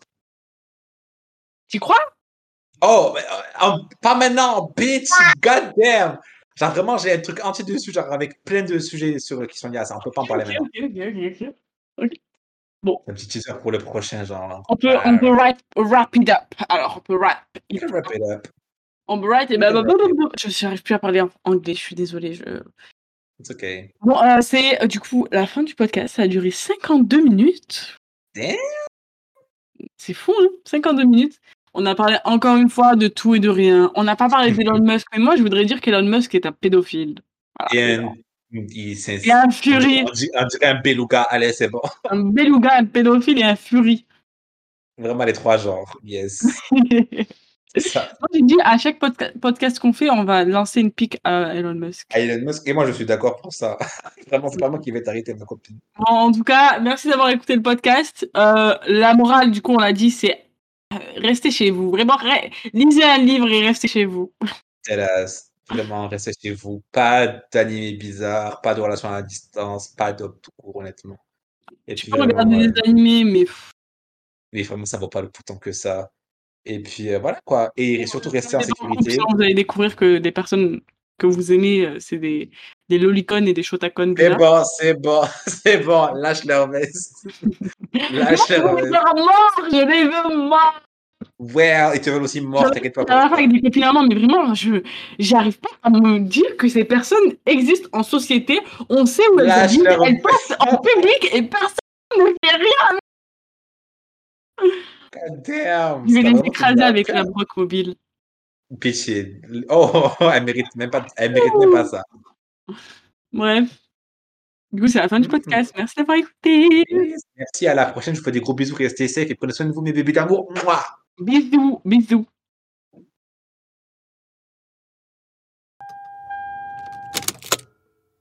Tu 1.68 1.80
crois? 1.80 1.98
Oh, 2.82 3.16
euh, 3.16 3.20
en- 3.60 3.88
pas 4.00 4.14
maintenant, 4.14 4.70
bitch, 4.76 5.08
goddamn. 5.40 6.20
Genre 6.56 6.70
vraiment, 6.70 6.98
j'ai 6.98 7.12
un 7.12 7.20
truc 7.20 7.44
entier 7.44 7.64
dessus, 7.64 7.90
genre 7.92 8.12
avec 8.12 8.44
plein 8.44 8.62
de 8.62 8.78
sujets 8.78 9.18
sur 9.18 9.44
qui 9.48 9.58
sont 9.58 9.70
liés 9.70 9.78
à 9.78 9.84
ça. 9.86 9.96
On 9.96 10.00
peut 10.00 10.12
pas 10.12 10.22
en 10.22 10.26
parler 10.26 10.44
Ok, 10.44 10.48
maintenant. 10.52 10.68
ok, 10.84 11.52
ok, 11.98 12.10
ok. 12.84 13.02
Un 13.08 13.14
petit 13.14 13.28
teaser 13.28 13.54
pour 13.60 13.72
le 13.72 13.78
prochain, 13.78 14.24
genre. 14.24 14.62
On 14.68 14.76
peut, 14.76 14.96
on 15.04 15.18
peut 15.18 15.30
wrap, 15.30 15.58
wrap 15.76 16.14
it 16.16 16.28
up. 16.30 16.54
Alors, 16.68 16.96
on 16.98 17.00
peut 17.00 17.16
wrap 17.16 17.44
it 17.70 17.80
can 17.80 17.92
wrap 17.92 18.06
it 18.14 18.22
up. 18.22 18.48
On 19.06 19.20
peut 19.20 19.28
wrap 19.28 19.50
it. 19.50 19.58
bah. 19.58 19.72
Je 20.36 20.64
n'arrive 20.64 20.82
plus 20.82 20.94
à 20.94 20.98
parler 20.98 21.20
en 21.20 21.30
anglais, 21.44 21.74
je 21.74 21.80
suis 21.80 21.94
désolée. 21.94 22.34
Je... 22.34 22.62
It's 23.40 23.50
okay. 23.50 23.92
Bon, 24.00 24.20
euh, 24.22 24.40
c'est 24.40 24.82
euh, 24.82 24.86
du 24.86 25.00
coup 25.00 25.26
la 25.32 25.46
fin 25.46 25.62
du 25.62 25.74
podcast. 25.74 26.16
Ça 26.16 26.22
a 26.22 26.28
duré 26.28 26.50
52 26.50 27.22
minutes. 27.22 27.96
Damn. 28.34 28.56
C'est 29.96 30.14
fou, 30.14 30.32
hein 30.40 30.48
52 30.64 31.04
minutes. 31.04 31.40
On 31.74 31.84
a 31.86 31.94
parlé 31.94 32.18
encore 32.24 32.56
une 32.56 32.70
fois 32.70 32.94
de 32.94 33.08
tout 33.08 33.34
et 33.34 33.40
de 33.40 33.48
rien. 33.48 33.90
On 33.96 34.04
n'a 34.04 34.14
pas 34.14 34.28
parlé 34.28 34.52
d'Elon 34.52 34.78
Musk, 34.82 35.08
mais 35.12 35.18
moi 35.18 35.36
je 35.36 35.42
voudrais 35.42 35.64
dire 35.64 35.80
qu'Elon 35.80 36.04
Musk 36.04 36.34
est 36.34 36.46
un 36.46 36.52
pédophile. 36.52 37.20
Voilà. 37.58 37.74
Et 37.74 37.94
un, 37.96 38.14
il, 38.54 38.96
Il 38.96 39.28
est 39.28 39.30
un 39.32 39.50
furie, 39.50 39.86
dirait- 39.86 40.04
on 40.08 40.12
dirait- 40.12 40.30
on 40.42 40.46
dirait 40.46 40.66
un 40.66 40.80
beluga. 40.80 41.22
Allez, 41.22 41.52
c'est 41.52 41.68
bon. 41.68 41.80
un 42.10 42.22
beluga, 42.30 42.76
un 42.78 42.84
pédophile 42.84 43.38
et 43.40 43.42
un 43.44 43.56
furie. 43.56 44.06
Vraiment 44.96 45.24
les 45.24 45.32
trois 45.32 45.56
genres. 45.58 45.98
Yes. 46.04 46.46
Ça. 47.76 48.08
Moi, 48.20 48.28
j'ai 48.32 48.42
dit 48.42 48.54
à 48.62 48.78
chaque 48.78 49.00
podca- 49.00 49.36
podcast 49.40 49.80
qu'on 49.80 49.92
fait, 49.92 50.08
on 50.08 50.22
va 50.22 50.44
lancer 50.44 50.80
une 50.80 50.92
pique 50.92 51.18
à 51.24 51.52
Elon 51.56 51.74
Musk. 51.74 52.06
à 52.14 52.20
Elon 52.20 52.46
Musk. 52.46 52.62
Et 52.68 52.72
moi, 52.72 52.86
je 52.86 52.92
suis 52.92 53.04
d'accord 53.04 53.36
pour 53.38 53.52
ça. 53.52 53.76
Vraiment, 54.28 54.48
c'est 54.48 54.60
pas 54.60 54.68
moi 54.68 54.78
qui 54.78 54.92
vais 54.92 55.02
t'arrêter, 55.02 55.34
ma 55.34 55.44
copine. 55.44 55.78
Bon, 55.98 56.04
en 56.14 56.30
tout 56.30 56.44
cas, 56.44 56.78
merci 56.78 57.08
d'avoir 57.08 57.30
écouté 57.30 57.56
le 57.56 57.62
podcast. 57.62 58.30
Euh, 58.36 58.76
la 58.86 59.14
morale, 59.14 59.50
du 59.50 59.60
coup, 59.60 59.72
on 59.72 59.78
l'a 59.78 59.92
dit, 59.92 60.12
c'est 60.12 60.44
euh, 60.92 60.98
restez 61.16 61.50
chez 61.50 61.70
vous. 61.70 61.90
Vraiment, 61.90 62.14
re- 62.16 62.52
lisez 62.72 63.02
un 63.02 63.18
livre 63.18 63.48
et 63.48 63.66
restez 63.66 63.88
chez 63.88 64.04
vous. 64.04 64.32
Hélas, 64.88 65.50
vraiment, 65.68 66.08
restez 66.08 66.32
chez 66.40 66.52
vous. 66.52 66.82
Pas 66.92 67.26
d'animé 67.52 67.92
bizarre, 67.92 68.60
pas 68.60 68.74
de 68.74 68.80
relation 68.80 69.08
à 69.10 69.22
distance, 69.22 69.88
pas 69.88 70.12
d'op 70.12 70.40
tout 70.42 70.50
court, 70.56 70.76
honnêtement. 70.76 71.18
Et 71.86 71.94
Tu 71.94 72.04
puis, 72.04 72.12
peux 72.12 72.18
vraiment, 72.18 72.32
regarder 72.42 72.68
des 72.68 72.80
animés, 72.84 73.24
mais 73.24 73.46
mais 74.52 74.62
vraiment, 74.62 74.84
ça 74.84 74.98
vaut 74.98 75.08
pas 75.08 75.20
le 75.20 75.28
coup 75.28 75.42
tant 75.44 75.56
que 75.56 75.72
ça. 75.72 76.12
Et 76.64 76.80
puis, 76.80 77.12
euh, 77.12 77.18
voilà, 77.18 77.40
quoi. 77.44 77.72
Et 77.76 78.06
surtout, 78.06 78.30
rester 78.30 78.56
en 78.56 78.60
sécurité. 78.60 79.18
vous 79.34 79.42
allez 79.42 79.54
découvrir 79.54 79.96
que 79.96 80.18
des 80.18 80.30
personnes 80.32 80.80
que 81.18 81.26
vous 81.26 81.52
aimez, 81.52 81.86
euh, 81.86 81.98
c'est 82.00 82.18
des, 82.18 82.50
des 82.88 82.98
lolicones 82.98 83.46
et 83.48 83.52
des 83.52 83.62
shotacones 83.62 84.14
C'est 84.16 84.34
bon, 84.36 84.62
c'est 84.64 84.94
bon, 84.94 85.22
c'est 85.46 85.78
bon. 85.78 86.06
Lâche 86.14 86.44
leur 86.44 86.68
veste. 86.70 87.26
Lâche 88.12 88.40
Je 88.48 88.54
leur 88.54 88.74
les 88.76 88.82
veste. 88.82 88.94
je 89.72 89.86
les 89.86 90.04
veux 90.04 90.36
morts. 90.48 90.80
Ouais, 91.38 91.74
ils 91.94 92.00
te 92.00 92.10
veulent 92.10 92.22
aussi 92.22 92.40
mort, 92.40 92.70
t'inquiète 92.70 92.94
pas. 92.94 93.04
Fin 93.06 93.32
avec 93.32 93.50
des 93.50 93.60
copines 93.60 93.84
mais 94.08 94.14
vraiment, 94.14 94.54
je 94.54 94.82
j'arrive 95.18 95.58
pas 95.58 95.70
à 95.82 95.90
me 95.90 96.20
dire 96.20 96.56
que 96.56 96.68
ces 96.68 96.84
personnes 96.84 97.34
existent 97.46 97.88
en 97.92 98.02
société. 98.02 98.60
On 98.88 99.06
sait 99.06 99.22
où 99.34 99.40
elles 99.40 99.46
leur 99.46 100.06
elles 100.06 100.20
passent 100.20 100.56
en 100.60 100.78
public 100.78 101.30
et 101.32 101.42
personne 101.42 101.76
ne 102.18 102.26
fait 102.26 102.56
rien. 102.56 102.98
God 105.12 105.42
damn. 105.42 106.08
Je 106.08 106.14
vais 106.14 106.22
les 106.22 106.38
écraser 106.40 106.82
avec 106.82 107.08
la 107.08 107.24
broque 107.24 107.56
mobile. 107.56 107.94
Pitié. 108.80 109.40
Oh, 109.68 110.08
elle 110.20 110.44
mérite 110.44 110.74
même 110.76 110.90
pas, 110.90 111.06
elle 111.16 111.32
mérite 111.32 111.54
même 111.54 111.70
pas 111.72 111.84
ça. 111.84 112.02
Bref. 113.32 113.68
Du 114.72 114.80
coup, 114.82 114.88
c'est 114.88 114.98
la 114.98 115.08
fin 115.08 115.20
du 115.20 115.28
Mhm. 115.28 115.32
podcast. 115.32 115.72
Merci 115.76 115.94
d'avoir 115.96 116.18
écouté. 116.18 116.84
Merci, 117.36 117.68
à 117.68 117.74
la 117.74 117.86
prochaine. 117.86 118.14
Je 118.14 118.18
vous 118.18 118.24
fais 118.24 118.32
des 118.32 118.40
gros 118.40 118.54
bisous. 118.54 118.74
Restez 118.74 119.06
safe 119.06 119.30
et 119.30 119.34
prenez 119.36 119.52
soin 119.52 119.66
de 119.66 119.72
vous, 119.72 119.82
mes 119.82 119.92
bébés 119.92 120.10
d'amour. 120.12 120.50
Mouah 120.50 120.84
Bisous, 121.18 121.80
bisous. 121.84 122.24